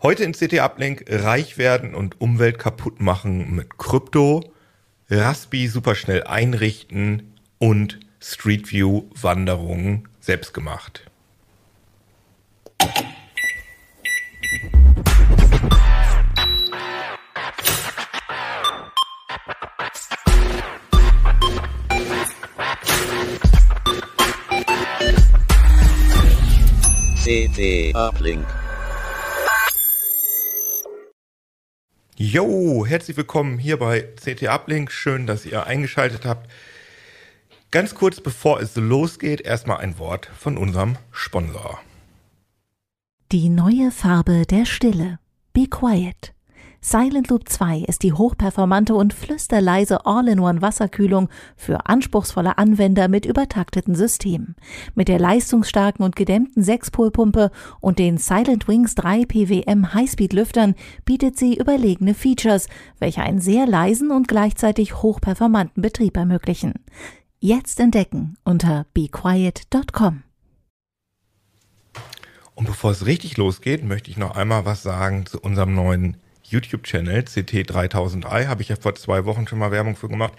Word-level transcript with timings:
Heute 0.00 0.22
in 0.22 0.30
CT 0.30 0.60
Uplink 0.60 1.06
reich 1.08 1.58
werden 1.58 1.92
und 1.92 2.20
Umwelt 2.20 2.60
kaputt 2.60 3.00
machen 3.00 3.56
mit 3.56 3.78
Krypto, 3.78 4.52
Raspi 5.10 5.66
superschnell 5.66 6.22
einrichten 6.22 7.34
und 7.58 7.98
Street 8.20 8.70
View 8.70 9.06
Wanderungen 9.20 10.08
selbst 10.20 10.54
gemacht. 10.54 11.02
CT 27.24 27.96
Uplink. 27.96 28.46
Jo, 32.20 32.84
herzlich 32.84 33.16
willkommen 33.16 33.60
hier 33.60 33.76
bei 33.76 34.00
CT 34.00 34.48
Uplink. 34.48 34.90
Schön, 34.90 35.28
dass 35.28 35.46
ihr 35.46 35.68
eingeschaltet 35.68 36.24
habt. 36.24 36.50
Ganz 37.70 37.94
kurz 37.94 38.20
bevor 38.20 38.60
es 38.60 38.74
losgeht, 38.74 39.40
erstmal 39.40 39.76
ein 39.76 40.00
Wort 40.00 40.28
von 40.36 40.58
unserem 40.58 40.96
Sponsor. 41.12 41.78
Die 43.30 43.48
neue 43.48 43.92
Farbe 43.92 44.46
der 44.46 44.64
Stille. 44.64 45.20
Be 45.52 45.68
quiet. 45.68 46.34
Silent 46.80 47.28
Loop 47.28 47.48
2 47.48 47.80
ist 47.88 48.04
die 48.04 48.12
hochperformante 48.12 48.94
und 48.94 49.12
flüsterleise 49.12 50.06
All-in-One-Wasserkühlung 50.06 51.28
für 51.56 51.86
anspruchsvolle 51.86 52.56
Anwender 52.56 53.08
mit 53.08 53.26
übertakteten 53.26 53.96
Systemen. 53.96 54.54
Mit 54.94 55.08
der 55.08 55.18
leistungsstarken 55.18 56.04
und 56.04 56.14
gedämmten 56.14 56.62
Sechspolpumpe 56.62 57.50
und 57.80 57.98
den 57.98 58.16
Silent 58.18 58.68
Wings 58.68 58.94
3 58.94 59.24
PWM 59.26 59.92
Highspeed-Lüftern 59.92 60.76
bietet 61.04 61.36
sie 61.36 61.56
überlegene 61.56 62.14
Features, 62.14 62.68
welche 63.00 63.22
einen 63.22 63.40
sehr 63.40 63.66
leisen 63.66 64.12
und 64.12 64.28
gleichzeitig 64.28 65.02
hochperformanten 65.02 65.82
Betrieb 65.82 66.16
ermöglichen. 66.16 66.74
Jetzt 67.40 67.80
entdecken 67.80 68.36
unter 68.44 68.86
bequiet.com. 68.94 70.22
Und 72.54 72.66
bevor 72.66 72.92
es 72.92 73.06
richtig 73.06 73.36
losgeht, 73.36 73.84
möchte 73.84 74.10
ich 74.10 74.16
noch 74.16 74.36
einmal 74.36 74.64
was 74.64 74.82
sagen 74.82 75.26
zu 75.26 75.40
unserem 75.40 75.74
neuen 75.74 76.16
YouTube-Channel, 76.50 77.20
CT3000i, 77.20 78.46
habe 78.46 78.62
ich 78.62 78.68
ja 78.68 78.76
vor 78.76 78.94
zwei 78.94 79.24
Wochen 79.24 79.46
schon 79.46 79.58
mal 79.58 79.70
Werbung 79.70 79.96
für 79.96 80.08
gemacht. 80.08 80.34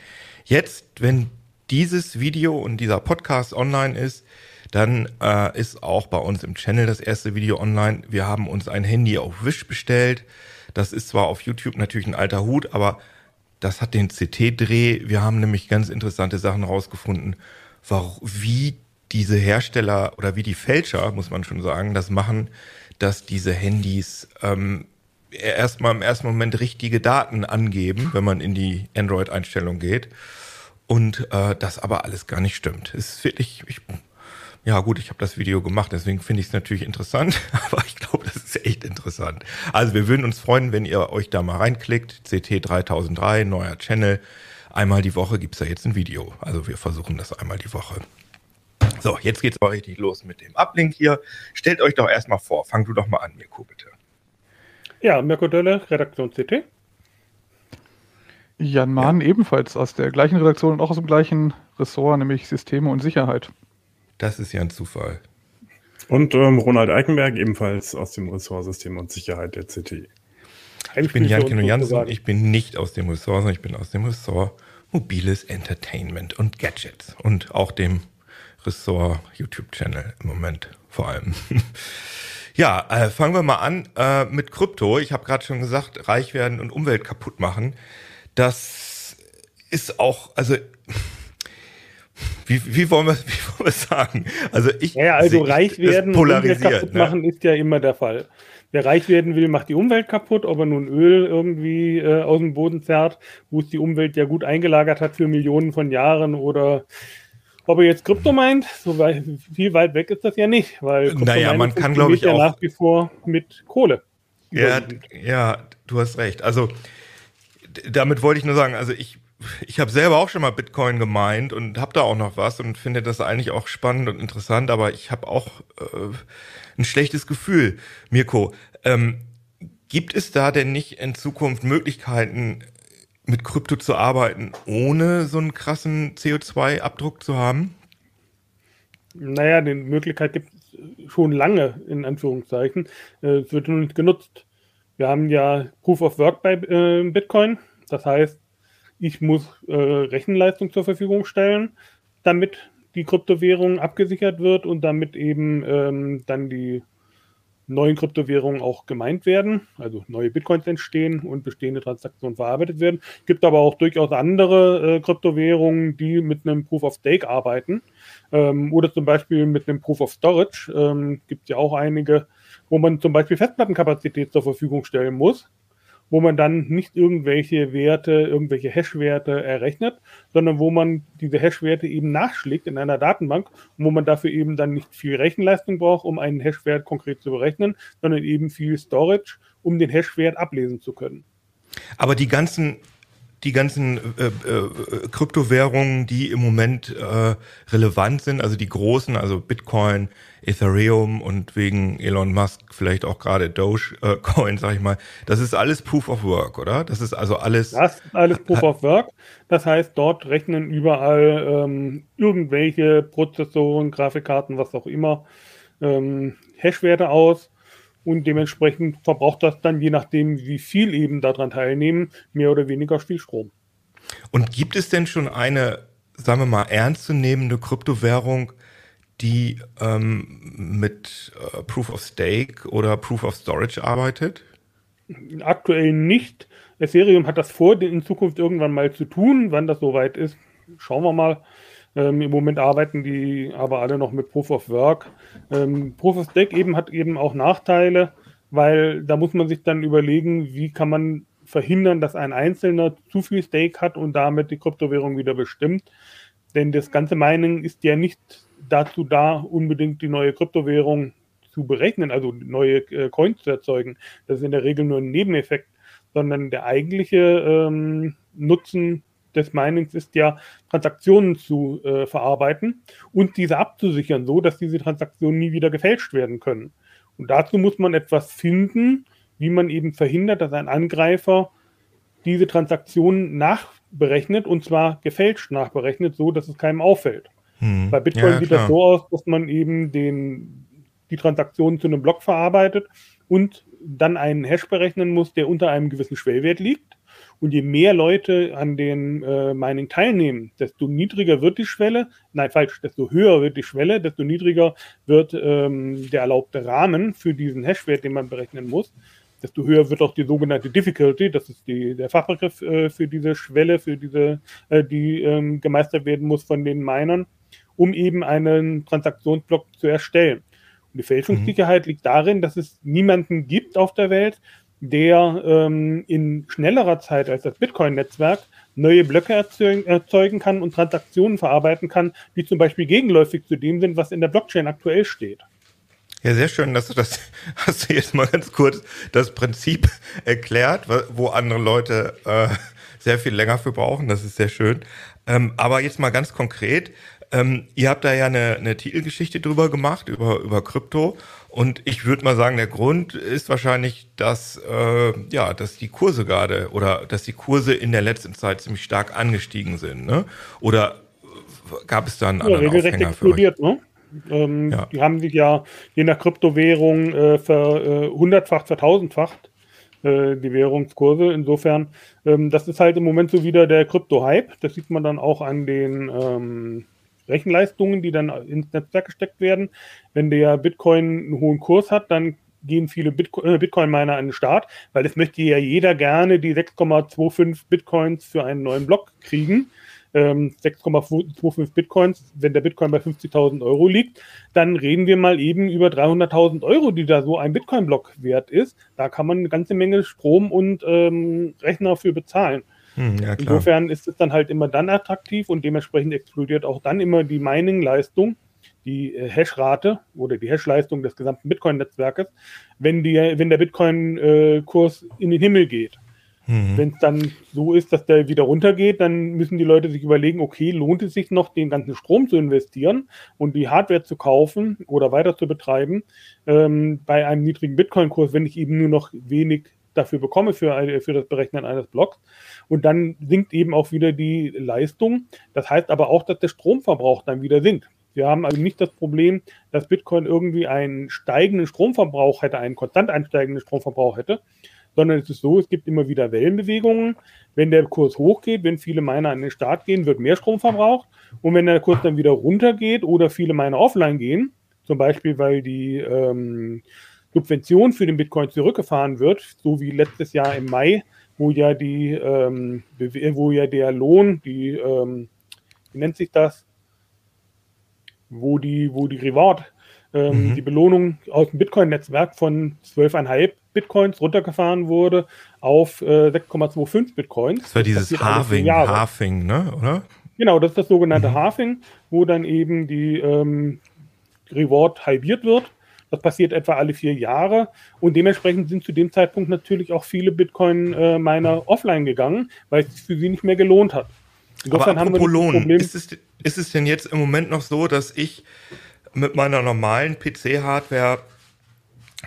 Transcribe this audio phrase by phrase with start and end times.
[0.45, 1.29] Jetzt, wenn
[1.69, 4.25] dieses Video und dieser Podcast online ist,
[4.71, 8.01] dann äh, ist auch bei uns im Channel das erste Video online.
[8.07, 10.25] Wir haben uns ein Handy auf Wish bestellt.
[10.73, 12.99] Das ist zwar auf YouTube natürlich ein alter Hut, aber
[13.59, 15.01] das hat den CT-Dreh.
[15.05, 17.35] Wir haben nämlich ganz interessante Sachen rausgefunden,
[18.21, 18.77] wie
[19.11, 22.49] diese Hersteller oder wie die Fälscher, muss man schon sagen, das machen,
[22.99, 24.85] dass diese Handys ähm,
[25.31, 30.09] erstmal im ersten Moment richtige Daten angeben, wenn man in die Android-Einstellung geht.
[30.87, 32.93] Und äh, das aber alles gar nicht stimmt.
[32.95, 33.79] Es ist wirklich, ich,
[34.65, 37.39] ja gut, ich habe das Video gemacht, deswegen finde ich es natürlich interessant,
[37.71, 39.43] aber ich glaube, das ist echt interessant.
[39.71, 42.21] Also wir würden uns freuen, wenn ihr euch da mal reinklickt.
[42.27, 44.19] CT3003, neuer Channel.
[44.71, 46.33] Einmal die Woche gibt's da jetzt ein Video.
[46.41, 48.01] Also wir versuchen das einmal die Woche.
[49.01, 51.21] So, jetzt geht's aber richtig los mit dem Uplink hier.
[51.53, 52.65] Stellt euch doch erstmal vor.
[52.65, 53.87] Fang du doch mal an, Mirko, bitte.
[55.01, 56.63] Ja, Mirko Dölle, Redaktion CT.
[58.57, 59.27] Jan Mahn, ja.
[59.27, 63.49] ebenfalls aus der gleichen Redaktion und auch aus dem gleichen Ressort, nämlich Systeme und Sicherheit.
[64.17, 65.21] Das ist ja ein Zufall.
[66.09, 70.09] Und ähm, Ronald Eikenberg, ebenfalls aus dem Ressort Systeme und Sicherheit der CT.
[70.95, 73.91] Ich bin Jan Kino Jansen, ich bin nicht aus dem Ressort, sondern ich bin aus
[73.91, 74.59] dem Ressort
[74.91, 78.01] Mobiles Entertainment und Gadgets und auch dem
[78.65, 81.33] Ressort YouTube-Channel im Moment vor allem.
[82.59, 84.99] Ja, äh, fangen wir mal an äh, mit Krypto.
[84.99, 87.73] Ich habe gerade schon gesagt, reich werden und Umwelt kaputt machen.
[88.35, 89.15] Das
[89.69, 90.57] ist auch, also
[92.47, 94.25] wie, wie, wollen wir, wie wollen wir sagen?
[94.51, 96.99] Also ich ja, also seh, reich werden und Umwelt kaputt ne?
[96.99, 98.25] machen ist ja immer der Fall.
[98.73, 102.39] Wer reich werden will, macht die Umwelt kaputt, ob er nun Öl irgendwie äh, aus
[102.39, 103.19] dem Boden zerrt,
[103.49, 106.83] wo es die Umwelt ja gut eingelagert hat für Millionen von Jahren oder
[107.69, 111.09] ob er jetzt Krypto meint, so weit, viel weit weg ist das ja nicht, weil
[111.09, 114.01] Krypto naja, man kann glaube ich ja auch nach wie vor mit Kohle.
[114.49, 114.81] Ja,
[115.11, 116.41] ja, du hast recht.
[116.41, 116.69] Also
[117.87, 119.19] damit wollte ich nur sagen, also ich
[119.67, 122.75] ich habe selber auch schon mal Bitcoin gemeint und habe da auch noch was und
[122.75, 126.09] finde das eigentlich auch spannend und interessant, aber ich habe auch äh,
[126.75, 127.77] ein schlechtes Gefühl.
[128.09, 128.51] Mirko,
[128.83, 129.21] ähm,
[129.89, 132.63] gibt es da denn nicht in Zukunft Möglichkeiten,
[133.29, 137.75] mit Krypto zu arbeiten, ohne so einen krassen CO2-Abdruck zu haben?
[139.13, 142.87] Naja, die Möglichkeit gibt es schon lange, in Anführungszeichen.
[143.21, 144.45] Äh, es wird nur nicht genutzt.
[144.97, 147.57] Wir haben ja Proof of Work bei äh, Bitcoin.
[147.89, 148.39] Das heißt,
[148.99, 151.77] ich muss äh, Rechenleistung zur Verfügung stellen,
[152.23, 156.83] damit die Kryptowährung abgesichert wird und damit eben ähm, dann die
[157.69, 163.01] neuen Kryptowährungen auch gemeint werden, also neue Bitcoins entstehen und bestehende Transaktionen verarbeitet werden.
[163.19, 167.81] Es Gibt aber auch durchaus andere äh, Kryptowährungen, die mit einem Proof of Stake arbeiten
[168.31, 170.71] ähm, oder zum Beispiel mit einem Proof of Storage.
[170.75, 172.27] Ähm, Gibt ja auch einige,
[172.69, 175.49] wo man zum Beispiel Festplattenkapazität zur Verfügung stellen muss
[176.09, 179.99] wo man dann nicht irgendwelche Werte, irgendwelche Hash-Werte errechnet,
[180.33, 184.57] sondern wo man diese Hash-Werte eben nachschlägt in einer Datenbank und wo man dafür eben
[184.57, 189.37] dann nicht viel Rechenleistung braucht, um einen Hash-Wert konkret zu berechnen, sondern eben viel Storage,
[189.61, 191.23] um den Hash-Wert ablesen zu können.
[191.97, 192.77] Aber die ganzen
[193.43, 197.35] die ganzen äh, äh, Kryptowährungen, die im Moment äh,
[197.71, 200.09] relevant sind, also die großen, also Bitcoin,
[200.41, 205.53] Ethereum und wegen Elon Musk vielleicht auch gerade Dogecoin, äh, sag ich mal, das ist
[205.53, 206.83] alles Proof of Work, oder?
[206.83, 207.71] Das ist also alles.
[207.71, 209.09] Das ist alles Proof of Work.
[209.47, 215.25] Das heißt, dort rechnen überall ähm, irgendwelche Prozessoren, Grafikkarten, was auch immer,
[215.81, 217.49] ähm, Hashwerte aus
[218.09, 222.99] und dementsprechend verbraucht das dann, je nachdem, wie viel eben daran teilnehmen, mehr oder weniger
[222.99, 223.51] viel Strom.
[224.31, 225.85] Und gibt es denn schon eine,
[226.15, 228.51] sagen wir mal, ernstzunehmende Kryptowährung,
[229.21, 234.43] die ähm, mit äh, Proof of Stake oder Proof of Storage arbeitet?
[235.41, 236.47] Aktuell nicht.
[236.79, 239.51] Ethereum hat das vor, in Zukunft irgendwann mal zu tun.
[239.51, 240.35] Wann das soweit ist,
[240.79, 241.43] schauen wir mal.
[241.95, 245.07] Ähm, Im Moment arbeiten die aber alle noch mit Proof of Work.
[245.51, 248.13] Ähm, Proof of Stake eben hat eben auch Nachteile,
[248.51, 253.21] weil da muss man sich dann überlegen, wie kann man verhindern, dass ein Einzelner zu
[253.21, 255.83] viel Stake hat und damit die Kryptowährung wieder bestimmt.
[256.55, 258.19] Denn das ganze Mining ist ja nicht
[258.69, 261.13] dazu da, unbedingt die neue Kryptowährung
[261.51, 263.97] zu berechnen, also neue äh, Coins zu erzeugen.
[264.27, 265.67] Das ist in der Regel nur ein Nebeneffekt,
[266.13, 269.03] sondern der eigentliche ähm, Nutzen
[269.35, 270.37] des Minings ist ja,
[270.69, 276.39] Transaktionen zu äh, verarbeiten und diese abzusichern, so dass diese Transaktionen nie wieder gefälscht werden
[276.39, 276.71] können.
[277.17, 279.05] Und dazu muss man etwas finden,
[279.37, 281.51] wie man eben verhindert, dass ein Angreifer
[282.25, 287.29] diese Transaktionen nachberechnet und zwar gefälscht nachberechnet, so dass es keinem auffällt.
[287.59, 287.89] Hm.
[287.91, 290.65] Bei Bitcoin ja, sieht das so aus, dass man eben den,
[291.09, 292.87] die Transaktionen zu einem Block verarbeitet
[293.27, 296.97] und dann einen Hash berechnen muss, der unter einem gewissen Schwellwert liegt.
[297.41, 302.09] Und je mehr Leute an den äh, Mining teilnehmen, desto niedriger wird die Schwelle.
[302.33, 304.75] Nein, falsch, desto höher wird die Schwelle, desto niedriger
[305.05, 308.93] wird ähm, der erlaubte Rahmen für diesen Hashwert, den man berechnen muss.
[309.41, 313.35] Desto höher wird auch die sogenannte Difficulty, das ist die, der Fachbegriff äh, für diese
[313.35, 317.25] Schwelle, für diese, äh, die ähm, gemeistert werden muss von den Minern,
[317.77, 320.43] um eben einen Transaktionsblock zu erstellen.
[320.93, 321.89] Und die Fälschungssicherheit mhm.
[321.89, 324.41] liegt darin, dass es niemanden gibt auf der Welt,
[324.81, 328.39] der ähm, in schnellerer Zeit als das Bitcoin-Netzwerk
[328.75, 333.97] neue Blöcke erzeugen, kann und Transaktionen verarbeiten kann, die zum Beispiel gegenläufig zu dem sind,
[333.97, 335.39] was in der Blockchain aktuell steht.
[336.23, 337.19] Ja, sehr schön, dass du das,
[337.55, 338.81] hast du jetzt mal ganz kurz
[339.11, 339.87] das Prinzip
[340.25, 342.47] erklärt, wo andere Leute äh,
[342.99, 344.07] sehr viel länger für brauchen.
[344.07, 344.81] Das ist sehr schön.
[345.27, 346.91] Ähm, aber jetzt mal ganz konkret.
[347.31, 351.17] Ähm, ihr habt da ja eine, eine Titelgeschichte drüber gemacht, über, über Krypto.
[351.49, 356.23] Und ich würde mal sagen, der Grund ist wahrscheinlich, dass, äh, ja, dass die Kurse
[356.23, 360.05] gerade oder dass die Kurse in der letzten Zeit ziemlich stark angestiegen sind.
[360.05, 360.25] Ne?
[360.61, 361.01] Oder
[361.87, 363.59] gab es da einen ja, anderen regelrecht Aufhänger explodiert?
[363.59, 363.79] Ne?
[364.29, 364.85] Ähm, ja.
[364.91, 365.63] Die haben sich ja
[365.95, 369.49] je nach Kryptowährung äh, ver, äh, hundertfach, vertausendfacht,
[370.03, 371.31] äh, die Währungskurse.
[371.33, 371.87] Insofern,
[372.25, 374.59] ähm, das ist halt im Moment so wieder der Krypto-Hype.
[374.61, 376.85] Das sieht man dann auch an den ähm,
[377.29, 379.69] Rechenleistungen, die dann ins Netzwerk gesteckt werden.
[380.13, 384.67] Wenn der Bitcoin einen hohen Kurs hat, dann gehen viele äh, Bitcoin-Miner an den Start,
[384.93, 389.69] weil es möchte ja jeder gerne die 6,25 Bitcoins für einen neuen Block kriegen.
[390.13, 394.21] 6,25 ähm, Bitcoins, wenn der Bitcoin bei 50.000 Euro liegt,
[394.53, 398.75] dann reden wir mal eben über 300.000 Euro, die da so ein Bitcoin-Block wert ist.
[398.95, 402.63] Da kann man eine ganze Menge Strom und ähm, Rechner für bezahlen.
[402.99, 406.99] Hm, ja, Insofern ist es dann halt immer dann attraktiv und dementsprechend explodiert auch dann
[406.99, 408.35] immer die Mining-Leistung,
[408.83, 412.27] die äh, Hash-Rate oder die Hash-Leistung des gesamten Bitcoin-Netzwerkes,
[412.77, 415.97] wenn, wenn der Bitcoin-Kurs in den Himmel geht.
[416.45, 416.77] Mhm.
[416.77, 420.41] Wenn es dann so ist, dass der wieder runtergeht, dann müssen die Leute sich überlegen,
[420.41, 423.07] okay, lohnt es sich noch, den ganzen Strom zu investieren
[423.37, 426.03] und die Hardware zu kaufen oder weiter zu betreiben
[426.47, 431.13] ähm, bei einem niedrigen Bitcoin-Kurs, wenn ich eben nur noch wenig dafür bekomme für, für
[431.13, 432.19] das Berechnen eines Blocks.
[432.69, 435.25] Und dann sinkt eben auch wieder die Leistung.
[435.53, 437.89] Das heißt aber auch, dass der Stromverbrauch dann wieder sinkt.
[438.13, 443.09] Wir haben also nicht das Problem, dass Bitcoin irgendwie einen steigenden Stromverbrauch hätte, einen konstant
[443.09, 444.41] ansteigenden Stromverbrauch hätte,
[444.95, 447.15] sondern es ist so, es gibt immer wieder Wellenbewegungen.
[447.55, 451.07] Wenn der Kurs hochgeht, wenn viele Miner an den Start gehen, wird mehr Strom verbraucht.
[451.41, 455.61] Und wenn der Kurs dann wieder runtergeht oder viele Miner offline gehen, zum Beispiel weil
[455.61, 456.81] die ähm,
[457.33, 461.03] Subvention für den Bitcoin zurückgefahren wird, so wie letztes Jahr im Mai,
[461.39, 462.83] wo ja die, ähm,
[463.33, 465.29] wo ja der Lohn, die, ähm,
[465.93, 466.65] wie nennt sich das,
[468.29, 469.63] wo die, wo die Reward,
[470.13, 470.55] ähm, mhm.
[470.55, 475.27] die Belohnung aus dem Bitcoin-Netzwerk von 12,5 Bitcoins runtergefahren wurde
[475.61, 477.61] auf äh, 6,25 Bitcoins.
[477.63, 480.03] Das war dieses das Halving, Halving, ne, oder?
[480.37, 481.33] Genau, das ist das sogenannte mhm.
[481.35, 481.77] Halving,
[482.09, 483.79] wo dann eben die ähm,
[484.51, 485.71] Reward halbiert wird
[486.09, 490.31] das passiert etwa alle vier Jahre und dementsprechend sind zu dem Zeitpunkt natürlich auch viele
[490.31, 494.07] Bitcoin-Miner äh, offline gegangen, weil es für sie nicht mehr gelohnt hat.
[494.65, 495.79] Insofern Aber haben wir Lohn, Problem.
[495.79, 496.09] Ist es,
[496.43, 498.43] ist es denn jetzt im Moment noch so, dass ich
[499.13, 501.19] mit meiner normalen PC-Hardware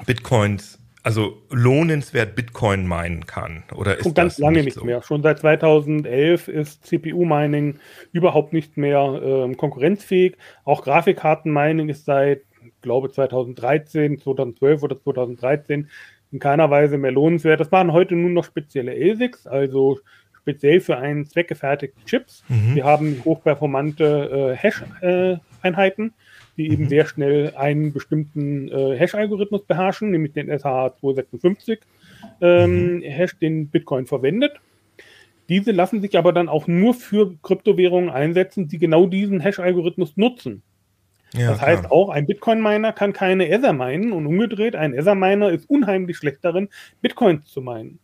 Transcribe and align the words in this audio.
Bitcoins 0.06 0.78
also 1.02 1.42
lohnenswert 1.50 2.36
Bitcoin 2.36 2.86
meinen 2.86 3.26
kann? 3.26 3.64
Oder 3.74 3.96
ist 3.96 4.04
Schon 4.04 4.14
ganz 4.14 4.38
lange 4.38 4.58
nicht, 4.58 4.66
nicht 4.66 4.74
so? 4.74 4.84
mehr. 4.84 5.02
Schon 5.02 5.22
seit 5.22 5.40
2011 5.40 6.48
ist 6.48 6.86
CPU-Mining 6.86 7.78
überhaupt 8.12 8.52
nicht 8.52 8.76
mehr 8.76 9.20
äh, 9.50 9.54
konkurrenzfähig. 9.54 10.36
Auch 10.64 10.82
Grafikkarten-Mining 10.82 11.88
ist 11.88 12.04
seit 12.04 12.42
glaube 12.80 13.10
2013, 13.10 14.18
2012 14.18 14.82
oder 14.82 15.00
2013 15.00 15.88
in 16.32 16.38
keiner 16.38 16.70
Weise 16.70 16.98
mehr 16.98 17.12
lohnenswert. 17.12 17.60
Das 17.60 17.70
waren 17.72 17.92
heute 17.92 18.14
nur 18.16 18.30
noch 18.30 18.44
spezielle 18.44 18.92
ASICs, 18.92 19.46
also 19.46 19.98
speziell 20.40 20.80
für 20.80 20.96
einen 20.96 21.26
Zweck 21.26 21.48
gefertigte 21.48 22.04
Chips. 22.04 22.42
Mhm. 22.48 22.74
Wir 22.74 22.84
haben 22.84 23.22
hochperformante 23.24 24.54
äh, 24.54 24.56
Hash-Einheiten, 24.56 26.14
die 26.56 26.70
eben 26.70 26.84
Mhm. 26.84 26.88
sehr 26.88 27.06
schnell 27.06 27.52
einen 27.56 27.92
bestimmten 27.92 28.68
äh, 28.68 28.96
Hash-Algorithmus 28.98 29.64
beherrschen, 29.64 30.10
nämlich 30.10 30.32
den 30.32 30.50
SH256 30.50 31.78
ähm, 32.40 32.96
Mhm. 32.96 33.02
Hash, 33.02 33.38
den 33.38 33.68
Bitcoin 33.68 34.06
verwendet. 34.06 34.52
Diese 35.48 35.72
lassen 35.72 36.00
sich 36.00 36.16
aber 36.16 36.32
dann 36.32 36.48
auch 36.48 36.66
nur 36.66 36.94
für 36.94 37.34
Kryptowährungen 37.42 38.10
einsetzen, 38.10 38.68
die 38.68 38.78
genau 38.78 39.06
diesen 39.06 39.40
Hash-Algorithmus 39.40 40.16
nutzen. 40.16 40.62
Ja, 41.34 41.50
das 41.50 41.60
heißt, 41.60 41.82
klar. 41.82 41.92
auch 41.92 42.10
ein 42.10 42.26
Bitcoin-Miner 42.26 42.92
kann 42.92 43.12
keine 43.12 43.48
Ether 43.48 43.72
meinen 43.72 44.12
und 44.12 44.26
umgedreht, 44.26 44.76
ein 44.76 44.94
Ether-Miner 44.94 45.50
ist 45.50 45.68
unheimlich 45.68 46.16
schlecht 46.16 46.38
darin, 46.42 46.68
Bitcoins 47.00 47.46
zu 47.46 47.60
meinen. 47.62 47.98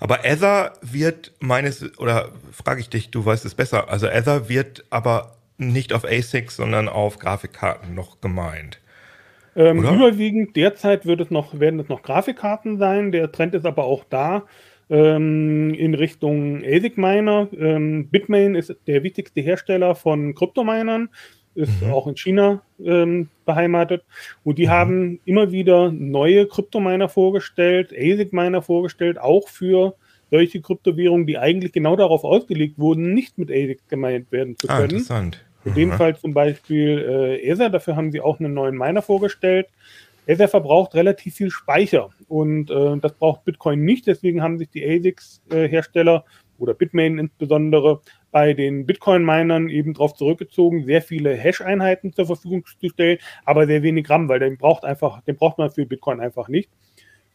Aber 0.00 0.24
Ether 0.24 0.72
wird 0.80 1.32
meines, 1.40 1.98
oder 1.98 2.30
frage 2.50 2.80
ich 2.80 2.88
dich, 2.88 3.10
du 3.10 3.24
weißt 3.24 3.44
es 3.44 3.54
besser, 3.54 3.88
also 3.90 4.06
Ether 4.06 4.48
wird 4.48 4.84
aber 4.90 5.36
nicht 5.58 5.92
auf 5.92 6.04
ASICs, 6.04 6.56
sondern 6.56 6.88
auf 6.88 7.18
Grafikkarten 7.18 7.94
noch 7.94 8.20
gemeint. 8.20 8.80
Ähm, 9.54 9.78
überwiegend 9.78 10.56
derzeit 10.56 11.04
wird 11.04 11.20
es 11.20 11.30
noch, 11.30 11.58
werden 11.60 11.78
es 11.78 11.88
noch 11.88 12.02
Grafikkarten 12.02 12.78
sein. 12.78 13.12
Der 13.12 13.30
Trend 13.32 13.54
ist 13.54 13.66
aber 13.66 13.84
auch 13.84 14.04
da 14.08 14.44
ähm, 14.88 15.74
in 15.74 15.94
Richtung 15.94 16.64
ASIC-Miner. 16.64 17.48
Ähm, 17.58 18.08
Bitmain 18.08 18.54
ist 18.54 18.74
der 18.86 19.02
wichtigste 19.02 19.40
Hersteller 19.40 19.94
von 19.94 20.34
Kryptominern, 20.34 21.10
ist 21.54 21.82
Mhm. 21.82 21.92
auch 21.92 22.06
in 22.06 22.16
China 22.16 22.62
ähm, 22.84 23.28
beheimatet. 23.44 24.02
Und 24.44 24.58
die 24.58 24.66
Mhm. 24.66 24.70
haben 24.70 25.20
immer 25.24 25.52
wieder 25.52 25.92
neue 25.92 26.46
Kryptominer 26.46 27.08
vorgestellt, 27.08 27.92
ASIC-Miner 27.92 28.62
vorgestellt, 28.62 29.18
auch 29.20 29.48
für 29.48 29.94
solche 30.30 30.60
Kryptowährungen, 30.62 31.26
die 31.26 31.36
eigentlich 31.38 31.72
genau 31.72 31.94
darauf 31.94 32.24
ausgelegt 32.24 32.78
wurden, 32.78 33.12
nicht 33.12 33.36
mit 33.38 33.50
ASIC 33.50 33.86
gemeint 33.88 34.32
werden 34.32 34.56
zu 34.58 34.68
Ah, 34.68 34.76
können. 34.78 34.90
interessant. 34.90 35.44
In 35.64 35.74
dem 35.74 35.90
Aha. 35.90 35.98
Fall 35.98 36.16
zum 36.16 36.34
Beispiel 36.34 36.98
äh, 37.08 37.46
Ether, 37.48 37.70
dafür 37.70 37.94
haben 37.96 38.10
sie 38.10 38.20
auch 38.20 38.40
einen 38.40 38.54
neuen 38.54 38.76
Miner 38.76 39.02
vorgestellt. 39.02 39.66
Ether 40.26 40.48
verbraucht 40.48 40.94
relativ 40.94 41.34
viel 41.34 41.50
Speicher 41.50 42.10
und 42.28 42.70
äh, 42.70 42.96
das 42.98 43.12
braucht 43.14 43.44
Bitcoin 43.44 43.84
nicht, 43.84 44.06
deswegen 44.06 44.40
haben 44.42 44.56
sich 44.58 44.70
die 44.70 44.84
ASICs-Hersteller 44.84 46.24
oder 46.62 46.74
Bitmain 46.74 47.18
insbesondere 47.18 48.00
bei 48.30 48.54
den 48.54 48.86
Bitcoin-Minern 48.86 49.68
eben 49.68 49.94
darauf 49.94 50.14
zurückgezogen, 50.14 50.86
sehr 50.86 51.02
viele 51.02 51.34
Hash-Einheiten 51.34 52.12
zur 52.12 52.26
Verfügung 52.26 52.64
zu 52.80 52.88
stellen, 52.88 53.18
aber 53.44 53.66
sehr 53.66 53.82
wenig 53.82 54.08
RAM, 54.08 54.28
weil 54.28 54.38
den 54.38 54.56
braucht 54.56 54.84
einfach, 54.84 55.20
den 55.22 55.36
braucht 55.36 55.58
man 55.58 55.70
für 55.70 55.84
Bitcoin 55.84 56.20
einfach 56.20 56.48
nicht. 56.48 56.70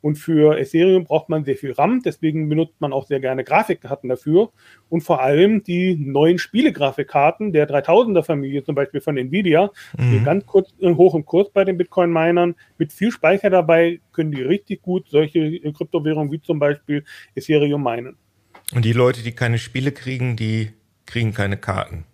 Und 0.02 0.16
für 0.16 0.58
Ethereum 0.58 1.06
braucht 1.06 1.28
man 1.30 1.44
sehr 1.44 1.58
viel 1.58 1.72
RAM, 1.72 2.02
deswegen 2.04 2.48
benutzt 2.50 2.80
man 2.80 2.94
auch 2.94 3.08
sehr 3.08 3.20
gerne 3.20 3.44
Grafikkarten 3.44 4.10
dafür. 4.10 4.52
Und 4.90 5.02
vor 5.02 5.22
allem 5.22 5.64
die 5.64 5.96
neuen 5.96 6.38
Spielegrafikkarten 6.38 7.52
der 7.52 7.68
3000er 7.68 8.24
Familie, 8.24 8.64
zum 8.64 8.76
Beispiel 8.76 9.02
von 9.02 9.18
Nvidia, 9.18 9.72
die 9.98 10.20
Mhm. 10.20 10.24
ganz 10.24 10.46
kurz 10.46 10.74
äh, 10.80 10.94
hoch 10.94 11.16
im 11.16 11.26
Kurs 11.26 11.50
bei 11.50 11.66
den 11.66 11.78
Bitcoin-Minern, 11.78 12.56
mit 12.78 12.94
viel 12.94 13.12
Speicher 13.12 13.50
dabei, 13.50 14.00
können 14.12 14.32
die 14.32 14.44
richtig 14.44 14.82
gut 14.82 15.10
solche 15.10 15.40
äh, 15.40 15.74
Kryptowährungen 15.74 16.32
wie 16.32 16.42
zum 16.42 16.60
Beispiel 16.60 17.04
Ethereum 17.36 17.82
meinen. 17.82 18.18
Und 18.74 18.84
die 18.86 18.94
Leute, 18.94 19.24
die 19.24 19.32
keine 19.34 19.60
Spiele 19.60 19.92
kriegen, 19.92 20.36
die 20.36 20.74
kriegen 21.06 21.34
keine 21.34 21.58
Karten. 21.58 22.06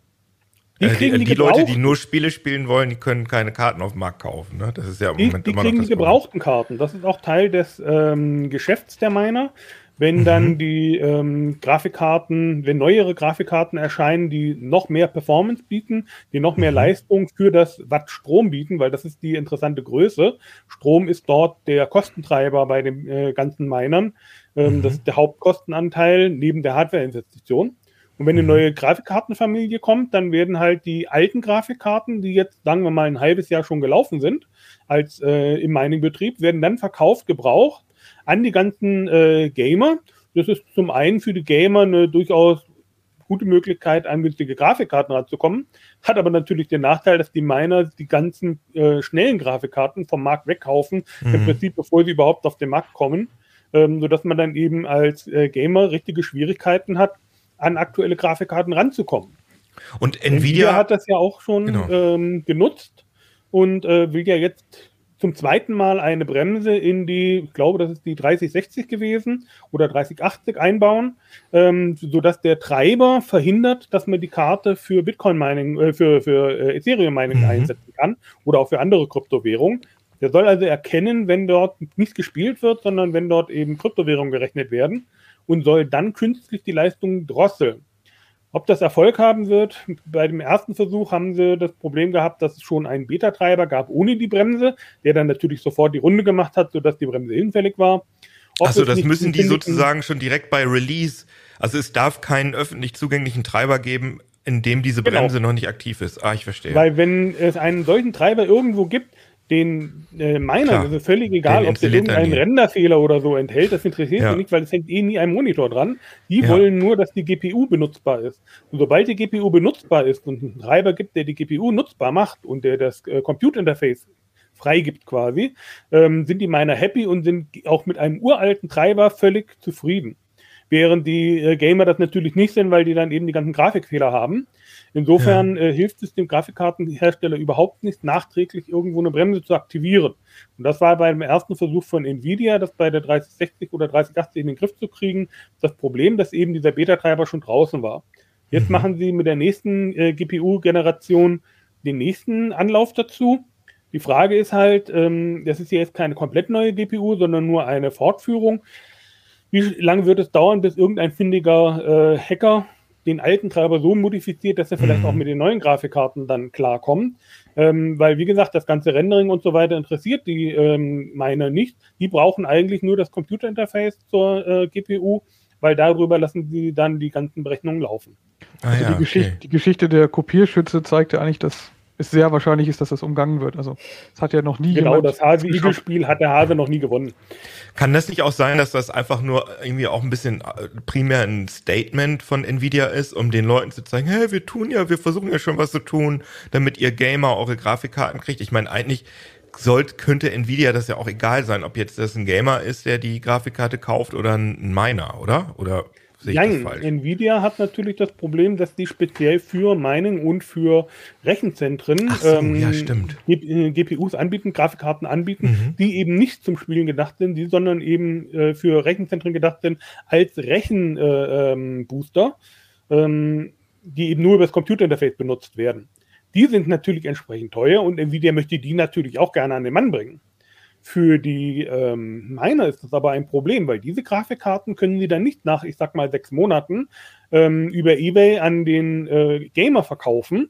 Die 0.81 0.89
Äh, 0.89 0.95
kriegen 0.95 1.19
die, 1.19 1.25
die 1.25 1.33
Leute, 1.35 1.65
die 1.65 1.77
nur 1.77 1.95
Spiele 1.95 2.31
spielen 2.31 2.67
wollen, 2.67 2.89
die 2.89 2.95
können 2.95 3.27
keine 3.27 3.51
Karten 3.53 3.81
auf 3.81 3.93
dem 3.93 3.99
Markt 3.99 4.21
kaufen. 4.21 4.57
Ne? 4.57 4.71
Das 4.73 4.87
ist 4.87 5.01
ja 5.01 5.11
im 5.11 5.17
Die, 5.17 5.25
Moment 5.25 5.47
die 5.47 5.51
immer 5.51 5.61
kriegen 5.61 5.77
noch 5.77 5.83
die 5.83 5.87
das 5.87 5.91
Problem. 5.91 6.13
gebrauchten 6.13 6.39
Karten. 6.39 6.77
Das 6.77 6.93
ist 6.93 7.05
auch 7.05 7.21
Teil 7.21 7.49
des 7.49 7.81
ähm, 7.85 8.49
Geschäfts 8.49 8.97
der 8.97 9.09
Miner. 9.09 9.53
Wenn 9.97 10.21
Mhm. 10.21 10.25
dann 10.25 10.57
die 10.57 10.97
ähm, 10.97 11.59
Grafikkarten, 11.61 12.65
wenn 12.65 12.77
neuere 12.79 13.13
Grafikkarten 13.13 13.77
erscheinen, 13.77 14.29
die 14.29 14.55
noch 14.55 14.89
mehr 14.89 15.07
Performance 15.07 15.63
bieten, 15.63 16.07
die 16.33 16.39
noch 16.39 16.57
mehr 16.57 16.71
Mhm. 16.71 16.75
Leistung 16.75 17.29
für 17.35 17.51
das 17.51 17.81
Watt 17.85 18.09
Strom 18.09 18.49
bieten, 18.49 18.79
weil 18.79 18.89
das 18.91 19.05
ist 19.05 19.21
die 19.21 19.35
interessante 19.35 19.83
Größe. 19.83 20.37
Strom 20.67 21.07
ist 21.07 21.29
dort 21.29 21.57
der 21.67 21.85
Kostentreiber 21.85 22.65
bei 22.65 22.81
den 22.81 23.07
äh, 23.07 23.33
ganzen 23.33 23.67
Minern. 23.69 24.13
Ähm, 24.55 24.77
Mhm. 24.77 24.81
Das 24.81 24.93
ist 24.93 25.05
der 25.07 25.15
Hauptkostenanteil 25.15 26.29
neben 26.29 26.63
der 26.63 26.73
Hardware-Investition. 26.75 27.75
Und 28.17 28.25
wenn 28.27 28.35
eine 28.35 28.43
Mhm. 28.43 28.47
neue 28.47 28.73
Grafikkartenfamilie 28.73 29.79
kommt, 29.79 30.13
dann 30.13 30.31
werden 30.31 30.59
halt 30.59 30.85
die 30.85 31.07
alten 31.07 31.41
Grafikkarten, 31.41 32.21
die 32.21 32.33
jetzt, 32.33 32.63
sagen 32.63 32.83
wir 32.83 32.91
mal, 32.91 33.07
ein 33.07 33.19
halbes 33.19 33.49
Jahr 33.49 33.63
schon 33.63 33.81
gelaufen 33.81 34.21
sind, 34.21 34.47
als 34.87 35.21
äh, 35.23 35.55
im 35.61 35.71
Mining-Betrieb, 35.73 36.39
werden 36.41 36.61
dann 36.61 36.77
verkauft, 36.77 37.25
gebraucht 37.27 37.83
an 38.25 38.43
die 38.43 38.51
ganzen 38.51 39.07
äh, 39.07 39.49
Gamer. 39.49 39.97
Das 40.35 40.47
ist 40.47 40.63
zum 40.73 40.89
einen 40.91 41.19
für 41.19 41.33
die 41.33 41.43
Gamer 41.43 41.81
eine 41.81 42.07
durchaus 42.09 42.65
gute 43.27 43.45
Möglichkeit, 43.45 44.05
an 44.05 44.21
günstige 44.21 44.55
Grafikkarten 44.55 45.15
ranzukommen. 45.15 45.67
Hat 46.03 46.17
aber 46.17 46.29
natürlich 46.29 46.67
den 46.67 46.81
Nachteil, 46.81 47.17
dass 47.17 47.31
die 47.31 47.41
Miner 47.41 47.85
die 47.85 48.07
ganzen 48.07 48.59
äh, 48.73 49.01
schnellen 49.01 49.37
Grafikkarten 49.37 50.05
vom 50.05 50.21
Markt 50.23 50.45
wegkaufen, 50.47 51.03
im 51.21 51.31
Mhm. 51.31 51.45
Prinzip 51.45 51.75
bevor 51.75 52.03
sie 52.03 52.11
überhaupt 52.11 52.45
auf 52.45 52.57
den 52.57 52.69
Markt 52.69 52.93
kommen, 52.93 53.29
ähm, 53.71 54.01
sodass 54.01 54.23
man 54.23 54.37
dann 54.37 54.55
eben 54.55 54.85
als 54.85 55.27
äh, 55.27 55.49
Gamer 55.49 55.89
richtige 55.91 56.21
Schwierigkeiten 56.21 56.97
hat, 56.97 57.13
an 57.57 57.77
aktuelle 57.77 58.15
Grafikkarten 58.15 58.73
ranzukommen. 58.73 59.35
Und 59.99 60.17
Nvidia 60.23 60.37
Nvidia 60.37 60.75
hat 60.75 60.91
das 60.91 61.07
ja 61.07 61.15
auch 61.15 61.41
schon 61.41 61.67
Genau. 61.67 61.89
ähm, 61.89 62.43
genutzt 62.45 63.05
und 63.51 63.85
äh, 63.85 64.11
will 64.13 64.27
ja 64.27 64.35
jetzt 64.35 64.91
zum 65.23 65.35
zweiten 65.35 65.71
Mal 65.71 66.01
eine 66.01 66.25
Bremse 66.25 66.75
in 66.75 67.07
die, 67.07 67.45
ich 67.45 67.53
glaube, 67.53 67.79
das 67.79 67.91
ist 67.91 68.05
die 68.05 68.13
3060 68.13 68.89
gewesen 68.89 69.47
oder 69.71 69.87
3080 69.87 70.59
einbauen, 70.59 71.15
ähm, 71.53 71.95
sodass 71.95 72.41
der 72.41 72.59
Treiber 72.59 73.21
verhindert, 73.21 73.93
dass 73.93 74.05
man 74.05 74.19
die 74.19 74.27
Karte 74.27 74.75
für 74.75 75.01
Bitcoin 75.01 75.37
Mining, 75.37 75.79
äh, 75.79 75.93
für, 75.93 76.21
für 76.21 76.59
äh, 76.59 76.75
Ethereum 76.75 77.13
Mining 77.13 77.37
Mhm. 77.37 77.45
einsetzen 77.45 77.93
kann 77.95 78.17
oder 78.43 78.59
auch 78.59 78.67
für 78.67 78.81
andere 78.81 79.07
Kryptowährungen. 79.07 79.79
Der 80.19 80.29
soll 80.29 80.45
also 80.45 80.65
erkennen, 80.65 81.29
wenn 81.29 81.47
dort 81.47 81.77
nicht 81.95 82.15
gespielt 82.15 82.61
wird, 82.61 82.83
sondern 82.83 83.13
wenn 83.13 83.29
dort 83.29 83.49
eben 83.49 83.77
Kryptowährungen 83.77 84.33
gerechnet 84.33 84.71
werden 84.71 85.07
und 85.45 85.63
soll 85.63 85.85
dann 85.85 86.11
künstlich 86.11 86.63
die 86.63 86.73
Leistung 86.73 87.27
drosseln. 87.27 87.85
Ob 88.53 88.67
das 88.67 88.81
Erfolg 88.81 89.17
haben 89.17 89.47
wird, 89.49 89.83
bei 90.05 90.27
dem 90.27 90.39
ersten 90.39 90.75
Versuch 90.75 91.11
haben 91.11 91.33
sie 91.33 91.57
das 91.57 91.73
Problem 91.73 92.11
gehabt, 92.11 92.41
dass 92.43 92.55
es 92.55 92.61
schon 92.61 92.85
einen 92.85 93.07
Beta-Treiber 93.07 93.65
gab 93.65 93.89
ohne 93.89 94.15
die 94.15 94.27
Bremse, 94.27 94.75
der 95.03 95.15
dann 95.15 95.25
natürlich 95.25 95.61
sofort 95.61 95.95
die 95.95 95.99
Runde 95.99 96.23
gemacht 96.23 96.55
hat, 96.55 96.71
sodass 96.71 96.97
die 96.99 97.07
Bremse 97.07 97.33
hinfällig 97.33 97.79
war. 97.79 98.05
Achso, 98.59 98.85
das 98.85 99.03
müssen 99.03 99.33
die 99.33 99.41
sozusagen 99.41 100.03
schon 100.03 100.19
direkt 100.19 100.51
bei 100.51 100.63
Release. 100.67 101.25
Also 101.57 101.79
es 101.79 101.93
darf 101.93 102.21
keinen 102.21 102.53
öffentlich 102.53 102.93
zugänglichen 102.93 103.43
Treiber 103.43 103.79
geben, 103.79 104.19
in 104.45 104.61
dem 104.61 104.83
diese 104.83 105.01
Genau. 105.01 105.21
Bremse 105.21 105.39
noch 105.39 105.53
nicht 105.53 105.67
aktiv 105.67 106.01
ist. 106.01 106.23
Ah, 106.23 106.35
ich 106.35 106.43
verstehe. 106.43 106.75
Weil 106.75 106.95
wenn 106.95 107.35
es 107.35 107.57
einen 107.57 107.85
solchen 107.85 108.13
Treiber 108.13 108.45
irgendwo 108.45 108.85
gibt, 108.85 109.15
den 109.53 110.07
äh, 110.17 110.39
Miner, 110.39 110.63
Klar. 110.63 110.85
ist 110.85 110.91
es 110.93 111.05
völlig 111.05 111.31
egal, 111.31 111.65
ob 111.65 111.75
der 111.79 111.89
er 111.89 111.95
irgendeinen. 111.95 112.33
Renderfehler 112.33 112.99
oder 112.99 113.21
so 113.21 113.35
enthält, 113.35 113.71
das 113.71 113.85
interessiert 113.85 114.21
Ja. 114.21 114.31
sie 114.31 114.37
nicht, 114.37 114.51
weil 114.51 114.63
es 114.63 114.71
hängt 114.71 114.89
eh 114.89 115.01
nie 115.01 115.19
ein 115.19 115.31
Monitor 115.33 115.69
dran. 115.69 115.99
Die 116.29 116.41
Ja. 116.41 116.49
wollen 116.49 116.77
nur, 116.79 116.97
dass 116.97 117.11
die 117.11 117.23
GPU 117.23 117.67
benutzbar 117.67 118.21
ist. 118.21 118.41
Und 118.71 118.79
sobald 118.79 119.07
die 119.07 119.15
GPU 119.15 119.49
benutzbar 119.49 120.05
ist 120.07 120.25
und 120.27 120.41
einen 120.43 120.59
Treiber 120.59 120.93
gibt, 120.93 121.15
der 121.15 121.23
die 121.23 121.35
GPU 121.35 121.71
nutzbar 121.71 122.11
macht 122.11 122.45
und 122.45 122.63
der 122.63 122.77
das 122.77 123.03
äh, 123.07 123.21
Compute-Interface 123.21 124.07
freigibt 124.53 125.05
quasi, 125.05 125.53
ähm, 125.91 126.25
sind 126.25 126.39
die 126.39 126.47
Miner 126.47 126.75
happy 126.75 127.05
und 127.05 127.23
sind 127.23 127.47
auch 127.65 127.85
mit 127.85 127.97
einem 127.97 128.19
uralten 128.19 128.69
Treiber 128.69 129.09
völlig 129.09 129.55
zufrieden. 129.61 130.15
Während 130.69 131.05
die 131.05 131.39
äh, 131.39 131.55
Gamer 131.55 131.85
das 131.85 131.99
natürlich 131.99 132.35
nicht 132.35 132.53
sind, 132.53 132.71
weil 132.71 132.85
die 132.85 132.93
dann 132.93 133.11
eben 133.11 133.27
die 133.27 133.33
ganzen 133.33 133.53
Grafikfehler 133.53 134.11
haben. 134.11 134.47
Insofern 134.95 135.57
äh, 135.57 135.73
hilft 135.73 136.03
es 136.03 136.13
dem 136.13 136.27
Grafikkartenhersteller 136.27 137.37
überhaupt 137.37 137.83
nicht, 137.83 138.03
nachträglich 138.03 138.69
irgendwo 138.69 138.99
eine 138.99 139.09
Bremse 139.09 139.41
zu 139.41 139.55
aktivieren. 139.55 140.13
Und 140.57 140.63
das 140.63 140.81
war 140.81 140.97
beim 140.97 141.21
ersten 141.21 141.55
Versuch 141.55 141.83
von 141.83 142.05
Nvidia, 142.05 142.59
das 142.59 142.73
bei 142.73 142.91
der 142.91 143.01
3060 143.01 143.73
oder 143.73 143.87
3080 143.87 144.41
in 144.41 144.47
den 144.47 144.55
Griff 144.55 144.75
zu 144.75 144.87
kriegen, 144.87 145.29
das 145.61 145.75
Problem, 145.75 146.17
dass 146.17 146.31
eben 146.31 146.53
dieser 146.53 146.71
Beta-Treiber 146.71 147.25
schon 147.25 147.41
draußen 147.41 147.81
war. 147.81 148.03
Jetzt 148.51 148.69
Mhm. 148.69 148.73
machen 148.73 148.97
sie 148.97 149.11
mit 149.11 149.25
der 149.25 149.35
nächsten 149.35 149.93
äh, 149.93 150.13
GPU-Generation 150.13 151.41
den 151.83 151.97
nächsten 151.97 152.53
Anlauf 152.53 152.93
dazu. 152.93 153.43
Die 153.93 153.99
Frage 153.99 154.37
ist 154.37 154.53
halt, 154.53 154.91
ähm, 154.93 155.43
das 155.45 155.59
ist 155.59 155.71
ja 155.71 155.79
jetzt 155.79 155.93
keine 155.93 156.15
komplett 156.15 156.49
neue 156.49 156.73
GPU, 156.73 157.15
sondern 157.15 157.47
nur 157.47 157.65
eine 157.67 157.91
Fortführung. 157.91 158.63
Wie 159.51 159.61
lange 159.61 160.05
wird 160.05 160.19
es 160.19 160.31
dauern, 160.31 160.61
bis 160.61 160.77
irgendein 160.77 161.11
findiger 161.11 162.13
äh, 162.13 162.17
Hacker 162.17 162.65
den 163.05 163.19
alten 163.19 163.49
Treiber 163.49 163.79
so 163.79 163.95
modifiziert, 163.95 164.59
dass 164.59 164.71
er 164.71 164.77
vielleicht 164.77 165.01
Mhm. 165.01 165.05
auch 165.05 165.13
mit 165.13 165.27
den 165.27 165.37
neuen 165.37 165.59
Grafikkarten 165.59 166.27
dann 166.27 166.51
klarkommt? 166.51 167.17
Ähm, 167.55 167.99
weil, 167.99 168.17
wie 168.17 168.25
gesagt, 168.25 168.55
das 168.55 168.65
ganze 168.65 168.93
Rendering 168.93 169.29
und 169.29 169.43
so 169.43 169.53
weiter 169.53 169.77
interessiert 169.77 170.25
die 170.25 170.49
ähm, 170.49 171.11
Miner 171.13 171.49
nicht. 171.49 171.77
Die 171.99 172.07
brauchen 172.07 172.45
eigentlich 172.45 172.81
nur 172.83 172.97
das 172.97 173.11
Computerinterface 173.11 173.99
zur 174.09 174.47
äh, 174.47 174.67
GPU, 174.67 175.21
weil 175.59 175.75
darüber 175.75 176.17
lassen 176.17 176.47
sie 176.49 176.73
dann 176.73 176.99
die 176.99 177.09
ganzen 177.09 177.43
Berechnungen 177.43 177.81
laufen. 177.81 178.17
ah, 178.61 178.69
Also 178.69 178.83
ja, 178.83 178.91
die, 178.93 178.97
Geschichte, 178.99 179.29
okay. 179.29 179.39
die 179.43 179.49
Geschichte 179.49 179.89
der 179.89 180.07
Kopierschütze 180.07 180.81
zeigte 180.83 181.21
eigentlich, 181.21 181.39
dass 181.39 181.71
es 181.97 182.11
sehr 182.11 182.31
wahrscheinlich 182.31 182.67
ist, 182.67 182.81
dass 182.81 182.89
das 182.89 183.03
umgangen 183.03 183.39
wird. 183.39 183.55
Also 183.55 183.75
es 184.15 184.21
hat 184.21 184.33
ja 184.33 184.41
noch 184.41 184.59
nie 184.59 184.73
Genau, 184.73 184.95
jemand 184.95 185.05
das 185.05 185.21
Hase-Igel-Spiel 185.21 186.07
hat 186.07 186.19
der 186.19 186.29
Hase 186.29 186.55
noch 186.55 186.67
nie 186.67 186.79
gewonnen. 186.79 187.13
Kann 187.75 187.93
das 187.93 188.09
nicht 188.09 188.21
auch 188.21 188.31
sein, 188.31 188.57
dass 188.57 188.71
das 188.71 188.89
einfach 188.89 189.21
nur 189.21 189.47
irgendwie 189.63 189.87
auch 189.87 190.03
ein 190.03 190.09
bisschen 190.09 190.41
äh, 190.41 190.69
primär 190.85 191.21
ein 191.21 191.47
Statement 191.47 192.23
von 192.23 192.43
Nvidia 192.43 192.87
ist, 192.87 193.13
um 193.13 193.31
den 193.31 193.45
Leuten 193.45 193.71
zu 193.71 193.83
zeigen, 193.83 194.07
hey, 194.07 194.31
wir 194.31 194.45
tun 194.45 194.71
ja, 194.71 194.89
wir 194.89 194.97
versuchen 194.97 195.31
ja 195.31 195.39
schon 195.39 195.57
was 195.57 195.71
zu 195.71 195.79
tun, 195.79 196.23
damit 196.51 196.77
ihr 196.77 196.91
Gamer 196.91 197.37
eure 197.37 197.55
Grafikkarten 197.55 198.19
kriegt. 198.19 198.41
Ich 198.41 198.51
meine, 198.51 198.71
eigentlich 198.71 199.05
sollte, 199.55 199.95
könnte 199.95 200.31
Nvidia 200.31 200.73
das 200.73 200.87
ja 200.87 200.97
auch 200.97 201.07
egal 201.07 201.43
sein, 201.45 201.63
ob 201.63 201.77
jetzt 201.77 201.99
das 201.99 202.15
ein 202.15 202.25
Gamer 202.25 202.61
ist, 202.61 202.85
der 202.85 202.97
die 202.97 203.21
Grafikkarte 203.21 203.77
kauft 203.77 204.13
oder 204.15 204.35
ein 204.35 204.73
Miner, 204.73 205.19
oder? 205.21 205.53
Oder 205.57 205.85
sehe 206.23 206.33
Nein? 206.33 206.65
Nvidia 206.81 207.41
hat 207.41 207.59
natürlich 207.59 207.95
das 207.97 208.11
Problem, 208.11 208.57
dass 208.57 208.75
die 208.75 208.87
speziell 208.87 209.39
für 209.39 209.75
Mining 209.75 210.25
und 210.25 210.43
für 210.43 210.87
Rechenzentren 211.23 211.99
ähm, 212.25 212.55
so, 212.55 212.61
ja, 212.61 212.73
stimmt. 212.73 213.17
G- 213.27 213.33
äh, 213.33 213.71
GPUs 213.71 214.15
anbieten, 214.15 214.53
Grafikkarten 214.53 215.07
anbieten, 215.07 215.47
Mhm. 215.47 215.75
die 215.77 215.97
eben 215.97 216.15
nicht 216.15 216.43
zum 216.43 216.57
Spielen 216.57 216.85
gedacht 216.87 217.17
sind, 217.17 217.35
die, 217.35 217.47
sondern 217.47 217.81
eben 217.81 218.33
äh, 218.33 218.53
für 218.55 218.85
Rechenzentren 218.85 219.33
gedacht 219.33 219.61
sind 219.61 219.79
als 220.07 220.37
Rechenbooster, 220.37 222.35
äh, 222.89 222.95
ähm, 222.95 222.99
ähm, 223.45 223.53
die 223.83 224.09
eben 224.09 224.21
nur 224.23 224.35
über 224.35 224.43
das 224.45 224.51
Computerinterface 224.51 225.17
benutzt 225.17 225.57
werden. 225.57 225.89
Die 226.35 226.45
sind 226.45 226.67
natürlich 226.67 227.05
entsprechend 227.05 227.51
teuer 227.51 227.83
und 227.83 227.99
Nvidia 227.99 228.31
möchte 228.31 228.57
die 228.57 228.73
natürlich 228.73 229.19
auch 229.19 229.31
gerne 229.33 229.55
an 229.55 229.63
den 229.63 229.73
Mann 229.73 229.91
bringen. 229.91 230.19
Für 230.85 231.17
die 231.17 231.63
ähm, 231.63 232.35
Miner 232.35 232.67
ist 232.67 232.83
das 232.83 232.93
aber 232.93 233.11
ein 233.11 233.25
Problem, 233.25 233.67
weil 233.67 233.79
diese 233.79 234.03
Grafikkarten 234.03 234.75
können 234.75 234.99
sie 234.99 235.07
dann 235.07 235.23
nicht 235.23 235.45
nach, 235.45 235.63
ich 235.63 235.77
sag 235.77 235.95
mal, 235.95 236.11
sechs 236.11 236.29
Monaten 236.29 236.89
ähm, 237.31 237.69
über 237.69 237.97
Ebay 237.97 238.39
an 238.39 238.65
den 238.65 239.07
äh, 239.07 239.49
Gamer 239.53 239.83
verkaufen, 239.83 240.49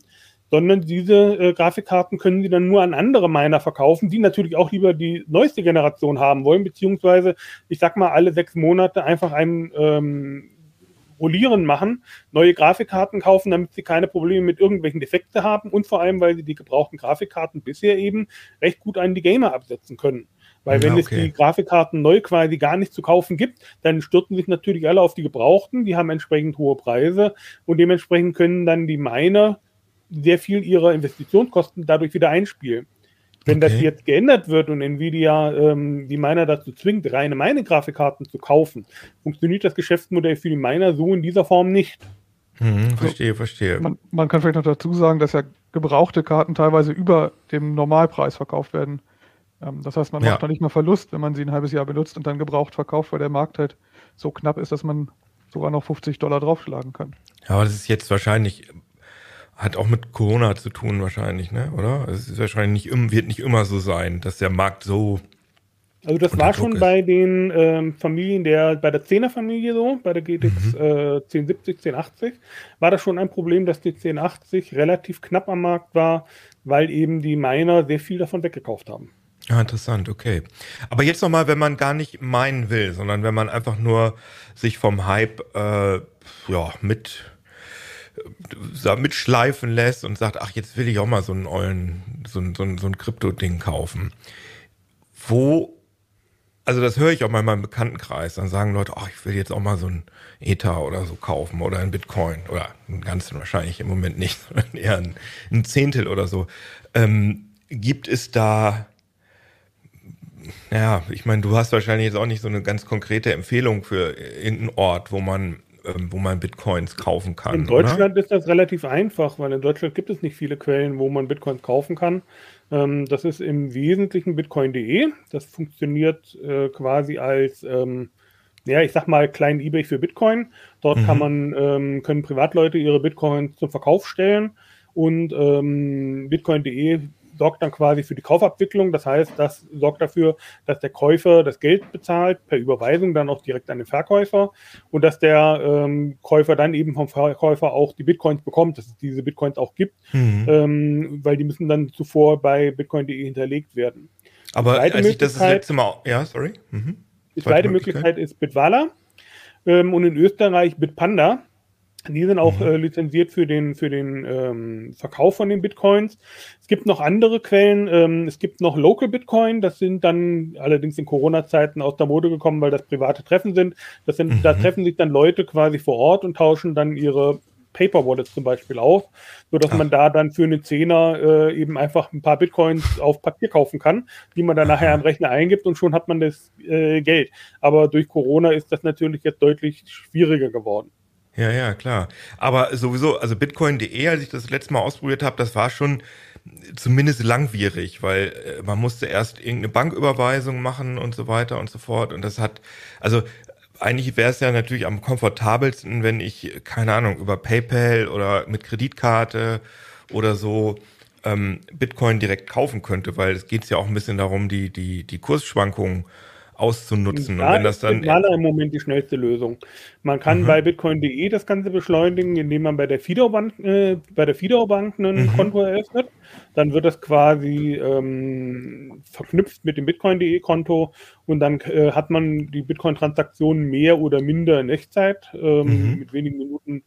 sondern 0.49 0.81
diese 0.81 1.35
äh, 1.35 1.53
Grafikkarten 1.53 2.17
können 2.17 2.41
sie 2.41 2.49
dann 2.49 2.67
nur 2.67 2.81
an 2.81 2.95
andere 2.95 3.29
Miner 3.29 3.59
verkaufen, 3.59 4.09
die 4.09 4.17
natürlich 4.17 4.55
auch 4.55 4.71
lieber 4.71 4.95
die 4.95 5.23
neueste 5.27 5.61
Generation 5.61 6.17
haben 6.17 6.45
wollen, 6.45 6.63
beziehungsweise, 6.63 7.35
ich 7.69 7.77
sag 7.77 7.95
mal, 7.95 8.09
alle 8.09 8.33
sechs 8.33 8.55
Monate 8.55 9.03
einfach 9.03 9.33
ein 9.33 9.71
ähm, 9.77 10.49
Rollieren 11.23 11.63
machen, 11.65 12.03
neue 12.33 12.53
Grafikkarten 12.53 13.21
kaufen, 13.21 13.49
damit 13.49 13.71
sie 13.73 13.81
keine 13.81 14.07
Probleme 14.07 14.45
mit 14.45 14.59
irgendwelchen 14.59 14.99
Defekte 14.99 15.41
haben 15.41 15.69
und 15.69 15.87
vor 15.87 16.01
allem, 16.01 16.19
weil 16.19 16.35
sie 16.35 16.43
die 16.43 16.53
gebrauchten 16.53 16.97
Grafikkarten 16.97 17.61
bisher 17.61 17.97
eben 17.97 18.27
recht 18.61 18.81
gut 18.81 18.97
an 18.97 19.15
die 19.15 19.21
Gamer 19.21 19.53
absetzen 19.53 19.95
können. 19.95 20.27
Weil 20.65 20.83
Ja, 20.83 20.89
wenn 20.89 20.97
es 20.97 21.07
okay. 21.07 21.21
die 21.21 21.31
Grafikkarten 21.31 22.01
neu 22.01 22.19
quasi 22.19 22.57
gar 22.57 22.75
nicht 22.75 22.91
zu 22.91 23.01
kaufen 23.01 23.37
gibt, 23.37 23.59
dann 23.83 24.01
stürzen 24.01 24.35
sich 24.35 24.47
natürlich 24.47 24.85
alle 24.85 24.99
auf 24.99 25.13
die 25.13 25.23
gebrauchten, 25.23 25.85
die 25.85 25.95
haben 25.95 26.09
entsprechend 26.09 26.57
hohe 26.57 26.75
Preise 26.75 27.35
und 27.65 27.77
dementsprechend 27.77 28.35
können 28.35 28.65
dann 28.65 28.85
die 28.85 28.97
Miner 28.97 29.61
sehr 30.09 30.39
viel 30.39 30.61
ihrer 30.61 30.93
Investitionskosten 30.93 31.85
dadurch 31.85 32.13
wieder 32.13 32.29
einspielen. 32.29 32.85
Wenn 33.45 33.59
das 33.59 33.73
Okay. 33.73 33.83
jetzt 33.83 34.05
geändert 34.05 34.47
wird 34.47 34.69
und 34.69 34.81
Nvidia 34.81 35.51
ähm, 35.53 36.07
die 36.07 36.17
Miner 36.17 36.45
dazu 36.45 36.71
zwingt, 36.71 37.11
reine 37.11 37.35
Mine-Grafikkarten 37.35 38.27
zu 38.27 38.37
kaufen, 38.37 38.85
funktioniert 39.23 39.63
das 39.65 39.75
Geschäftsmodell 39.75 40.35
für 40.37 40.49
die 40.49 40.55
Miner 40.55 40.93
so 40.95 41.13
in 41.13 41.21
dieser 41.21 41.43
Form 41.43 41.71
nicht. 41.71 41.99
Mhm, 42.59 42.97
verstehe, 42.97 43.35
verstehe. 43.35 43.79
Man, 43.79 43.97
man 44.11 44.27
kann 44.27 44.41
vielleicht 44.41 44.55
noch 44.55 44.63
dazu 44.63 44.93
sagen, 44.93 45.19
dass 45.19 45.33
ja 45.33 45.43
gebrauchte 45.71 46.23
Karten 46.23 46.55
teilweise 46.55 46.91
über 46.91 47.33
dem 47.51 47.73
Normalpreis 47.75 48.37
verkauft 48.37 48.73
werden. 48.73 49.01
Ähm, 49.61 49.81
das 49.83 49.97
heißt, 49.97 50.13
man 50.13 50.23
Ja. 50.23 50.31
macht 50.31 50.43
da 50.43 50.47
nicht 50.47 50.61
mal 50.61 50.69
Verlust, 50.69 51.11
wenn 51.11 51.19
man 51.21 51.35
sie 51.35 51.41
ein 51.41 51.51
halbes 51.51 51.71
Jahr 51.71 51.85
benutzt 51.85 52.15
und 52.15 52.25
dann 52.27 52.37
gebraucht 52.37 52.75
verkauft, 52.75 53.11
weil 53.11 53.19
der 53.19 53.29
Markt 53.29 53.57
halt 53.59 53.75
so 54.15 54.31
knapp 54.31 54.57
ist, 54.57 54.71
dass 54.71 54.83
man 54.83 55.09
sogar 55.51 55.71
noch 55.71 55.83
50 55.83 56.19
Dollar 56.19 56.39
draufschlagen 56.39 56.93
kann. 56.93 57.15
Ja, 57.49 57.55
aber 57.55 57.63
das 57.65 57.73
ist 57.73 57.87
jetzt 57.87 58.09
wahrscheinlich, 58.09 58.67
hat 59.55 59.75
auch 59.77 59.87
mit 59.87 60.11
Corona 60.11 60.55
zu 60.55 60.69
tun 60.69 61.01
wahrscheinlich, 61.01 61.51
ne? 61.51 61.71
Oder? 61.77 62.07
Es 62.09 62.27
ist 62.27 62.39
wahrscheinlich 62.39 62.85
nicht, 62.85 63.11
wird 63.11 63.27
nicht 63.27 63.39
immer 63.39 63.65
so 63.65 63.79
sein, 63.79 64.19
dass 64.21 64.37
der 64.37 64.49
Markt 64.49 64.83
so. 64.83 65.19
Also 66.05 66.17
das 66.17 66.37
war 66.37 66.53
schon 66.53 66.73
ist. 66.73 66.79
bei 66.81 67.01
den 67.01 67.49
ähm, 67.55 67.93
Familien 67.93 68.43
der, 68.43 68.75
bei 68.75 68.91
der 68.91 69.05
10er 69.05 69.29
Familie 69.29 69.73
so, 69.73 69.99
bei 70.03 70.11
der 70.11 70.21
GTX 70.21 70.73
Mhm. 70.73 70.77
äh, 70.77 71.15
1070, 71.15 71.77
1080, 71.77 72.33
war 72.79 72.91
das 72.91 73.01
schon 73.01 73.17
ein 73.17 73.29
Problem, 73.29 73.65
dass 73.65 73.79
die 73.79 73.93
1080 73.93 74.75
relativ 74.75 75.21
knapp 75.21 75.47
am 75.47 75.61
Markt 75.61 75.95
war, 75.95 76.25
weil 76.65 76.89
eben 76.89 77.21
die 77.21 77.37
Miner 77.37 77.85
sehr 77.85 77.99
viel 78.01 78.17
davon 78.17 78.43
weggekauft 78.43 78.89
haben. 78.89 79.11
Ja, 79.49 79.59
interessant, 79.61 80.07
okay. 80.09 80.41
Aber 80.89 81.03
jetzt 81.03 81.21
nochmal, 81.21 81.47
wenn 81.47 81.57
man 81.57 81.75
gar 81.77 81.93
nicht 81.93 82.21
meinen 82.21 82.69
will, 82.69 82.93
sondern 82.93 83.23
wenn 83.23 83.33
man 83.33 83.49
einfach 83.49 83.77
nur 83.77 84.15
sich 84.55 84.77
vom 84.77 85.05
Hype 85.05 85.41
äh, 85.55 85.95
ja, 86.47 86.73
mit, 86.81 87.32
äh, 88.17 88.95
mitschleifen 88.95 89.69
lässt 89.71 90.03
und 90.03 90.17
sagt, 90.17 90.41
ach, 90.41 90.51
jetzt 90.51 90.77
will 90.77 90.87
ich 90.87 90.99
auch 90.99 91.05
mal 91.05 91.23
so 91.23 91.33
einen 91.33 91.47
ollen, 91.47 92.03
so 92.27 92.39
ein, 92.39 92.55
so 92.55 92.63
ein, 92.63 92.77
so 92.77 92.87
ein 92.87 92.97
Krypto-Ding 92.97 93.59
kaufen. 93.59 94.11
Wo, 95.27 95.81
also 96.65 96.81
das 96.81 96.97
höre 96.97 97.11
ich 97.11 97.23
auch 97.23 97.29
mal 97.29 97.39
in 97.39 97.45
meinem 97.45 97.61
Bekanntenkreis, 97.61 98.35
dann 98.35 98.49
sagen 98.49 98.73
Leute, 98.73 98.93
ach, 98.97 99.09
ich 99.09 99.25
will 99.25 99.35
jetzt 99.35 99.51
auch 99.51 99.59
mal 99.59 99.77
so 99.77 99.87
ein 99.87 100.03
Ether 100.39 100.81
oder 100.81 101.05
so 101.05 101.15
kaufen 101.15 101.61
oder 101.61 101.79
ein 101.79 101.91
Bitcoin 101.91 102.41
oder 102.49 102.69
einen 102.87 103.01
ganzen 103.01 103.39
wahrscheinlich 103.39 103.79
im 103.79 103.87
Moment 103.87 104.17
nicht, 104.17 104.39
sondern 104.47 104.73
eher 104.73 104.97
ein, 104.97 105.15
ein 105.51 105.65
Zehntel 105.65 106.07
oder 106.07 106.27
so. 106.27 106.47
Ähm, 106.93 107.49
gibt 107.69 108.07
es 108.07 108.31
da 108.31 108.87
ja, 110.71 111.03
ich 111.09 111.25
meine, 111.25 111.41
du 111.41 111.55
hast 111.55 111.71
wahrscheinlich 111.71 112.05
jetzt 112.05 112.17
auch 112.17 112.25
nicht 112.25 112.41
so 112.41 112.47
eine 112.47 112.61
ganz 112.61 112.85
konkrete 112.85 113.33
Empfehlung 113.33 113.83
für 113.83 114.17
irgendeinen 114.17 114.71
Ort, 114.75 115.11
wo 115.11 115.19
man, 115.19 115.61
ähm, 115.85 116.11
wo 116.11 116.17
man 116.17 116.39
Bitcoins 116.39 116.95
kaufen 116.95 117.35
kann. 117.35 117.55
In 117.55 117.65
Deutschland 117.65 118.17
ist 118.17 118.31
das 118.31 118.47
relativ 118.47 118.85
einfach, 118.85 119.39
weil 119.39 119.51
in 119.51 119.61
Deutschland 119.61 119.95
gibt 119.95 120.09
es 120.09 120.21
nicht 120.21 120.35
viele 120.35 120.57
Quellen, 120.57 120.99
wo 120.99 121.09
man 121.09 121.27
Bitcoins 121.27 121.61
kaufen 121.61 121.95
kann. 121.95 122.21
Ähm, 122.71 123.05
das 123.05 123.25
ist 123.25 123.41
im 123.41 123.73
Wesentlichen 123.73 124.35
bitcoin.de. 124.35 125.09
Das 125.31 125.45
funktioniert 125.45 126.37
äh, 126.43 126.69
quasi 126.69 127.17
als, 127.17 127.63
ähm, 127.63 128.09
ja, 128.65 128.81
ich 128.81 128.93
sag 128.93 129.07
mal, 129.07 129.29
kleinen 129.29 129.59
eBay 129.59 129.83
für 129.83 129.99
Bitcoin. 129.99 130.53
Dort 130.81 130.99
Mhm. 130.99 131.05
kann 131.05 131.17
man, 131.19 131.55
ähm, 131.57 132.03
können 132.03 132.23
Privatleute 132.23 132.77
ihre 132.77 132.99
Bitcoins 132.99 133.55
zum 133.57 133.69
Verkauf 133.69 134.07
stellen 134.07 134.51
und 134.93 135.33
ähm, 135.33 136.29
bitcoin.de 136.29 137.01
sorgt 137.37 137.61
dann 137.63 137.71
quasi 137.71 138.03
für 138.03 138.15
die 138.15 138.21
Kaufabwicklung. 138.21 138.91
Das 138.91 139.05
heißt, 139.05 139.33
das 139.37 139.65
sorgt 139.73 140.01
dafür, 140.01 140.35
dass 140.65 140.79
der 140.79 140.89
Käufer 140.89 141.43
das 141.43 141.59
Geld 141.59 141.91
bezahlt, 141.91 142.45
per 142.47 142.57
Überweisung 142.57 143.13
dann 143.13 143.29
auch 143.29 143.41
direkt 143.41 143.69
an 143.69 143.79
den 143.79 143.87
Verkäufer 143.87 144.51
und 144.91 145.03
dass 145.03 145.19
der 145.19 145.59
ähm, 145.63 146.17
Käufer 146.21 146.55
dann 146.55 146.73
eben 146.73 146.93
vom 146.93 147.07
Verkäufer 147.07 147.73
auch 147.73 147.93
die 147.93 148.03
Bitcoins 148.03 148.41
bekommt, 148.41 148.77
dass 148.77 148.87
es 148.87 148.97
diese 148.97 149.23
Bitcoins 149.23 149.57
auch 149.57 149.75
gibt, 149.75 149.95
Mhm. 150.11 150.45
ähm, 150.47 151.19
weil 151.23 151.37
die 151.37 151.43
müssen 151.43 151.67
dann 151.67 151.89
zuvor 151.89 152.41
bei 152.41 152.71
bitcoin.de 152.71 153.23
hinterlegt 153.23 153.75
werden. 153.75 154.09
Aber 154.53 154.79
als 154.79 154.93
ich 155.05 155.17
das 155.17 155.33
das 155.33 155.49
letzte 155.49 155.73
Mal, 155.73 155.95
ja, 156.05 156.25
sorry. 156.25 156.53
Mhm. 156.71 156.97
Die 157.35 157.41
Zweite 157.41 157.49
zweite 157.55 157.69
Möglichkeit? 157.69 158.03
Möglichkeit 158.03 158.17
ist 158.23 158.39
Bitwala 158.39 158.87
ähm, 159.65 159.93
und 159.93 160.03
in 160.05 160.15
Österreich 160.17 160.75
Bitpanda. 160.77 161.43
Die 162.09 162.25
sind 162.25 162.37
auch 162.39 162.59
Mhm. 162.59 162.65
äh, 162.65 162.77
lizenziert 162.77 163.31
für 163.31 163.47
den, 163.47 163.75
für 163.75 163.89
den 163.89 164.25
ähm, 164.25 164.93
Verkauf 164.93 165.37
von 165.37 165.47
den 165.49 165.61
Bitcoins. 165.61 166.17
Es 166.59 166.67
gibt 166.67 166.85
noch 166.85 166.99
andere 166.99 167.39
Quellen. 167.39 167.87
Ähm, 167.89 168.27
es 168.27 168.39
gibt 168.39 168.59
noch 168.59 168.75
Local 168.75 169.07
Bitcoin. 169.07 169.61
Das 169.61 169.79
sind 169.79 170.03
dann 170.03 170.55
allerdings 170.59 170.97
in 170.97 171.05
Corona-Zeiten 171.05 171.81
aus 171.81 171.95
der 171.95 172.07
Mode 172.07 172.29
gekommen, 172.29 172.59
weil 172.61 172.71
das 172.71 172.83
private 172.85 173.23
Treffen 173.23 173.55
sind. 173.55 173.75
Das 174.05 174.17
sind 174.17 174.29
Mhm. 174.29 174.41
Da 174.43 174.53
treffen 174.53 174.83
sich 174.83 174.95
dann 174.97 175.09
Leute 175.09 175.45
quasi 175.45 175.79
vor 175.79 175.97
Ort 175.97 176.25
und 176.25 176.35
tauschen 176.35 176.75
dann 176.75 176.97
ihre 176.97 177.39
Paper 177.71 178.05
Wallets 178.05 178.33
zum 178.33 178.43
Beispiel 178.43 178.77
auf, 178.77 179.05
sodass 179.49 179.71
Ach. 179.71 179.77
man 179.79 179.89
da 179.89 180.09
dann 180.11 180.31
für 180.31 180.43
eine 180.43 180.61
Zehner 180.61 181.17
äh, 181.49 181.59
eben 181.59 181.75
einfach 181.77 182.13
ein 182.13 182.21
paar 182.21 182.37
Bitcoins 182.37 182.99
auf 182.99 183.21
Papier 183.21 183.49
kaufen 183.49 183.79
kann, 183.79 184.07
die 184.35 184.43
man 184.43 184.55
dann 184.55 184.67
Aha. 184.69 184.75
nachher 184.75 184.93
am 184.93 185.01
Rechner 185.01 185.29
eingibt 185.29 185.65
und 185.65 185.75
schon 185.75 185.93
hat 185.95 186.07
man 186.07 186.19
das 186.19 186.51
äh, 186.67 187.01
Geld. 187.01 187.31
Aber 187.61 187.87
durch 187.87 188.07
Corona 188.07 188.51
ist 188.51 188.71
das 188.71 188.83
natürlich 188.83 189.23
jetzt 189.23 189.41
deutlich 189.41 189.83
schwieriger 189.87 190.49
geworden. 190.51 190.91
Ja, 191.35 191.51
ja, 191.51 191.73
klar. 191.73 192.09
Aber 192.37 192.75
sowieso, 192.77 193.17
also 193.19 193.35
bitcoin.de, 193.35 194.07
als 194.07 194.21
ich 194.21 194.29
das 194.29 194.49
letzte 194.49 194.73
Mal 194.73 194.81
ausprobiert 194.81 195.23
habe, 195.23 195.35
das 195.37 195.55
war 195.55 195.69
schon 195.69 196.03
zumindest 196.75 197.23
langwierig, 197.23 198.03
weil 198.03 198.33
äh, 198.59 198.61
man 198.63 198.77
musste 198.79 199.07
erst 199.07 199.39
irgendeine 199.39 199.69
Banküberweisung 199.69 200.61
machen 200.61 200.97
und 200.97 201.15
so 201.15 201.27
weiter 201.27 201.59
und 201.59 201.69
so 201.69 201.79
fort. 201.79 202.13
Und 202.13 202.21
das 202.21 202.37
hat, 202.37 202.61
also 202.99 203.23
eigentlich 203.79 204.15
wäre 204.17 204.29
es 204.29 204.39
ja 204.41 204.51
natürlich 204.51 204.85
am 204.85 205.01
komfortabelsten, 205.01 206.03
wenn 206.03 206.19
ich, 206.19 206.61
keine 206.63 206.93
Ahnung, 206.93 207.17
über 207.17 207.37
PayPal 207.37 208.07
oder 208.07 208.47
mit 208.47 208.63
Kreditkarte 208.63 209.61
oder 210.11 210.35
so 210.35 210.77
ähm, 211.23 211.61
Bitcoin 211.73 212.19
direkt 212.19 212.49
kaufen 212.49 212.81
könnte, 212.81 213.17
weil 213.17 213.35
es 213.35 213.47
geht 213.47 213.67
ja 213.69 213.77
auch 213.77 213.87
ein 213.87 213.93
bisschen 213.93 214.17
darum, 214.17 214.49
die, 214.49 214.69
die, 214.69 215.03
die 215.03 215.19
Kursschwankungen 215.19 216.05
auszunutzen. 216.55 217.37
Da 217.37 217.47
und 217.47 217.53
wenn 217.53 217.63
das 217.63 217.75
ist 217.77 217.83
dann 217.83 218.01
Bitwala 218.01 218.33
im 218.35 218.41
Moment 218.41 218.73
die 218.73 218.79
schnellste 218.79 219.15
Lösung. 219.15 219.57
Man 220.03 220.19
kann 220.19 220.41
Mhm. 220.41 220.47
bei 220.47 220.61
bitcoin.de 220.61 221.29
das 221.29 221.45
Ganze 221.45 221.69
beschleunigen, 221.69 222.35
indem 222.37 222.63
man 222.63 222.77
bei 222.77 222.87
der 222.87 222.99
Fidao 222.99 223.29
Bank, 223.29 223.57
äh, 223.59 223.97
bei 224.11 224.25
der 224.25 224.35
Fidao 224.35 224.65
Bank 224.67 224.99
ein 224.99 225.23
Mhm. 225.23 225.27
Konto 225.27 225.61
eröffnet. 225.61 226.09
Dann 226.53 226.73
wird 226.73 226.85
das 226.85 227.01
quasi 227.01 227.75
ähm, 227.75 229.01
verknüpft 229.11 229.65
mit 229.65 229.77
dem 229.77 229.85
bitcoin.de 229.85 230.39
Konto 230.39 230.93
und 231.25 231.39
dann 231.39 231.59
äh, 231.61 231.91
hat 231.91 232.09
man 232.09 232.47
die 232.51 232.61
Bitcoin-Transaktionen 232.63 233.65
mehr 233.69 233.99
oder 233.99 234.21
minder 234.21 234.59
in 234.59 234.69
Echtzeit 234.69 235.29
ähm, 235.33 235.93
Mhm. 235.93 235.99
mit 235.99 236.13
wenigen 236.13 236.37
Minuten 236.37 236.83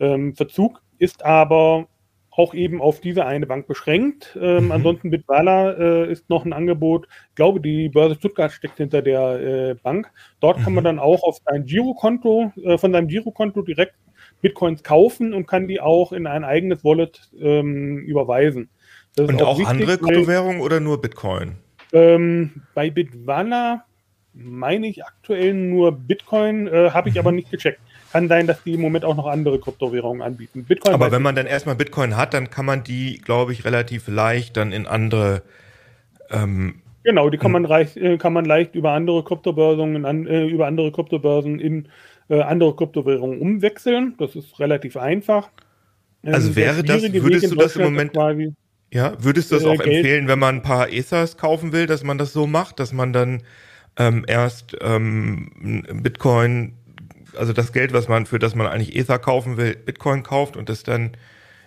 ähm, 0.00 0.34
Verzug, 0.34 0.82
ist 0.98 1.24
aber 1.24 1.88
auch 2.36 2.54
eben 2.54 2.80
auf 2.80 3.00
diese 3.00 3.26
eine 3.26 3.46
Bank 3.46 3.66
beschränkt. 3.66 4.36
Ähm, 4.40 4.64
Mhm. 4.66 4.72
Ansonsten 4.72 5.10
Bitwala 5.10 5.72
äh, 5.72 6.10
ist 6.12 6.28
noch 6.30 6.44
ein 6.44 6.52
Angebot. 6.52 7.06
Ich 7.30 7.34
glaube, 7.36 7.60
die 7.60 7.88
Börse 7.88 8.16
Stuttgart 8.16 8.50
steckt 8.52 8.76
hinter 8.78 9.02
der 9.02 9.40
äh, 9.40 9.74
Bank. 9.82 10.10
Dort 10.40 10.56
kann 10.62 10.72
Mhm. 10.72 10.74
man 10.76 10.84
dann 10.84 10.98
auch 10.98 11.22
auf 11.22 11.38
sein 11.44 11.64
Girokonto, 11.64 12.52
äh, 12.62 12.76
von 12.78 12.92
seinem 12.92 13.08
Girokonto 13.08 13.62
direkt 13.62 13.94
Bitcoins 14.40 14.82
kaufen 14.82 15.32
und 15.32 15.46
kann 15.46 15.68
die 15.68 15.80
auch 15.80 16.12
in 16.12 16.26
ein 16.26 16.44
eigenes 16.44 16.84
Wallet 16.84 17.20
ähm, 17.40 17.98
überweisen. 17.98 18.68
Und 19.16 19.40
auch 19.42 19.58
wichtig, 19.58 19.68
andere 19.70 19.98
Kryptowährungen 19.98 20.60
oder 20.60 20.80
nur 20.80 21.00
Bitcoin? 21.00 21.56
ähm, 21.92 22.62
bei 22.74 22.90
Bitwala 22.90 23.84
meine 24.32 24.88
ich 24.88 25.04
aktuell 25.04 25.54
nur 25.54 25.92
Bitcoin, 25.92 26.66
äh, 26.66 26.90
habe 26.90 27.08
ich 27.08 27.14
Mhm. 27.14 27.20
aber 27.20 27.32
nicht 27.32 27.50
gecheckt. 27.50 27.80
Kann 28.14 28.28
sein, 28.28 28.46
dass 28.46 28.62
die 28.62 28.74
im 28.74 28.80
Moment 28.80 29.04
auch 29.04 29.16
noch 29.16 29.26
andere 29.26 29.58
Kryptowährungen 29.58 30.22
anbieten. 30.22 30.62
Bitcoin 30.68 30.94
Aber 30.94 31.10
wenn 31.10 31.20
man 31.20 31.34
dann 31.34 31.46
erstmal 31.46 31.74
Bitcoin 31.74 32.16
hat, 32.16 32.32
dann 32.32 32.48
kann 32.48 32.64
man 32.64 32.84
die, 32.84 33.18
glaube 33.18 33.52
ich, 33.52 33.64
relativ 33.64 34.06
leicht 34.06 34.56
dann 34.56 34.70
in 34.70 34.86
andere 34.86 35.42
ähm, 36.30 36.76
Genau, 37.02 37.28
die 37.28 37.36
kann 37.38 37.50
man, 37.50 37.64
reich, 37.64 37.96
äh, 37.96 38.16
kann 38.16 38.32
man 38.32 38.44
leicht 38.44 38.76
über 38.76 38.92
andere 38.92 39.24
Kryptobörsen, 39.24 40.04
an, 40.06 40.26
äh, 40.28 40.46
über 40.46 40.66
andere 40.68 40.92
Kryptobörsen 40.92 41.58
in 41.58 41.88
äh, 42.30 42.40
andere 42.40 42.74
Kryptowährungen 42.76 43.40
umwechseln. 43.40 44.14
Das 44.18 44.36
ist 44.36 44.58
relativ 44.60 44.96
einfach. 44.96 45.50
Ähm, 46.22 46.34
Also 46.34 46.54
wäre 46.54 46.84
das- 46.84 47.02
würdest 47.02 47.42
Weg 47.42 47.50
du 47.50 47.56
das 47.56 47.74
im 47.76 47.82
Moment- 47.82 48.12
Quasi, 48.12 48.54
Ja, 48.92 49.14
würdest 49.18 49.50
du 49.50 49.56
es 49.56 49.64
Äh, 49.64 49.68
auch 49.70 49.76
Geld- 49.78 49.96
empfehlen, 49.96 50.28
wenn 50.28 50.38
man 50.38 50.54
ein 50.58 50.62
paar 50.62 50.88
Ethers 50.88 51.36
kaufen 51.36 51.72
will, 51.72 51.86
dass 51.88 52.04
man 52.04 52.16
das 52.16 52.32
so 52.32 52.46
macht, 52.46 52.78
dass 52.78 52.92
man 52.92 53.12
dann 53.12 53.42
ähm, 53.98 54.24
erst 54.28 54.76
ähm, 54.80 55.82
Bitcoin, 56.02 56.74
also 57.36 57.52
das 57.52 57.72
Geld, 57.72 57.92
was 57.92 58.08
man 58.08 58.26
für 58.26 58.38
das 58.38 58.54
man 58.54 58.66
eigentlich 58.66 58.96
Ether 58.96 59.18
kaufen 59.18 59.56
will, 59.56 59.74
Bitcoin 59.76 60.22
kauft 60.22 60.56
und 60.56 60.68
das 60.68 60.82
dann 60.82 61.16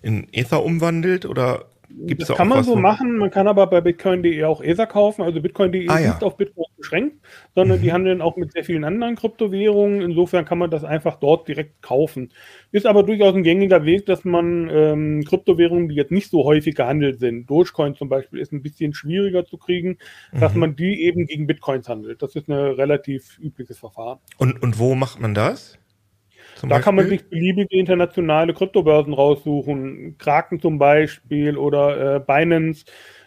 in 0.02 0.28
Ether 0.32 0.64
umwandelt 0.64 1.26
oder 1.26 1.66
gibt 1.90 2.22
es 2.22 2.28
das 2.28 2.34
auch 2.34 2.38
kann 2.38 2.50
man 2.50 2.64
so 2.64 2.76
machen, 2.76 3.18
man 3.18 3.32
kann 3.32 3.48
aber 3.48 3.66
bei 3.68 3.82
bitcoin.de 3.82 4.44
auch 4.44 4.62
Ether 4.62 4.88
kaufen. 4.88 5.22
Also 5.24 5.42
bitcoin.de 5.42 5.88
Ah, 5.90 5.96
ist 5.98 6.04
ja. 6.04 6.10
nicht 6.14 6.24
auf 6.24 6.36
Bitcoin 6.38 6.66
beschränkt, 6.78 7.16
sondern 7.56 7.80
Mhm. 7.80 7.82
die 7.84 7.94
handeln 7.94 8.22
auch 8.22 8.36
mit 8.38 8.52
sehr 8.52 8.64
vielen 8.64 8.84
anderen 8.84 9.16
Kryptowährungen. 9.16 10.02
Insofern 10.02 10.46
kann 10.46 10.58
man 10.58 10.70
das 10.70 10.84
einfach 10.84 11.16
dort 11.16 11.48
direkt 11.48 11.82
kaufen. 11.82 12.32
Ist 12.72 12.86
aber 12.86 13.04
durchaus 13.04 13.36
ein 13.36 13.44
gängiger 13.44 13.86
Weg, 13.86 14.06
dass 14.06 14.26
man 14.26 14.70
ähm, 14.72 15.24
Kryptowährungen, 15.24 15.88
die 15.90 15.96
jetzt 15.96 16.12
nicht 16.12 16.30
so 16.30 16.44
häufig 16.44 16.76
gehandelt 16.76 17.20
sind, 17.20 17.50
Dogecoin 17.50 17.96
zum 17.96 18.10
Beispiel, 18.10 18.40
ist 18.40 18.52
ein 18.52 18.62
bisschen 18.62 18.94
schwieriger 18.94 19.46
zu 19.46 19.58
kriegen, 19.58 19.98
dass 20.34 20.54
Mhm. 20.54 20.60
man 20.60 20.76
die 20.76 21.04
eben 21.04 21.26
gegen 21.26 21.48
Bitcoins 21.48 21.88
handelt. 21.90 22.22
Das 22.22 22.36
ist 22.36 22.48
ein 22.50 22.54
relativ 22.54 23.40
übliches 23.40 23.80
Verfahren. 23.80 24.20
Und, 24.38 24.62
und 24.62 24.78
wo 24.80 24.94
macht 24.96 25.20
man 25.22 25.34
das? 25.34 25.78
Zum 26.58 26.70
Da 26.70 26.80
kann 26.80 26.96
man 26.96 27.08
Beispiel? 27.08 27.08
sich 27.08 27.30
beliebige 27.30 27.78
internationale 27.78 28.54
Kryptobörsen 28.54 29.14
raussuchen. 29.14 30.18
Kraken 30.18 30.60
zum 30.60 30.80
Beispiel 30.80 31.58
oder 31.58 32.16
äh, 32.16 32.20
Binance 32.20 32.86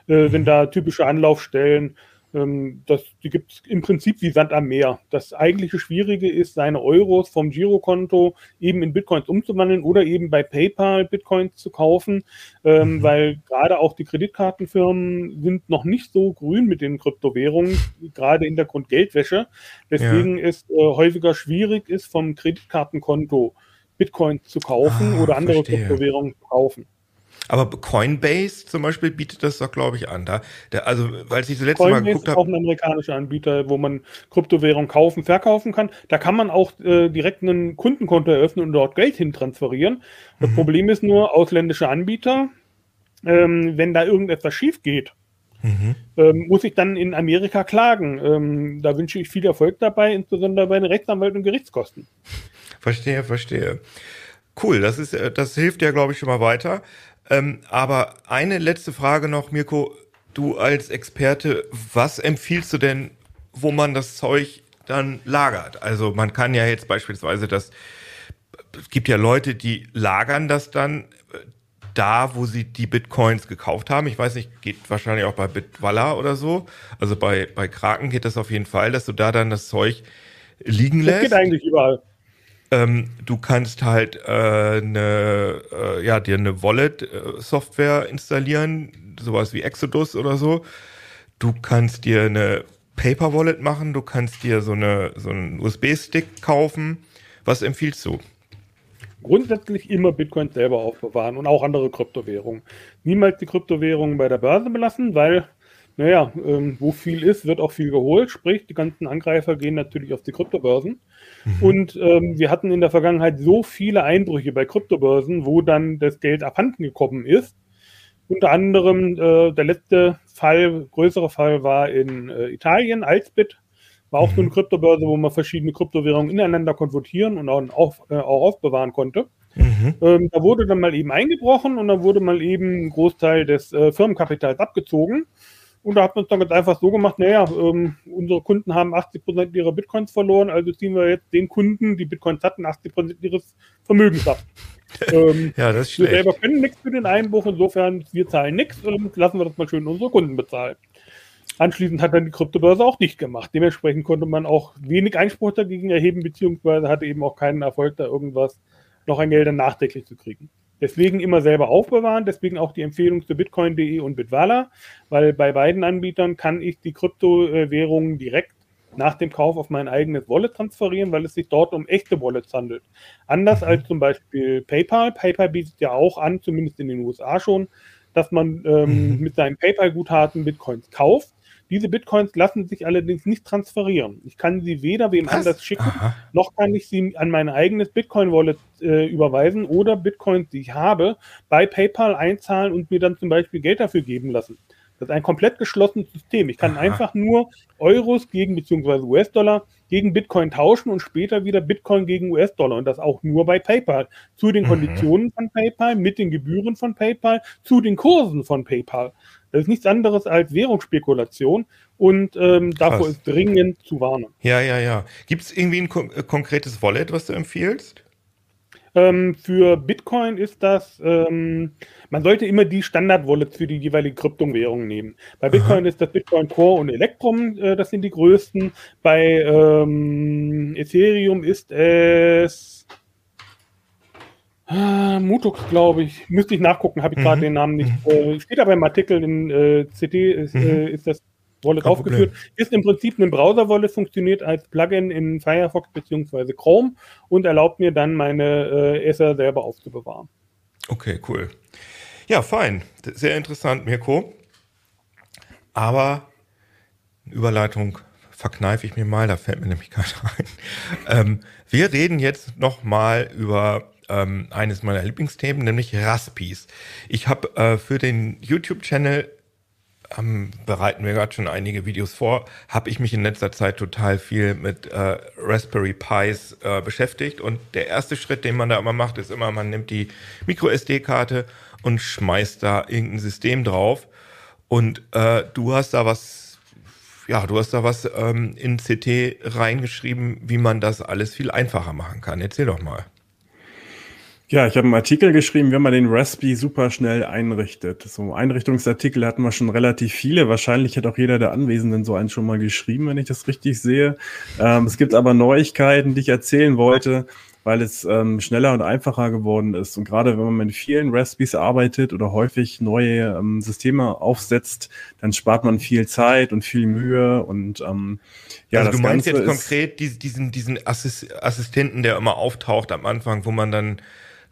äh, 0.09 0.29
Mhm. 0.29 0.29
sind 0.29 0.45
da 0.47 0.67
typische 0.67 1.07
Anlaufstellen. 1.07 1.97
Ähm, 2.33 2.83
das, 2.87 3.03
die 3.23 3.29
gibt 3.31 3.53
es 3.53 3.63
im 3.69 3.83
Prinzip 3.83 4.23
wie 4.23 4.31
Sand 4.31 4.53
am 4.53 4.67
Meer. 4.67 5.01
Das 5.11 5.33
eigentliche 5.33 5.79
Schwierige 5.79 6.31
ist, 6.31 6.55
seine 6.55 6.81
Euros 6.81 7.29
vom 7.29 7.51
Girokonto 7.51 8.35
eben 8.61 8.83
in 8.83 8.93
Bitcoins 8.93 9.29
umzuwandeln 9.29 9.83
oder 9.83 10.05
eben 10.05 10.31
bei 10.31 10.43
PayPal 10.43 11.05
Bitcoins 11.07 11.57
zu 11.57 11.71
kaufen, 11.71 12.23
ähm, 12.65 12.97
Mhm. 12.99 13.03
weil 13.03 13.37
gerade 13.47 13.79
auch 13.79 13.95
die 13.95 14.05
Kreditkartenfirmen 14.05 15.41
sind 15.43 15.69
noch 15.69 15.85
nicht 15.85 16.13
so 16.13 16.33
grün 16.33 16.67
mit 16.67 16.81
den 16.81 16.99
Kryptowährungen, 16.99 17.77
gerade 18.15 18.45
Hintergrund 18.47 18.89
Geldwäsche. 18.89 19.49
Deswegen 19.91 20.39
ist 20.39 20.71
äh, 20.71 20.75
häufiger 20.77 21.35
schwierig 21.35 21.89
ist, 21.89 22.07
vom 22.07 22.35
Kreditkartenkonto 22.35 23.55
Bitcoins 23.99 24.45
zu 24.45 24.61
kaufen 24.61 25.15
Ah, 25.19 25.23
oder 25.23 25.37
andere 25.37 25.57
verstehe. 25.57 25.79
Kryptowährungen 25.87 26.35
zu 26.35 26.47
kaufen. 26.49 26.87
Aber 27.49 27.69
Coinbase 27.69 28.67
zum 28.67 28.83
Beispiel 28.83 29.11
bietet 29.11 29.43
das 29.43 29.59
doch, 29.59 29.73
glaube 29.73 29.97
ich, 29.97 30.09
an. 30.09 30.25
Da, 30.25 30.41
der, 30.71 30.87
also, 30.87 31.09
als 31.31 31.49
ich 31.49 31.59
das 31.59 31.67
letzte 31.67 31.83
Mal 31.85 31.91
Coinbase 31.91 32.05
geguckt 32.05 32.29
ist 32.29 32.35
auch 32.35 32.41
habe, 32.41 32.51
ein 32.53 32.57
amerikanischer 32.57 33.15
Anbieter, 33.15 33.69
wo 33.69 33.77
man 33.77 34.03
Kryptowährungen 34.31 34.89
kaufen, 34.89 35.25
verkaufen 35.25 35.73
kann. 35.73 35.91
Da 36.09 36.19
kann 36.19 36.37
man 36.37 36.51
auch 36.51 36.79
äh, 36.81 37.09
direkt 37.09 37.43
ein 37.43 37.77
Kundenkonto 37.77 38.31
eröffnen 38.31 38.67
und 38.67 38.73
dort 38.73 38.95
Geld 38.95 39.17
hin 39.17 39.33
transferieren. 39.33 40.03
Das 40.39 40.51
Mhm. 40.51 40.55
Problem 40.55 40.89
ist 40.89 41.03
nur, 41.03 41.35
ausländische 41.35 41.89
Anbieter, 41.89 42.51
ähm, 43.25 43.77
wenn 43.77 43.95
da 43.95 44.05
irgendetwas 44.05 44.55
schief 44.55 44.83
geht, 44.83 45.13
mhm. 45.63 45.95
ähm, 46.17 46.47
muss 46.49 46.65
ich 46.65 46.75
dann 46.75 46.97
in 46.97 47.15
Amerika 47.15 47.65
klagen. 47.65 48.19
Ähm, 48.19 48.83
da 48.83 48.97
wünsche 48.97 49.19
ich 49.19 49.29
viel 49.29 49.45
Erfolg 49.45 49.79
dabei, 49.79 50.13
insbesondere 50.13 50.67
bei 50.67 50.79
den 50.79 50.87
Rechtsanwalt 50.87 51.35
und 51.35 51.43
Gerichtskosten. 51.43 52.07
Verstehe, 52.81 53.25
verstehe. 53.25 53.81
Cool, 54.63 54.81
das 54.81 54.99
ist, 54.99 55.15
äh, 55.15 55.31
das 55.31 55.55
hilft 55.55 55.83
ja, 55.83 55.91
glaube 55.91 56.13
ich, 56.13 56.19
schon 56.19 56.29
mal 56.29 56.41
weiter. 56.41 56.83
Ähm, 57.29 57.61
aber 57.69 58.15
eine 58.27 58.59
letzte 58.59 58.93
Frage 58.93 59.29
noch, 59.29 59.51
Mirko. 59.53 59.95
Du 60.33 60.57
als 60.59 60.91
Experte, 60.91 61.65
was 61.93 62.21
empfiehlst 62.21 62.73
du 62.73 62.79
denn, 62.79 63.11
wo 63.53 63.73
man 63.73 63.95
das 63.95 64.17
Zeug 64.17 64.63
dann 64.87 65.19
lagert? 65.25 65.83
Also 65.83 66.13
man 66.13 66.33
kann 66.33 66.55
ja 66.55 66.67
jetzt 66.67 66.87
beispielsweise 66.87 67.49
das, 67.49 67.71
es 68.79 68.89
gibt 68.91 69.09
ja 69.09 69.17
Leute, 69.17 69.57
die 69.57 69.89
lagern 69.93 70.47
das 70.47 70.71
dann 70.71 71.01
äh, 71.33 71.39
da, 71.95 72.37
wo 72.37 72.47
sie 72.47 72.63
die 72.65 72.87
Bitcoins 72.87 73.49
gekauft 73.49 73.91
haben. 73.91 74.07
Ich 74.07 74.19
weiß 74.19 74.37
nicht, 74.37 74.63
geht 74.63 74.89
wahrscheinlich 74.89 75.25
auch 75.25 75.35
bei 75.35 75.49
Bitwalla 75.49 76.15
oder 76.15 76.37
so. 76.37 76.67
Also 77.01 77.17
bei, 77.17 77.49
bei 77.53 77.67
Kraken 77.67 78.11
geht 78.11 78.25
das 78.25 78.37
auf 78.37 78.53
jeden 78.53 78.67
Fall, 78.67 78.93
dass 78.93 79.05
du 79.07 79.13
da 79.13 79.33
dann 79.33 79.51
das 79.51 79.69
Zeug 79.69 80.03
liegen 80.61 81.05
Das 81.05 81.07
lässt. 81.07 81.23
geht 81.23 81.33
eigentlich 81.33 81.65
überall. 81.65 82.03
Ähm, 82.71 83.11
du 83.25 83.37
kannst 83.37 83.83
halt 83.83 84.17
äh, 84.17 84.31
eine, 84.31 85.63
äh, 85.73 86.05
ja, 86.05 86.21
dir 86.21 86.37
eine 86.37 86.63
Wallet-Software 86.63 88.09
installieren, 88.09 89.17
sowas 89.21 89.53
wie 89.53 89.63
Exodus 89.63 90.15
oder 90.15 90.37
so. 90.37 90.65
Du 91.39 91.53
kannst 91.61 92.05
dir 92.05 92.23
eine 92.23 92.65
Paper-Wallet 92.97 93.61
machen, 93.61 93.93
du 93.93 94.03
kannst 94.03 94.43
dir 94.43 94.61
so, 94.61 94.73
eine, 94.73 95.13
so 95.17 95.31
einen 95.31 95.61
USB-Stick 95.61 96.43
kaufen. 96.43 96.99
Was 97.45 97.63
empfiehlst 97.63 98.05
du? 98.05 98.21
grundsätzlich 99.23 99.91
immer 99.91 100.13
Bitcoin 100.13 100.51
selber 100.51 100.79
aufbewahren 100.79 101.37
und 101.37 101.47
auch 101.47 101.63
andere 101.63 101.91
Kryptowährungen. 101.91 102.63
Niemals 103.05 103.39
die 103.39 103.47
Kryptowährungen 103.47 104.17
bei 104.17 104.29
der 104.29 104.39
Börse 104.39 104.71
belassen, 104.71 105.15
weil, 105.15 105.49
naja, 106.01 106.33
ähm, 106.43 106.79
wo 106.81 106.93
viel 106.93 107.23
ist, 107.23 107.47
wird 107.47 107.61
auch 107.61 107.73
viel 107.73 107.91
geholt. 107.91 108.31
Sprich, 108.31 108.67
die 108.67 108.73
ganzen 108.73 109.07
Angreifer 109.07 109.57
gehen 109.57 109.75
natürlich 109.75 110.15
auf 110.15 110.23
die 110.23 110.33
Kryptobörsen. 110.33 110.99
Und 111.61 111.95
ähm, 111.95 112.39
wir 112.39 112.51
hatten 112.51 112.71
in 112.71 112.81
der 112.81 112.89
Vergangenheit 112.89 113.39
so 113.39 113.63
viele 113.63 114.03
Einbrüche 114.03 114.53
bei 114.53 114.65
Kryptobörsen, 114.65 115.45
wo 115.45 115.61
dann 115.61 115.99
das 115.99 116.19
Geld 116.19 116.43
abhanden 116.43 116.85
gekommen 116.85 117.27
ist. 117.27 117.55
Unter 118.29 118.51
anderem 118.51 119.13
äh, 119.13 119.53
der 119.53 119.65
letzte 119.65 120.19
Fall, 120.25 120.87
größere 120.91 121.29
Fall 121.29 121.63
war 121.65 121.91
in 121.91 122.31
äh, 122.31 122.49
Italien, 122.49 123.05
Alsbit. 123.05 123.59
War 124.09 124.21
auch 124.21 124.31
so 124.31 124.41
eine 124.41 124.49
Kryptobörse, 124.49 125.05
wo 125.05 125.19
man 125.19 125.31
verschiedene 125.31 125.73
Kryptowährungen 125.73 126.31
ineinander 126.31 126.73
konvertieren 126.73 127.37
und 127.37 127.51
auch, 127.51 127.69
auf, 127.77 128.01
äh, 128.09 128.17
auch 128.17 128.41
aufbewahren 128.49 128.95
konnte. 128.95 129.27
Mhm. 129.55 129.97
Ähm, 130.01 130.29
da 130.33 130.43
wurde 130.43 130.65
dann 130.65 130.81
mal 130.81 130.95
eben 130.95 131.13
eingebrochen 131.13 131.77
und 131.77 131.89
dann 131.89 132.03
wurde 132.03 132.21
mal 132.21 132.41
eben 132.41 132.87
ein 132.87 132.89
Großteil 132.89 133.45
des 133.45 133.75
äh, 133.75 133.93
Firmenkapitals 133.93 134.59
abgezogen. 134.59 135.27
Und 135.83 135.95
da 135.95 136.03
hat 136.03 136.15
man 136.15 136.25
es 136.25 136.29
dann 136.29 136.41
ganz 136.41 136.53
einfach 136.53 136.79
so 136.79 136.91
gemacht, 136.91 137.19
naja, 137.19 137.45
ähm, 137.49 137.97
unsere 138.05 138.43
Kunden 138.43 138.75
haben 138.75 138.95
80% 138.95 139.55
ihrer 139.55 139.73
Bitcoins 139.73 140.13
verloren, 140.13 140.51
also 140.51 140.73
ziehen 140.73 140.95
wir 140.95 141.09
jetzt 141.09 141.33
den 141.33 141.49
Kunden, 141.49 141.97
die 141.97 142.05
Bitcoins 142.05 142.45
hatten, 142.45 142.67
80% 142.67 143.17
ihres 143.23 143.55
Vermögens 143.85 144.29
ab. 144.29 144.39
ähm, 145.13 145.55
Ja, 145.57 145.73
das 145.73 145.89
ist 145.89 145.99
wir 145.99 146.07
schlecht. 146.07 146.25
selber 146.25 146.33
können 146.35 146.61
nichts 146.61 146.79
für 146.83 146.91
den 146.91 147.07
Einbruch, 147.07 147.47
insofern 147.47 148.05
wir 148.13 148.29
zahlen 148.29 148.57
nichts 148.57 148.79
und 148.85 149.17
lassen 149.17 149.39
wir 149.39 149.47
das 149.47 149.57
mal 149.57 149.69
schön 149.69 149.87
unsere 149.87 150.11
Kunden 150.11 150.37
bezahlen. 150.37 150.77
Anschließend 151.59 152.03
hat 152.03 152.13
dann 152.15 152.27
die 152.27 152.31
Kryptobörse 152.31 152.85
auch 152.85 152.99
nicht 153.01 153.19
gemacht. 153.19 153.51
Dementsprechend 153.55 154.05
konnte 154.05 154.27
man 154.27 154.47
auch 154.47 154.75
wenig 154.81 155.19
Einspruch 155.19 155.53
dagegen 155.53 155.91
erheben, 155.91 156.23
beziehungsweise 156.23 156.89
hatte 156.89 157.07
eben 157.07 157.23
auch 157.25 157.37
keinen 157.37 157.63
Erfolg, 157.63 157.97
da 157.97 158.05
irgendwas 158.05 158.61
noch 159.07 159.19
ein 159.19 159.31
Geld 159.31 159.47
dann 159.47 159.57
nachträglich 159.57 160.07
zu 160.07 160.17
kriegen. 160.17 160.51
Deswegen 160.81 161.21
immer 161.21 161.41
selber 161.43 161.69
aufbewahren, 161.69 162.25
deswegen 162.25 162.59
auch 162.59 162.73
die 162.73 162.83
Empfehlung 162.83 163.27
zu 163.27 163.35
bitcoin.de 163.35 164.01
und 164.01 164.17
Bitwala, 164.17 164.71
weil 165.09 165.33
bei 165.33 165.53
beiden 165.53 165.85
Anbietern 165.85 166.37
kann 166.37 166.63
ich 166.63 166.81
die 166.81 166.93
Kryptowährungen 166.93 168.19
direkt 168.19 168.53
nach 168.97 169.15
dem 169.15 169.31
Kauf 169.31 169.57
auf 169.57 169.71
mein 169.71 169.89
eigenes 169.89 170.29
Wallet 170.29 170.55
transferieren, 170.55 171.13
weil 171.13 171.25
es 171.25 171.35
sich 171.35 171.49
dort 171.49 171.73
um 171.73 171.87
echte 171.87 172.21
Wallets 172.21 172.53
handelt. 172.53 172.83
Anders 173.27 173.63
als 173.63 173.85
zum 173.87 174.01
Beispiel 174.01 174.63
PayPal. 174.63 175.13
PayPal 175.13 175.49
bietet 175.49 175.75
ja 175.81 175.93
auch 175.93 176.19
an, 176.19 176.43
zumindest 176.43 176.81
in 176.81 176.89
den 176.89 177.01
USA 177.01 177.39
schon, 177.39 177.69
dass 178.15 178.33
man 178.33 178.65
ähm, 178.67 179.11
Mhm. 179.11 179.19
mit 179.21 179.37
seinen 179.37 179.57
PayPal-Guthaben 179.57 180.45
Bitcoins 180.45 180.91
kauft. 180.91 181.29
Diese 181.71 181.89
Bitcoins 181.89 182.35
lassen 182.35 182.67
sich 182.67 182.85
allerdings 182.85 183.27
nicht 183.27 183.45
transferieren. 183.45 184.21
Ich 184.25 184.37
kann 184.37 184.61
sie 184.61 184.83
weder 184.83 185.13
wem 185.13 185.27
Was? 185.27 185.35
anders 185.35 185.65
schicken, 185.65 185.85
Aha. 185.85 186.15
noch 186.33 186.55
kann 186.57 186.75
ich 186.75 186.89
sie 186.89 187.17
an 187.17 187.31
mein 187.31 187.49
eigenes 187.49 187.91
Bitcoin-Wallet 187.91 188.59
äh, 188.83 189.07
überweisen 189.07 189.65
oder 189.65 189.97
Bitcoins, 189.97 190.49
die 190.51 190.61
ich 190.61 190.75
habe, 190.75 191.17
bei 191.49 191.67
PayPal 191.67 192.15
einzahlen 192.17 192.73
und 192.73 192.91
mir 192.91 192.99
dann 192.99 193.17
zum 193.17 193.29
Beispiel 193.29 193.61
Geld 193.61 193.81
dafür 193.81 194.03
geben 194.03 194.31
lassen. 194.31 194.59
Das 195.01 195.09
ist 195.09 195.15
ein 195.15 195.23
komplett 195.23 195.59
geschlossenes 195.59 196.13
System. 196.13 196.51
Ich 196.51 196.59
kann 196.59 196.73
Aha. 196.73 196.81
einfach 196.81 197.15
nur 197.15 197.49
Euros 197.79 198.29
gegen 198.29 198.55
beziehungsweise 198.55 199.05
US-Dollar 199.05 199.65
gegen 199.89 200.13
Bitcoin 200.13 200.51
tauschen 200.51 200.91
und 200.91 201.01
später 201.01 201.45
wieder 201.45 201.63
Bitcoin 201.63 202.05
gegen 202.07 202.31
US-Dollar 202.31 202.77
und 202.77 202.85
das 202.85 202.99
auch 202.99 203.23
nur 203.23 203.47
bei 203.47 203.59
PayPal. 203.59 204.09
Zu 204.37 204.53
den 204.53 204.65
mhm. 204.65 204.69
Konditionen 204.69 205.33
von 205.33 205.49
PayPal, 205.51 205.97
mit 205.97 206.19
den 206.19 206.31
Gebühren 206.31 206.77
von 206.77 206.95
PayPal, 206.95 207.41
zu 207.65 207.81
den 207.81 207.97
Kursen 207.97 208.45
von 208.45 208.65
PayPal. 208.65 209.13
Das 209.53 209.63
ist 209.63 209.69
nichts 209.69 209.87
anderes 209.87 210.27
als 210.27 210.53
Währungsspekulation 210.53 211.67
und 211.99 212.37
ähm, 212.37 212.73
davor 212.73 213.09
ist 213.09 213.27
dringend 213.27 213.79
zu 213.85 214.01
warnen. 214.01 214.27
Ja, 214.43 214.61
ja, 214.61 214.79
ja. 214.79 215.05
Gibt 215.27 215.43
es 215.43 215.57
irgendwie 215.57 215.81
ein 215.81 215.89
kon 215.89 216.11
äh, 216.13 216.23
konkretes 216.23 216.83
Wallet, 216.83 217.13
was 217.13 217.27
du 217.27 217.33
empfiehlst? 217.33 218.05
Ähm, 218.95 219.37
für 219.37 219.77
Bitcoin 219.77 220.37
ist 220.37 220.63
das, 220.63 221.01
ähm, 221.05 221.73
man 222.11 222.25
sollte 222.25 222.47
immer 222.47 222.65
die 222.65 222.83
Standard-Wallets 222.83 223.57
für 223.57 223.69
die 223.69 223.77
jeweilige 223.77 224.17
Kryptowährung 224.17 224.87
nehmen. 224.87 225.15
Bei 225.39 225.49
Bitcoin 225.49 225.85
Aha. 225.85 225.89
ist 225.89 226.01
das 226.01 226.11
Bitcoin 226.11 226.49
Core 226.49 226.81
und 226.81 226.89
Electrum, 226.89 227.57
äh, 227.59 227.77
das 227.77 227.91
sind 227.91 228.03
die 228.03 228.11
größten. 228.11 228.73
Bei 229.03 229.23
ähm, 229.23 230.75
Ethereum 230.77 231.45
ist 231.45 231.71
es 231.71 232.87
äh, 234.71 235.19
Mutux, 235.19 235.61
glaube 235.69 236.05
ich. 236.05 236.29
Müsste 236.29 236.55
ich 236.55 236.61
nachgucken, 236.61 237.03
habe 237.03 237.15
ich 237.15 237.19
mhm. 237.19 237.25
gerade 237.25 237.41
den 237.41 237.53
Namen 237.55 237.77
nicht. 237.77 237.93
Mhm. 238.07 238.11
Äh, 238.11 238.41
steht 238.41 238.61
aber 238.61 238.73
im 238.73 238.85
Artikel 238.85 239.23
in 239.23 239.51
äh, 239.51 239.87
CD, 239.93 240.33
ist, 240.33 240.55
mhm. 240.55 240.63
Äh, 240.63 240.91
ist 240.91 241.07
das 241.07 241.23
Wallet 241.63 241.83
Kein 241.83 241.93
aufgeführt. 241.93 242.33
Problem. 242.33 242.53
Ist 242.57 242.73
im 242.73 242.83
Prinzip 242.83 243.19
ein 243.19 243.31
Browser-Wallet, 243.31 243.91
funktioniert 243.91 244.43
als 244.43 244.67
Plugin 244.69 245.11
in 245.11 245.41
Firefox 245.41 245.89
bzw. 245.93 246.53
Chrome 246.55 246.93
und 247.29 247.45
erlaubt 247.45 247.81
mir 247.81 247.93
dann 247.93 248.15
meine 248.15 248.95
äh, 248.95 249.09
Ether 249.09 249.35
selber 249.37 249.65
aufzubewahren. 249.65 250.29
Okay, 250.89 251.21
cool. 251.29 251.51
Ja, 252.29 252.43
fein. 252.43 252.83
Sehr 253.03 253.37
interessant, 253.37 253.85
Mirko. 253.85 254.33
Aber 255.75 256.29
Überleitung 257.27 257.99
verkneife 258.31 258.87
ich 258.87 258.97
mir 258.97 259.05
mal, 259.05 259.29
da 259.29 259.37
fällt 259.37 259.61
mir 259.61 259.67
nämlich 259.67 259.91
gerade 259.91 260.09
ein. 260.37 260.47
Ähm, 261.09 261.41
wir 261.69 261.93
reden 261.93 262.19
jetzt 262.19 262.59
noch 262.59 262.83
mal 262.83 263.31
über 263.37 263.93
ähm, 264.11 264.49
eines 264.51 264.83
meiner 264.83 265.03
Lieblingsthemen, 265.03 265.63
nämlich 265.63 265.95
Raspis. 265.95 266.67
Ich 267.09 267.29
habe 267.29 267.57
äh, 267.57 267.79
für 267.79 267.99
den 267.99 268.39
YouTube-Channel 268.43 269.31
ähm, 270.19 270.51
bereiten 270.67 271.05
wir 271.05 271.13
gerade 271.13 271.33
schon 271.33 271.49
einige 271.49 271.87
Videos 271.87 272.15
vor, 272.15 272.45
habe 272.69 272.91
ich 272.91 272.99
mich 272.99 273.15
in 273.15 273.23
letzter 273.23 273.53
Zeit 273.53 273.77
total 273.77 274.19
viel 274.19 274.55
mit 274.55 274.87
äh, 274.87 275.19
Raspberry 275.39 275.93
Pis 275.93 276.57
äh, 276.63 276.81
beschäftigt. 276.83 277.41
Und 277.41 277.61
der 277.75 277.87
erste 277.87 278.17
Schritt, 278.17 278.45
den 278.45 278.57
man 278.57 278.69
da 278.69 278.79
immer 278.79 278.93
macht, 278.93 279.19
ist 279.19 279.31
immer, 279.31 279.51
man 279.53 279.71
nimmt 279.71 279.91
die 279.91 280.09
Micro-SD-Karte 280.47 281.45
und 281.83 282.01
schmeißt 282.01 282.63
da 282.63 282.85
irgendein 282.89 283.21
System 283.21 283.65
drauf. 283.65 284.09
Und 284.69 285.03
äh, 285.13 285.45
du 285.55 285.75
hast 285.75 285.95
da 285.95 286.05
was, 286.05 286.59
ja, 287.27 287.47
du 287.47 287.59
hast 287.59 287.71
da 287.71 287.83
was 287.83 288.09
ähm, 288.17 288.55
in 288.57 288.79
CT 288.79 289.39
reingeschrieben, 289.43 290.41
wie 290.43 290.59
man 290.59 290.81
das 290.81 291.03
alles 291.03 291.35
viel 291.35 291.51
einfacher 291.51 291.93
machen 291.93 292.21
kann. 292.21 292.41
Erzähl 292.41 292.67
doch 292.67 292.81
mal. 292.81 293.07
Ja, 294.53 294.67
ich 294.67 294.77
habe 294.77 294.85
einen 294.85 294.95
Artikel 294.95 295.31
geschrieben, 295.31 295.71
wie 295.71 295.79
man 295.79 295.93
den 295.93 296.09
Raspi 296.09 296.57
super 296.57 296.91
schnell 296.91 297.23
einrichtet. 297.23 298.03
So 298.03 298.35
Einrichtungsartikel 298.35 299.25
hatten 299.25 299.43
wir 299.43 299.53
schon 299.53 299.71
relativ 299.71 300.13
viele. 300.13 300.49
Wahrscheinlich 300.49 300.97
hat 300.97 301.07
auch 301.07 301.17
jeder 301.17 301.39
der 301.39 301.53
Anwesenden 301.53 302.05
so 302.05 302.17
einen 302.17 302.31
schon 302.31 302.47
mal 302.47 302.59
geschrieben, 302.59 303.07
wenn 303.07 303.17
ich 303.17 303.29
das 303.29 303.47
richtig 303.47 303.81
sehe. 303.81 304.17
Ähm, 304.59 304.87
es 304.87 304.97
gibt 304.97 305.15
aber 305.15 305.35
Neuigkeiten, 305.35 306.17
die 306.17 306.23
ich 306.23 306.31
erzählen 306.31 306.77
wollte, 306.77 307.27
weil 307.63 307.81
es 307.81 308.05
ähm, 308.05 308.41
schneller 308.41 308.73
und 308.73 308.83
einfacher 308.83 309.31
geworden 309.31 309.75
ist. 309.75 309.97
Und 309.97 310.03
gerade 310.03 310.33
wenn 310.33 310.47
man 310.47 310.67
mit 310.67 310.75
vielen 310.75 311.15
Raspis 311.15 311.55
arbeitet 311.55 312.13
oder 312.13 312.33
häufig 312.33 312.81
neue 312.81 313.37
ähm, 313.39 313.61
Systeme 313.61 314.21
aufsetzt, 314.21 314.91
dann 315.21 315.33
spart 315.33 315.63
man 315.63 315.79
viel 315.79 316.09
Zeit 316.09 316.53
und 316.53 316.65
viel 316.65 316.89
Mühe 316.89 317.45
und 317.45 317.83
ähm, 317.83 318.19
ja, 318.71 318.81
also 318.81 318.91
du 318.91 318.99
meinst 318.99 319.27
Ganze 319.27 319.43
jetzt 319.43 319.49
konkret 319.49 320.01
diesen, 320.01 320.51
diesen 320.51 320.77
Assistenten, 320.85 322.03
der 322.03 322.17
immer 322.17 322.37
auftaucht 322.37 322.91
am 322.91 323.07
Anfang, 323.07 323.45
wo 323.45 323.53
man 323.53 323.71
dann 323.71 324.01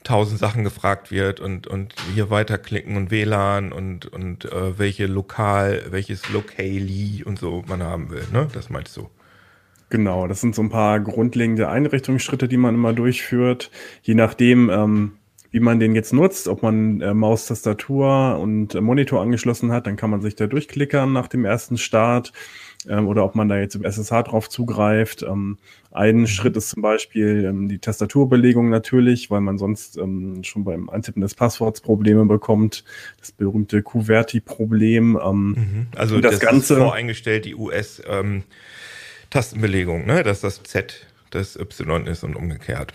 tausend 0.05 0.39
Sachen 0.39 0.65
gefragt 0.65 1.11
wird 1.11 1.41
und, 1.41 1.67
und 1.67 1.95
hier 2.15 2.31
weiterklicken 2.31 2.97
und 2.97 3.11
WLAN 3.11 3.73
und, 3.73 4.07
und 4.07 4.47
äh, 4.47 4.79
welche 4.79 5.07
Lokal, 5.07 5.83
welches 5.91 6.29
Locally 6.31 7.23
und 7.25 7.39
so 7.39 7.65
man 7.67 7.83
haben 7.83 8.11
will, 8.11 8.25
ne? 8.33 8.49
Das 8.53 8.71
meinst 8.71 8.97
du? 8.97 9.09
Genau, 9.91 10.27
das 10.27 10.41
sind 10.41 10.55
so 10.55 10.63
ein 10.63 10.69
paar 10.71 11.01
grundlegende 11.01 11.69
Einrichtungsschritte, 11.69 12.47
die 12.47 12.59
man 12.59 12.75
immer 12.75 12.93
durchführt. 12.93 13.71
Je 14.03 14.15
nachdem, 14.15 14.69
ähm, 14.69 15.13
wie 15.51 15.61
man 15.61 15.81
den 15.81 15.95
jetzt 15.95 16.13
nutzt, 16.13 16.47
ob 16.47 16.63
man 16.63 17.01
äh, 17.01 17.15
Maus, 17.15 17.47
Tastatur 17.47 18.39
und 18.39 18.75
äh, 18.75 18.83
Monitor 18.83 19.23
angeschlossen 19.23 19.73
hat, 19.73 19.87
dann 19.87 19.97
kann 19.97 20.11
man 20.11 20.21
sich 20.21 20.37
da 20.37 20.47
durchklickern 20.47 21.13
nach 21.13 21.29
dem 21.29 21.47
ersten 21.47 21.79
Start 21.79 22.33
ähm, 22.87 23.09
oder 23.09 23.25
ob 23.25 23.35
man 23.35 23.49
da 23.49 23.59
jetzt 23.59 23.75
im 23.75 23.85
SSH 23.85 24.23
drauf 24.23 24.49
zugreift. 24.49 25.23
Ähm, 25.23 25.59
ein. 25.91 26.27
Schritt 26.27 26.55
ist 26.57 26.71
zum 26.71 26.81
Beispiel 26.83 27.45
ähm, 27.45 27.69
die 27.69 27.79
Tastaturbelegung 27.79 28.71
natürlich, 28.71 29.31
weil 29.31 29.41
man 29.41 29.59
sonst 29.59 29.97
ähm, 29.97 30.45
schon 30.45 30.65
beim 30.65 30.89
Eintippen 30.89 31.23
des 31.23 31.35
Passworts 31.35 31.81
Probleme 31.81 32.25
bekommt. 32.27 32.85
Das 33.19 33.33
berühmte 33.33 33.83
QWERTY-Problem. 33.83 35.19
Ähm, 35.23 35.49
mhm. 35.49 35.89
Also 35.97 36.21
das, 36.21 36.39
das 36.39 36.41
Ganze 36.41 36.75
ist 36.75 36.81
voreingestellt, 36.81 37.47
die 37.47 37.57
US-Tastenbelegung, 37.57 40.03
ähm, 40.03 40.07
ne? 40.07 40.23
dass 40.23 40.41
das 40.41 40.63
Z 40.63 41.05
das 41.31 41.57
Y 41.57 42.07
ist 42.07 42.23
und 42.25 42.37
umgekehrt. 42.37 42.95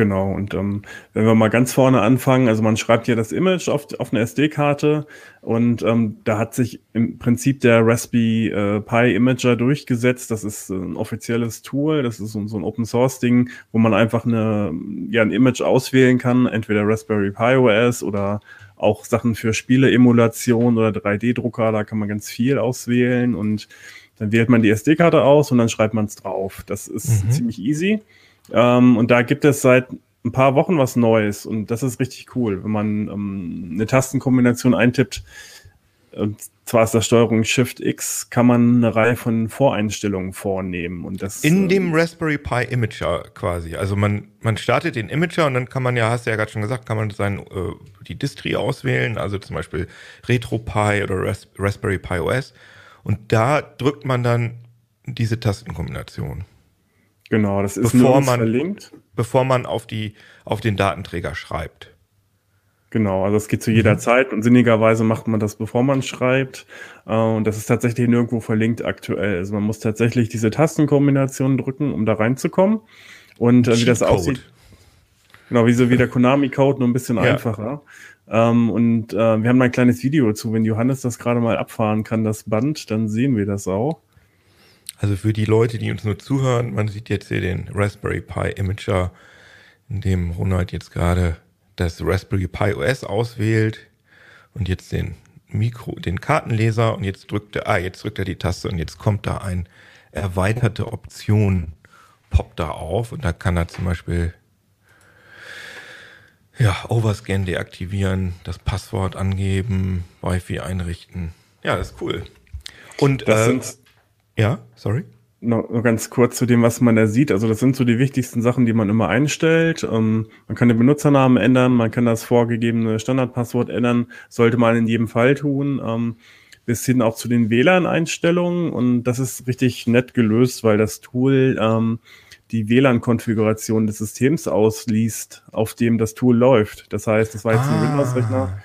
Genau, 0.00 0.32
und 0.32 0.54
ähm, 0.54 0.80
wenn 1.12 1.26
wir 1.26 1.34
mal 1.34 1.50
ganz 1.50 1.74
vorne 1.74 2.00
anfangen, 2.00 2.48
also 2.48 2.62
man 2.62 2.78
schreibt 2.78 3.06
ja 3.06 3.14
das 3.14 3.32
Image 3.32 3.68
auf, 3.68 3.86
auf 3.98 4.14
eine 4.14 4.22
SD-Karte 4.22 5.06
und 5.42 5.82
ähm, 5.82 6.16
da 6.24 6.38
hat 6.38 6.54
sich 6.54 6.80
im 6.94 7.18
Prinzip 7.18 7.60
der 7.60 7.86
Raspberry 7.86 8.46
äh, 8.46 8.80
Pi 8.80 9.14
Imager 9.14 9.56
durchgesetzt. 9.56 10.30
Das 10.30 10.42
ist 10.42 10.70
ein 10.70 10.96
offizielles 10.96 11.60
Tool, 11.60 12.02
das 12.02 12.18
ist 12.18 12.32
so, 12.32 12.46
so 12.46 12.56
ein 12.56 12.64
Open 12.64 12.86
Source 12.86 13.18
Ding, 13.18 13.50
wo 13.72 13.78
man 13.78 13.92
einfach 13.92 14.24
eine, 14.24 14.72
ja, 15.10 15.20
ein 15.20 15.32
Image 15.32 15.60
auswählen 15.60 16.16
kann, 16.16 16.46
entweder 16.46 16.88
Raspberry 16.88 17.30
Pi 17.30 17.56
OS 17.56 18.02
oder 18.02 18.40
auch 18.76 19.04
Sachen 19.04 19.34
für 19.34 19.52
Spiele-Emulation 19.52 20.78
oder 20.78 20.98
3D-Drucker, 20.98 21.72
da 21.72 21.84
kann 21.84 21.98
man 21.98 22.08
ganz 22.08 22.30
viel 22.30 22.56
auswählen 22.56 23.34
und 23.34 23.68
dann 24.16 24.32
wählt 24.32 24.48
man 24.48 24.62
die 24.62 24.70
SD-Karte 24.70 25.24
aus 25.24 25.52
und 25.52 25.58
dann 25.58 25.68
schreibt 25.68 25.92
man 25.92 26.06
es 26.06 26.14
drauf. 26.14 26.62
Das 26.64 26.88
ist 26.88 27.22
mhm. 27.22 27.30
ziemlich 27.32 27.58
easy. 27.58 28.00
Ähm, 28.52 28.96
und 28.96 29.10
da 29.10 29.22
gibt 29.22 29.44
es 29.44 29.62
seit 29.62 29.88
ein 30.24 30.32
paar 30.32 30.54
Wochen 30.54 30.78
was 30.78 30.96
Neues 30.96 31.46
und 31.46 31.70
das 31.70 31.82
ist 31.82 31.98
richtig 31.98 32.36
cool, 32.36 32.62
wenn 32.62 32.70
man 32.70 33.08
ähm, 33.08 33.70
eine 33.74 33.86
Tastenkombination 33.86 34.74
eintippt. 34.74 35.22
Und 36.12 36.40
zwar 36.64 36.84
ist 36.84 36.92
das 36.92 37.06
Steuerung 37.06 37.44
Shift 37.44 37.80
X, 37.80 38.30
kann 38.30 38.46
man 38.46 38.76
eine 38.76 38.94
Reihe 38.94 39.16
von 39.16 39.48
Voreinstellungen 39.48 40.32
vornehmen. 40.32 41.04
Und 41.04 41.22
das, 41.22 41.44
In 41.44 41.62
ähm, 41.62 41.68
dem 41.68 41.94
Raspberry 41.94 42.36
Pi 42.36 42.64
Imager 42.64 43.24
quasi. 43.34 43.76
Also 43.76 43.94
man, 43.96 44.28
man 44.40 44.56
startet 44.56 44.96
den 44.96 45.08
Imager 45.08 45.46
und 45.46 45.54
dann 45.54 45.68
kann 45.68 45.82
man 45.82 45.96
ja, 45.96 46.10
hast 46.10 46.26
du 46.26 46.30
ja 46.30 46.36
gerade 46.36 46.50
schon 46.50 46.62
gesagt, 46.62 46.86
kann 46.86 46.96
man 46.96 47.10
sein, 47.10 47.38
äh, 47.38 47.72
die 48.06 48.16
Distri 48.16 48.56
auswählen, 48.56 49.18
also 49.18 49.38
zum 49.38 49.54
Beispiel 49.54 49.86
RetroPie 50.28 51.02
oder 51.04 51.24
Ras 51.24 51.48
Raspberry 51.58 51.98
Pi 51.98 52.18
OS. 52.18 52.54
Und 53.04 53.32
da 53.32 53.62
drückt 53.62 54.04
man 54.04 54.22
dann 54.22 54.54
diese 55.06 55.38
Tastenkombination. 55.40 56.44
Genau, 57.30 57.62
das 57.62 57.76
ist 57.76 57.92
bevor 57.92 58.20
man, 58.20 58.40
verlinkt. 58.40 58.92
Bevor 59.14 59.44
man 59.44 59.64
auf, 59.64 59.86
die, 59.86 60.14
auf 60.44 60.60
den 60.60 60.76
Datenträger 60.76 61.34
schreibt. 61.34 61.94
Genau, 62.90 63.24
also 63.24 63.36
es 63.36 63.46
geht 63.46 63.62
zu 63.62 63.70
jeder 63.70 63.94
mhm. 63.94 63.98
Zeit 64.00 64.32
und 64.32 64.42
sinnigerweise 64.42 65.04
macht 65.04 65.28
man 65.28 65.38
das, 65.38 65.54
bevor 65.54 65.84
man 65.84 66.02
schreibt. 66.02 66.66
Äh, 67.06 67.14
und 67.14 67.44
das 67.44 67.56
ist 67.56 67.66
tatsächlich 67.66 68.08
nirgendwo 68.08 68.40
verlinkt 68.40 68.84
aktuell. 68.84 69.38
Also 69.38 69.54
man 69.54 69.62
muss 69.62 69.78
tatsächlich 69.78 70.28
diese 70.28 70.50
Tastenkombination 70.50 71.56
drücken, 71.56 71.92
um 71.92 72.04
da 72.04 72.14
reinzukommen. 72.14 72.80
Und 73.38 73.68
äh, 73.68 73.78
wie 73.78 73.84
das 73.84 74.02
aussieht. 74.02 74.44
Genau, 75.48 75.66
wie 75.66 75.72
so 75.72 75.88
wie 75.88 75.96
der 75.96 76.08
Konami-Code, 76.08 76.80
nur 76.80 76.88
ein 76.88 76.92
bisschen 76.92 77.16
ja. 77.16 77.22
einfacher. 77.22 77.82
Ähm, 78.28 78.70
und 78.70 79.12
äh, 79.12 79.16
wir 79.42 79.48
haben 79.48 79.62
ein 79.62 79.70
kleines 79.70 80.02
Video 80.02 80.26
dazu. 80.26 80.52
Wenn 80.52 80.64
Johannes 80.64 81.00
das 81.00 81.20
gerade 81.20 81.38
mal 81.38 81.58
abfahren 81.58 82.02
kann, 82.02 82.24
das 82.24 82.42
Band, 82.42 82.90
dann 82.90 83.08
sehen 83.08 83.36
wir 83.36 83.46
das 83.46 83.68
auch. 83.68 84.00
Also 85.00 85.16
für 85.16 85.32
die 85.32 85.46
Leute, 85.46 85.78
die 85.78 85.90
uns 85.90 86.04
nur 86.04 86.18
zuhören, 86.18 86.74
man 86.74 86.88
sieht 86.88 87.08
jetzt 87.08 87.28
hier 87.28 87.40
den 87.40 87.70
Raspberry 87.72 88.20
Pi 88.20 88.50
Imager, 88.50 89.12
in 89.88 90.02
dem 90.02 90.30
Ronald 90.32 90.72
jetzt 90.72 90.92
gerade 90.92 91.38
das 91.76 92.04
Raspberry 92.04 92.46
Pi 92.46 92.74
OS 92.74 93.02
auswählt 93.02 93.78
und 94.52 94.68
jetzt 94.68 94.92
den 94.92 95.14
Mikro, 95.48 95.92
den 95.98 96.20
Kartenleser 96.20 96.94
und 96.94 97.04
jetzt 97.04 97.32
drückt 97.32 97.56
er, 97.56 97.66
ah, 97.66 97.78
jetzt 97.78 98.04
drückt 98.04 98.18
er 98.18 98.26
die 98.26 98.36
Taste 98.36 98.68
und 98.68 98.76
jetzt 98.76 98.98
kommt 98.98 99.26
da 99.26 99.38
ein 99.38 99.66
erweiterte 100.12 100.92
Option, 100.92 101.72
poppt 102.28 102.60
da 102.60 102.68
auf 102.68 103.12
und 103.12 103.24
da 103.24 103.32
kann 103.32 103.56
er 103.56 103.68
zum 103.68 103.86
Beispiel 103.86 104.34
ja, 106.58 106.76
Overscan 106.90 107.46
deaktivieren, 107.46 108.34
das 108.44 108.58
Passwort 108.58 109.16
angeben, 109.16 110.04
Wi-Fi 110.20 110.60
einrichten. 110.60 111.32
Ja, 111.62 111.76
das 111.76 111.92
ist 111.92 112.02
cool. 112.02 112.26
Und 112.98 113.26
das 113.26 113.40
äh, 113.40 113.44
sind 113.46 113.79
ja, 114.36 114.58
sorry. 114.74 115.04
Noch, 115.42 115.66
ganz 115.82 116.10
kurz 116.10 116.36
zu 116.36 116.44
dem, 116.44 116.62
was 116.62 116.82
man 116.82 116.96
da 116.96 117.06
sieht. 117.06 117.32
Also 117.32 117.48
das 117.48 117.60
sind 117.60 117.74
so 117.74 117.84
die 117.84 117.98
wichtigsten 117.98 118.42
Sachen, 118.42 118.66
die 118.66 118.74
man 118.74 118.90
immer 118.90 119.08
einstellt. 119.08 119.88
Ähm, 119.90 120.26
man 120.48 120.56
kann 120.56 120.68
den 120.68 120.76
Benutzernamen 120.76 121.38
ändern, 121.38 121.72
man 121.72 121.90
kann 121.90 122.04
das 122.04 122.24
vorgegebene 122.24 122.98
Standardpasswort 122.98 123.70
ändern, 123.70 124.08
sollte 124.28 124.58
man 124.58 124.76
in 124.76 124.86
jedem 124.86 125.08
Fall 125.08 125.34
tun. 125.34 125.80
Ähm, 125.82 126.16
bis 126.66 126.84
hin 126.86 127.02
auch 127.02 127.16
zu 127.16 127.26
den 127.26 127.50
WLAN-Einstellungen. 127.50 128.70
Und 128.70 129.04
das 129.04 129.18
ist 129.18 129.46
richtig 129.46 129.86
nett 129.86 130.14
gelöst, 130.14 130.62
weil 130.62 130.78
das 130.78 131.00
Tool 131.00 131.58
ähm, 131.60 131.98
die 132.50 132.68
WLAN-Konfiguration 132.68 133.86
des 133.86 133.98
Systems 133.98 134.46
ausliest, 134.46 135.42
auf 135.52 135.74
dem 135.74 135.98
das 135.98 136.14
Tool 136.14 136.36
läuft. 136.36 136.92
Das 136.92 137.06
heißt, 137.06 137.34
das 137.34 137.44
war 137.44 137.54
jetzt 137.54 137.64
ah. 137.64 137.74
ein 137.74 137.90
Windows-Rechner, 137.90 138.62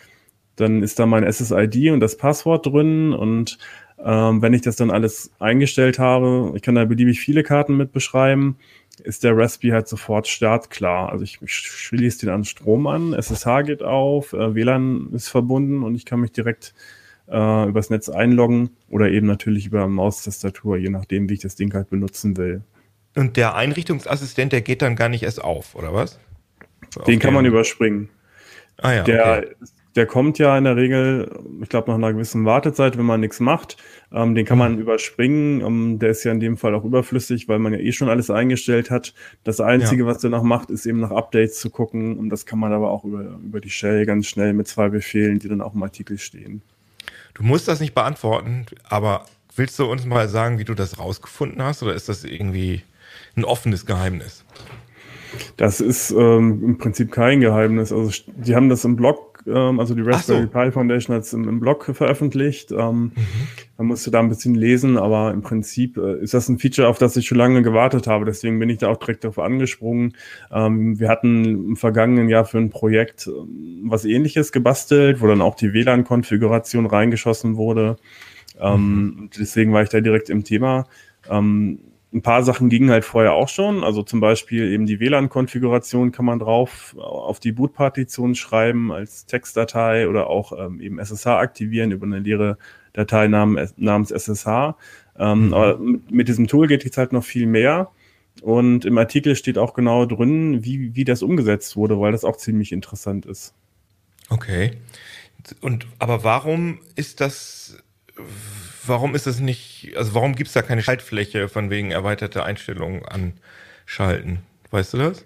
dann 0.55 0.83
ist 0.83 0.99
da 0.99 1.05
mein 1.05 1.29
SSID 1.31 1.91
und 1.91 1.99
das 1.99 2.17
Passwort 2.17 2.65
drin 2.65 3.13
und 3.13 3.57
ähm, 4.03 4.41
wenn 4.41 4.53
ich 4.53 4.61
das 4.61 4.75
dann 4.75 4.91
alles 4.91 5.31
eingestellt 5.39 5.99
habe, 5.99 6.53
ich 6.55 6.61
kann 6.61 6.75
da 6.75 6.85
beliebig 6.85 7.19
viele 7.19 7.43
Karten 7.43 7.77
mit 7.77 7.91
beschreiben, 7.91 8.57
ist 9.03 9.23
der 9.23 9.37
Raspberry 9.37 9.71
halt 9.71 9.87
sofort 9.87 10.27
startklar. 10.27 11.09
Also 11.09 11.23
ich, 11.23 11.39
ich 11.41 11.53
schließe 11.53 12.25
den 12.25 12.29
an 12.29 12.45
Strom 12.45 12.87
an, 12.87 13.13
SSH 13.13 13.63
geht 13.65 13.83
auf, 13.83 14.33
äh, 14.33 14.55
WLAN 14.55 15.09
ist 15.13 15.29
verbunden 15.29 15.83
und 15.83 15.95
ich 15.95 16.05
kann 16.05 16.19
mich 16.19 16.31
direkt 16.31 16.73
äh, 17.27 17.67
übers 17.67 17.89
Netz 17.89 18.09
einloggen 18.09 18.69
oder 18.89 19.09
eben 19.09 19.27
natürlich 19.27 19.65
über 19.65 19.87
Maustastatur, 19.87 20.77
je 20.77 20.89
nachdem, 20.89 21.29
wie 21.29 21.33
ich 21.33 21.41
das 21.41 21.55
Ding 21.55 21.73
halt 21.73 21.89
benutzen 21.89 22.37
will. 22.37 22.61
Und 23.15 23.37
der 23.37 23.55
Einrichtungsassistent, 23.55 24.51
der 24.51 24.61
geht 24.61 24.81
dann 24.81 24.95
gar 24.95 25.09
nicht 25.09 25.23
erst 25.23 25.41
auf, 25.41 25.75
oder 25.75 25.93
was? 25.93 26.19
Den 27.07 27.19
kann 27.19 27.33
man 27.33 27.45
überspringen. 27.45 28.09
Ah 28.77 28.91
ja, 28.91 29.03
der, 29.03 29.37
okay. 29.37 29.55
Der 29.95 30.05
kommt 30.05 30.39
ja 30.39 30.57
in 30.57 30.65
der 30.65 30.75
Regel, 30.75 31.31
ich 31.61 31.69
glaube, 31.69 31.89
nach 31.89 31.95
einer 31.95 32.11
gewissen 32.11 32.43
Wartezeit, 32.43 32.97
wenn 32.97 33.05
man 33.05 33.21
nichts 33.21 33.39
macht. 33.39 33.77
Ähm, 34.11 34.35
den 34.35 34.45
kann 34.45 34.57
man 34.57 34.73
mhm. 34.73 34.79
überspringen. 34.79 35.61
Ähm, 35.61 35.99
der 35.99 36.09
ist 36.09 36.23
ja 36.25 36.31
in 36.31 36.39
dem 36.39 36.57
Fall 36.57 36.75
auch 36.75 36.83
überflüssig, 36.83 37.47
weil 37.47 37.59
man 37.59 37.73
ja 37.73 37.79
eh 37.79 37.93
schon 37.93 38.09
alles 38.09 38.29
eingestellt 38.29 38.91
hat. 38.91 39.13
Das 39.45 39.61
Einzige, 39.61 40.03
ja. 40.03 40.07
was 40.07 40.19
der 40.19 40.29
noch 40.29 40.43
macht, 40.43 40.69
ist 40.69 40.85
eben 40.85 40.99
nach 40.99 41.11
Updates 41.11 41.59
zu 41.59 41.69
gucken. 41.69 42.17
Und 42.17 42.29
das 42.29 42.45
kann 42.45 42.59
man 42.59 42.73
aber 42.73 42.91
auch 42.91 43.05
über, 43.05 43.21
über 43.21 43.61
die 43.61 43.69
Shell 43.69 44.05
ganz 44.05 44.27
schnell 44.27 44.53
mit 44.53 44.67
zwei 44.67 44.89
Befehlen, 44.89 45.39
die 45.39 45.47
dann 45.47 45.61
auch 45.61 45.73
im 45.73 45.83
Artikel 45.83 46.17
stehen. 46.17 46.61
Du 47.33 47.43
musst 47.43 47.67
das 47.67 47.79
nicht 47.79 47.93
beantworten, 47.93 48.65
aber 48.83 49.25
willst 49.55 49.79
du 49.79 49.85
uns 49.85 50.05
mal 50.05 50.27
sagen, 50.27 50.59
wie 50.59 50.65
du 50.65 50.73
das 50.73 50.99
rausgefunden 50.99 51.61
hast? 51.61 51.83
Oder 51.83 51.93
ist 51.93 52.09
das 52.09 52.23
irgendwie 52.25 52.83
ein 53.37 53.45
offenes 53.45 53.85
Geheimnis? 53.85 54.43
Das 55.57 55.81
ist 55.81 56.11
ähm, 56.11 56.61
im 56.63 56.77
Prinzip 56.77 57.11
kein 57.11 57.41
Geheimnis. 57.41 57.91
Also 57.91 58.11
die 58.27 58.55
haben 58.55 58.69
das 58.69 58.85
im 58.85 58.95
Blog, 58.95 59.34
ähm, 59.47 59.79
also 59.79 59.95
die 59.95 60.01
Raspberry 60.01 60.43
so. 60.43 60.47
Pi 60.47 60.71
Foundation 60.71 61.15
hat 61.15 61.23
es 61.23 61.33
im, 61.33 61.47
im, 61.47 61.59
Blog 61.59 61.85
veröffentlicht. 61.93 62.71
Ähm, 62.71 63.03
mhm. 63.03 63.13
Man 63.77 63.87
musste 63.87 64.11
da 64.11 64.19
ein 64.19 64.29
bisschen 64.29 64.55
lesen, 64.55 64.97
aber 64.97 65.31
im 65.31 65.41
Prinzip 65.41 65.97
äh, 65.97 66.19
ist 66.19 66.33
das 66.33 66.49
ein 66.49 66.57
Feature, 66.57 66.87
auf 66.87 66.97
das 66.97 67.15
ich 67.17 67.27
schon 67.27 67.37
lange 67.37 67.61
gewartet 67.61 68.07
habe. 68.07 68.25
Deswegen 68.25 68.59
bin 68.59 68.69
ich 68.69 68.79
da 68.79 68.89
auch 68.89 68.97
direkt 68.97 69.23
darauf 69.23 69.39
angesprungen. 69.39 70.15
Ähm, 70.51 70.99
wir 70.99 71.09
hatten 71.09 71.45
im 71.45 71.75
vergangenen 71.75 72.29
Jahr 72.29 72.45
für 72.45 72.57
ein 72.57 72.69
Projekt 72.69 73.27
ähm, 73.27 73.83
was 73.85 74.05
ähnliches 74.05 74.51
gebastelt, 74.51 75.21
wo 75.21 75.27
dann 75.27 75.41
auch 75.41 75.55
die 75.55 75.73
WLAN-Konfiguration 75.73 76.85
reingeschossen 76.85 77.57
wurde. 77.57 77.97
Ähm, 78.59 78.81
mhm. 78.81 79.29
Deswegen 79.37 79.73
war 79.73 79.83
ich 79.83 79.89
da 79.89 80.01
direkt 80.01 80.29
im 80.29 80.43
Thema. 80.43 80.85
Ähm, 81.29 81.79
ein 82.13 82.21
paar 82.21 82.43
Sachen 82.43 82.69
gingen 82.69 82.91
halt 82.91 83.03
vorher 83.03 83.33
auch 83.33 83.49
schon. 83.49 83.83
Also 83.83 84.01
zum 84.01 84.19
Beispiel 84.19 84.71
eben 84.71 84.85
die 84.85 84.99
WLAN-Konfiguration 84.99 86.11
kann 86.11 86.25
man 86.25 86.39
drauf 86.39 86.95
auf 86.97 87.39
die 87.39 87.51
Boot-Partition 87.51 88.35
schreiben 88.35 88.91
als 88.91 89.25
Textdatei 89.25 90.07
oder 90.07 90.27
auch 90.27 90.53
ähm, 90.57 90.79
eben 90.79 90.99
SSH 90.99 91.27
aktivieren 91.27 91.91
über 91.91 92.05
eine 92.05 92.19
leere 92.19 92.57
Datei 92.93 93.27
namens 93.27 94.11
SSH. 94.11 94.75
Ähm, 95.17 95.47
mhm. 95.47 95.53
Aber 95.53 95.77
mit, 95.77 96.11
mit, 96.11 96.27
diesem 96.27 96.47
Tool 96.47 96.67
geht 96.67 96.85
jetzt 96.85 96.97
halt 96.97 97.11
noch 97.11 97.23
viel 97.23 97.47
mehr. 97.47 97.91
Und 98.41 98.85
im 98.85 98.97
Artikel 98.97 99.35
steht 99.35 99.57
auch 99.57 99.73
genau 99.73 100.05
drin, 100.05 100.63
wie, 100.63 100.95
wie 100.95 101.05
das 101.05 101.21
umgesetzt 101.21 101.75
wurde, 101.75 101.99
weil 101.99 102.11
das 102.11 102.23
auch 102.23 102.37
ziemlich 102.37 102.71
interessant 102.71 103.25
ist. 103.25 103.53
Okay. 104.29 104.71
Und 105.61 105.87
aber 105.99 106.23
warum 106.23 106.79
ist 106.95 107.21
das 107.21 107.77
warum 108.87 109.15
ist 109.15 109.27
es 109.27 109.39
nicht, 109.39 109.93
also 109.95 110.13
warum 110.13 110.35
gibt 110.35 110.47
es 110.47 110.53
da 110.53 110.61
keine 110.61 110.81
Schaltfläche 110.81 111.49
von 111.49 111.69
wegen 111.69 111.91
erweiterte 111.91 112.43
Einstellungen 112.43 113.03
anschalten? 113.05 114.39
Weißt 114.71 114.93
du 114.93 114.97
das? 114.97 115.25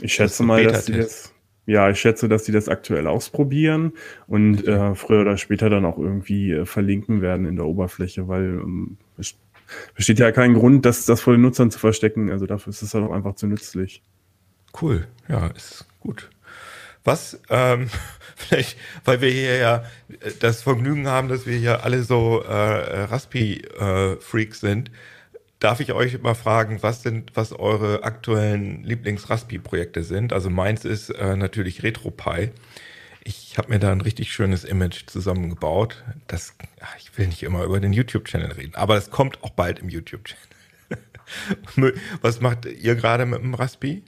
Ich 0.00 0.14
schätze 0.14 0.38
das 0.38 0.46
mal, 0.46 0.64
dass 0.64 0.84
die 0.84 0.92
das, 0.92 1.32
ja, 1.66 1.90
ich 1.90 2.00
schätze, 2.00 2.28
dass 2.28 2.44
die 2.44 2.52
das 2.52 2.68
aktuell 2.68 3.06
ausprobieren 3.06 3.92
und 4.26 4.66
äh, 4.66 4.94
früher 4.94 5.20
oder 5.20 5.36
später 5.36 5.68
dann 5.68 5.84
auch 5.84 5.98
irgendwie 5.98 6.52
äh, 6.52 6.64
verlinken 6.64 7.20
werden 7.20 7.46
in 7.46 7.56
der 7.56 7.66
Oberfläche, 7.66 8.28
weil 8.28 8.60
ähm, 8.62 8.96
es 9.18 9.34
besteht 9.94 10.18
ja 10.18 10.32
kein 10.32 10.54
Grund, 10.54 10.86
das, 10.86 11.04
das 11.04 11.20
vor 11.20 11.34
den 11.34 11.42
Nutzern 11.42 11.70
zu 11.70 11.78
verstecken. 11.78 12.30
Also 12.30 12.46
dafür 12.46 12.70
ist 12.70 12.82
es 12.82 12.94
halt 12.94 13.04
auch 13.04 13.12
einfach 13.12 13.34
zu 13.34 13.46
nützlich. 13.46 14.02
Cool, 14.80 15.06
ja, 15.28 15.48
ist 15.48 15.86
gut. 16.00 16.30
Was, 17.08 17.40
ähm, 17.48 17.88
vielleicht, 18.36 18.76
weil 19.06 19.22
wir 19.22 19.30
hier 19.30 19.56
ja 19.56 19.84
das 20.40 20.62
Vergnügen 20.62 21.08
haben, 21.08 21.28
dass 21.28 21.46
wir 21.46 21.56
hier 21.56 21.82
alle 21.82 22.02
so 22.02 22.42
äh, 22.42 23.04
Raspi-Freaks 23.04 24.62
äh, 24.62 24.66
sind, 24.66 24.90
darf 25.58 25.80
ich 25.80 25.94
euch 25.94 26.20
mal 26.20 26.34
fragen, 26.34 26.82
was 26.82 27.02
sind, 27.02 27.30
was 27.34 27.52
eure 27.52 28.04
aktuellen 28.04 28.84
Lieblings-Raspi-Projekte 28.84 30.04
sind? 30.04 30.34
Also 30.34 30.50
meins 30.50 30.84
ist 30.84 31.08
äh, 31.08 31.34
natürlich 31.34 31.82
RetroPie. 31.82 32.50
Ich 33.24 33.56
habe 33.56 33.70
mir 33.70 33.78
da 33.78 33.90
ein 33.90 34.02
richtig 34.02 34.30
schönes 34.30 34.64
Image 34.64 35.06
zusammengebaut. 35.06 36.04
Das, 36.26 36.54
ach, 36.80 36.94
ich 36.98 37.16
will 37.16 37.28
nicht 37.28 37.42
immer 37.42 37.64
über 37.64 37.80
den 37.80 37.94
YouTube-Channel 37.94 38.52
reden, 38.52 38.74
aber 38.74 38.96
das 38.96 39.10
kommt 39.10 39.42
auch 39.42 39.50
bald 39.50 39.78
im 39.78 39.88
YouTube-Channel. 39.88 40.44
was 42.20 42.42
macht 42.42 42.66
ihr 42.66 42.96
gerade 42.96 43.24
mit 43.24 43.40
dem 43.40 43.54
Raspi? 43.54 44.02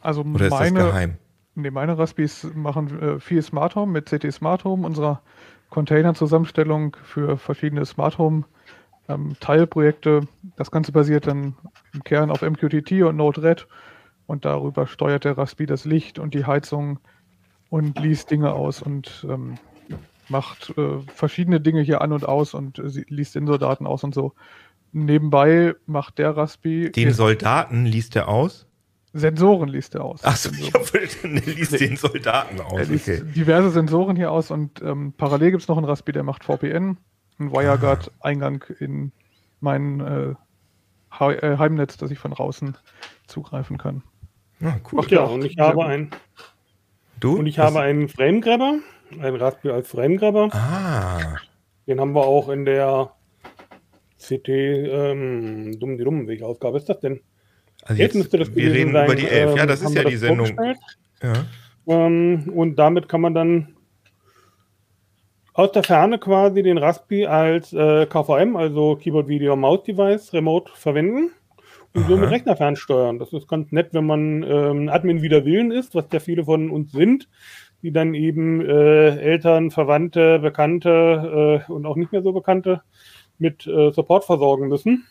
Also 0.00 0.20
Oder 0.20 0.48
meine, 0.48 0.66
ist 0.66 0.76
das 0.76 0.92
geheim? 0.92 1.18
Nee, 1.54 1.70
meine 1.70 1.98
Raspis 1.98 2.48
machen 2.54 3.00
äh, 3.00 3.20
viel 3.20 3.42
Smart 3.42 3.74
Home 3.74 3.92
mit 3.92 4.06
CT 4.06 4.32
Smart 4.32 4.64
Home, 4.64 4.86
unserer 4.86 5.22
Container-Zusammenstellung 5.70 6.96
für 7.02 7.36
verschiedene 7.36 7.84
Smart 7.84 8.18
Home 8.18 8.44
ähm, 9.08 9.36
Teilprojekte. 9.40 10.22
Das 10.56 10.70
Ganze 10.70 10.92
basiert 10.92 11.26
dann 11.26 11.56
im 11.92 12.04
Kern 12.04 12.30
auf 12.30 12.42
MQTT 12.42 13.02
und 13.02 13.16
Node-RED 13.16 13.66
und 14.26 14.44
darüber 14.44 14.86
steuert 14.86 15.24
der 15.24 15.36
Raspi 15.36 15.66
das 15.66 15.84
Licht 15.84 16.18
und 16.18 16.34
die 16.34 16.46
Heizung 16.46 16.98
und 17.68 17.98
liest 17.98 18.30
Dinge 18.30 18.52
aus 18.52 18.82
und 18.82 19.26
ähm, 19.28 19.56
macht 20.28 20.72
äh, 20.76 21.00
verschiedene 21.14 21.60
Dinge 21.60 21.82
hier 21.82 22.00
an 22.00 22.12
und 22.12 22.26
aus 22.26 22.54
und 22.54 22.78
äh, 22.78 23.04
liest 23.08 23.32
Sensordaten 23.32 23.86
aus 23.86 24.04
und 24.04 24.14
so. 24.14 24.32
Nebenbei 24.92 25.74
macht 25.86 26.18
der 26.18 26.36
Raspi. 26.36 26.92
Den 26.92 27.12
Soldaten 27.12 27.86
liest 27.86 28.14
er 28.16 28.28
aus? 28.28 28.66
Sensoren 29.14 29.68
liest 29.68 29.94
er 29.94 30.04
aus. 30.04 30.24
Achso, 30.24 30.50
ich 30.50 30.72
wollte, 30.72 31.28
liest 31.28 31.78
den 31.78 31.96
Soldaten 31.96 32.60
aus. 32.60 32.78
Er 32.78 32.84
liest 32.86 33.08
okay. 33.08 33.22
diverse 33.34 33.70
Sensoren 33.70 34.16
hier 34.16 34.30
aus 34.30 34.50
und 34.50 34.80
ähm, 34.82 35.12
parallel 35.16 35.50
gibt 35.50 35.62
es 35.62 35.68
noch 35.68 35.76
einen 35.76 35.86
Raspi, 35.86 36.12
der 36.12 36.22
macht 36.22 36.44
VPN, 36.44 36.96
einen 37.38 37.52
WireGuard-Eingang 37.52 38.64
in 38.80 39.12
mein 39.60 40.00
äh, 40.00 40.34
äh, 41.20 41.58
Heimnetz, 41.58 41.98
dass 41.98 42.10
ich 42.10 42.18
von 42.18 42.30
draußen 42.30 42.76
zugreifen 43.26 43.76
kann. 43.76 44.02
Ah, 44.62 44.76
cool. 44.90 45.02
Ach 45.04 45.10
ja, 45.10 45.24
und 45.24 45.44
ich 45.44 45.58
habe 45.58 45.84
einen. 45.84 46.10
Du? 47.20 47.38
Und 47.38 47.46
ich 47.46 47.58
habe 47.58 47.80
einen 47.80 48.08
Framegrabber, 48.08 48.78
einen 49.10 49.36
Raspberry 49.36 49.74
als 49.74 49.88
Framegrabber. 49.88 50.48
Ah. 50.52 51.36
Den 51.86 52.00
haben 52.00 52.14
wir 52.14 52.24
auch 52.24 52.48
in 52.48 52.64
der 52.64 53.12
CT, 54.18 54.48
ähm, 54.48 55.78
dumm 55.78 55.98
die 55.98 56.04
dumm, 56.04 56.26
welche 56.26 56.46
Ausgabe 56.46 56.78
ist 56.78 56.88
das 56.88 57.00
denn? 57.00 57.20
Also 57.82 58.00
jetzt, 58.00 58.14
jetzt 58.14 58.32
das 58.32 58.54
wir 58.54 58.72
reden 58.72 58.92
sein, 58.92 59.06
über 59.06 59.16
die 59.16 59.26
11. 59.26 59.56
Ja, 59.56 59.66
das 59.66 59.82
ist 59.82 59.94
ja 59.94 60.04
die 60.04 60.16
Sendung. 60.16 60.56
Ja. 61.22 61.32
Ähm, 61.86 62.50
und 62.54 62.76
damit 62.76 63.08
kann 63.08 63.20
man 63.20 63.34
dann 63.34 63.76
aus 65.54 65.72
der 65.72 65.82
Ferne 65.82 66.18
quasi 66.18 66.62
den 66.62 66.78
Raspi 66.78 67.26
als 67.26 67.72
äh, 67.72 68.06
KVM, 68.06 68.56
also 68.56 68.96
Keyboard 68.96 69.28
Video 69.28 69.56
Mouse 69.56 69.84
Device, 69.84 70.32
remote 70.32 70.70
verwenden 70.74 71.30
und 71.94 72.02
Aha. 72.02 72.08
so 72.08 72.16
mit 72.16 72.30
Rechner 72.30 72.56
fernsteuern. 72.56 73.18
Das 73.18 73.32
ist 73.32 73.48
ganz 73.48 73.70
nett, 73.72 73.88
wenn 73.92 74.06
man 74.06 74.42
ähm, 74.44 74.88
Admin 74.88 75.22
wider 75.22 75.44
Willen 75.44 75.70
ist, 75.70 75.94
was 75.94 76.06
ja 76.12 76.20
viele 76.20 76.44
von 76.44 76.70
uns 76.70 76.92
sind, 76.92 77.28
die 77.82 77.92
dann 77.92 78.14
eben 78.14 78.60
äh, 78.60 79.18
Eltern, 79.18 79.70
Verwandte, 79.70 80.38
Bekannte 80.38 81.64
äh, 81.68 81.72
und 81.72 81.84
auch 81.84 81.96
nicht 81.96 82.12
mehr 82.12 82.22
so 82.22 82.32
Bekannte 82.32 82.82
mit 83.38 83.66
äh, 83.66 83.90
Support 83.90 84.24
versorgen 84.24 84.68
müssen. 84.68 85.06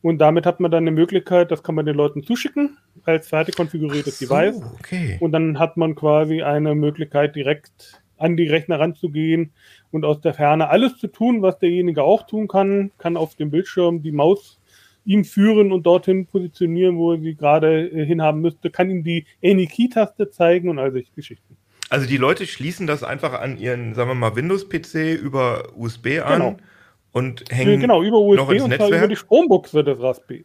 Und 0.00 0.18
damit 0.18 0.46
hat 0.46 0.60
man 0.60 0.70
dann 0.70 0.84
eine 0.84 0.92
Möglichkeit, 0.92 1.50
das 1.50 1.62
kann 1.62 1.74
man 1.74 1.86
den 1.86 1.96
Leuten 1.96 2.22
zuschicken 2.22 2.78
als 3.04 3.28
fertig 3.28 3.56
konfiguriertes 3.56 4.18
so, 4.18 4.26
Device. 4.26 4.60
Okay. 4.78 5.16
Und 5.20 5.32
dann 5.32 5.58
hat 5.58 5.76
man 5.76 5.94
quasi 5.94 6.42
eine 6.42 6.74
Möglichkeit, 6.74 7.34
direkt 7.34 8.00
an 8.16 8.36
die 8.36 8.48
Rechner 8.48 8.80
ranzugehen 8.80 9.52
und 9.90 10.04
aus 10.04 10.20
der 10.20 10.34
Ferne 10.34 10.68
alles 10.68 10.98
zu 10.98 11.08
tun, 11.08 11.42
was 11.42 11.58
derjenige 11.58 12.02
auch 12.02 12.26
tun 12.26 12.48
kann, 12.48 12.90
kann 12.98 13.16
auf 13.16 13.36
dem 13.36 13.50
Bildschirm 13.50 14.02
die 14.02 14.12
Maus 14.12 14.60
ihm 15.04 15.24
führen 15.24 15.72
und 15.72 15.86
dorthin 15.86 16.26
positionieren, 16.26 16.96
wo 16.96 17.12
er 17.12 17.20
sie 17.20 17.34
gerade 17.34 17.88
äh, 17.88 18.04
hinhaben 18.04 18.42
müsste, 18.42 18.70
kann 18.70 18.90
ihm 18.90 19.04
die 19.04 19.24
Any-Key-Taste 19.42 20.30
zeigen 20.30 20.68
und 20.68 20.78
all 20.78 20.92
solche 20.92 21.12
Geschichten. 21.12 21.56
Also 21.88 22.06
die 22.06 22.18
Leute 22.18 22.46
schließen 22.46 22.86
das 22.86 23.02
einfach 23.02 23.32
an 23.32 23.56
ihren, 23.56 23.94
sagen 23.94 24.10
wir 24.10 24.14
mal, 24.14 24.36
Windows-PC 24.36 25.18
über 25.18 25.70
USB 25.74 26.20
an. 26.22 26.58
Und 27.12 27.44
hängen 27.50 27.80
genau, 27.80 28.02
über 28.02 28.18
USB 28.18 28.38
noch 28.38 28.50
ins 28.50 28.62
und 28.62 28.70
Netzwerk. 28.70 28.92
über 28.92 29.08
die 29.08 29.16
Strombuchse 29.16 29.82
des 29.82 30.00
Raspi. 30.00 30.44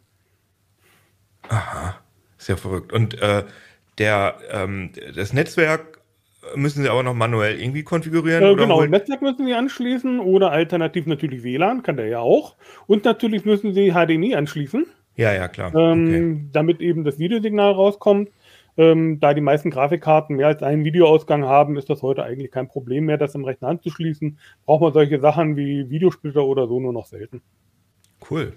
Aha, 1.48 1.96
sehr 2.38 2.56
verrückt. 2.56 2.92
Und 2.92 3.20
äh, 3.20 3.44
der, 3.98 4.38
ähm, 4.50 4.90
das 5.14 5.32
Netzwerk 5.32 6.00
müssen 6.54 6.82
Sie 6.82 6.88
aber 6.88 7.02
noch 7.02 7.14
manuell 7.14 7.60
irgendwie 7.60 7.82
konfigurieren? 7.82 8.42
Äh, 8.42 8.54
genau, 8.56 8.84
Netzwerk 8.84 9.22
müssen 9.22 9.46
Sie 9.46 9.54
anschließen 9.54 10.20
oder 10.20 10.50
alternativ 10.50 11.06
natürlich 11.06 11.42
WLAN, 11.42 11.82
kann 11.82 11.96
der 11.96 12.06
ja 12.06 12.20
auch. 12.20 12.56
Und 12.86 13.04
natürlich 13.04 13.44
müssen 13.44 13.74
Sie 13.74 13.92
HDMI 13.92 14.34
anschließen. 14.34 14.86
Ja, 15.16 15.32
ja, 15.32 15.48
klar. 15.48 15.74
Ähm, 15.74 16.06
okay. 16.06 16.48
Damit 16.52 16.80
eben 16.80 17.04
das 17.04 17.18
Videosignal 17.18 17.72
rauskommt. 17.72 18.30
Ähm, 18.76 19.20
da 19.20 19.34
die 19.34 19.40
meisten 19.40 19.70
Grafikkarten 19.70 20.36
mehr 20.36 20.48
als 20.48 20.62
einen 20.62 20.84
Videoausgang 20.84 21.44
haben, 21.44 21.76
ist 21.76 21.90
das 21.90 22.02
heute 22.02 22.24
eigentlich 22.24 22.50
kein 22.50 22.68
Problem 22.68 23.04
mehr, 23.04 23.18
das 23.18 23.34
im 23.34 23.44
Rechner 23.44 23.68
anzuschließen. 23.68 24.38
Braucht 24.66 24.82
man 24.82 24.92
solche 24.92 25.20
Sachen 25.20 25.56
wie 25.56 25.88
Videosplitter 25.90 26.44
oder 26.44 26.66
so 26.66 26.80
nur 26.80 26.92
noch 26.92 27.06
selten. 27.06 27.42
Cool. 28.30 28.52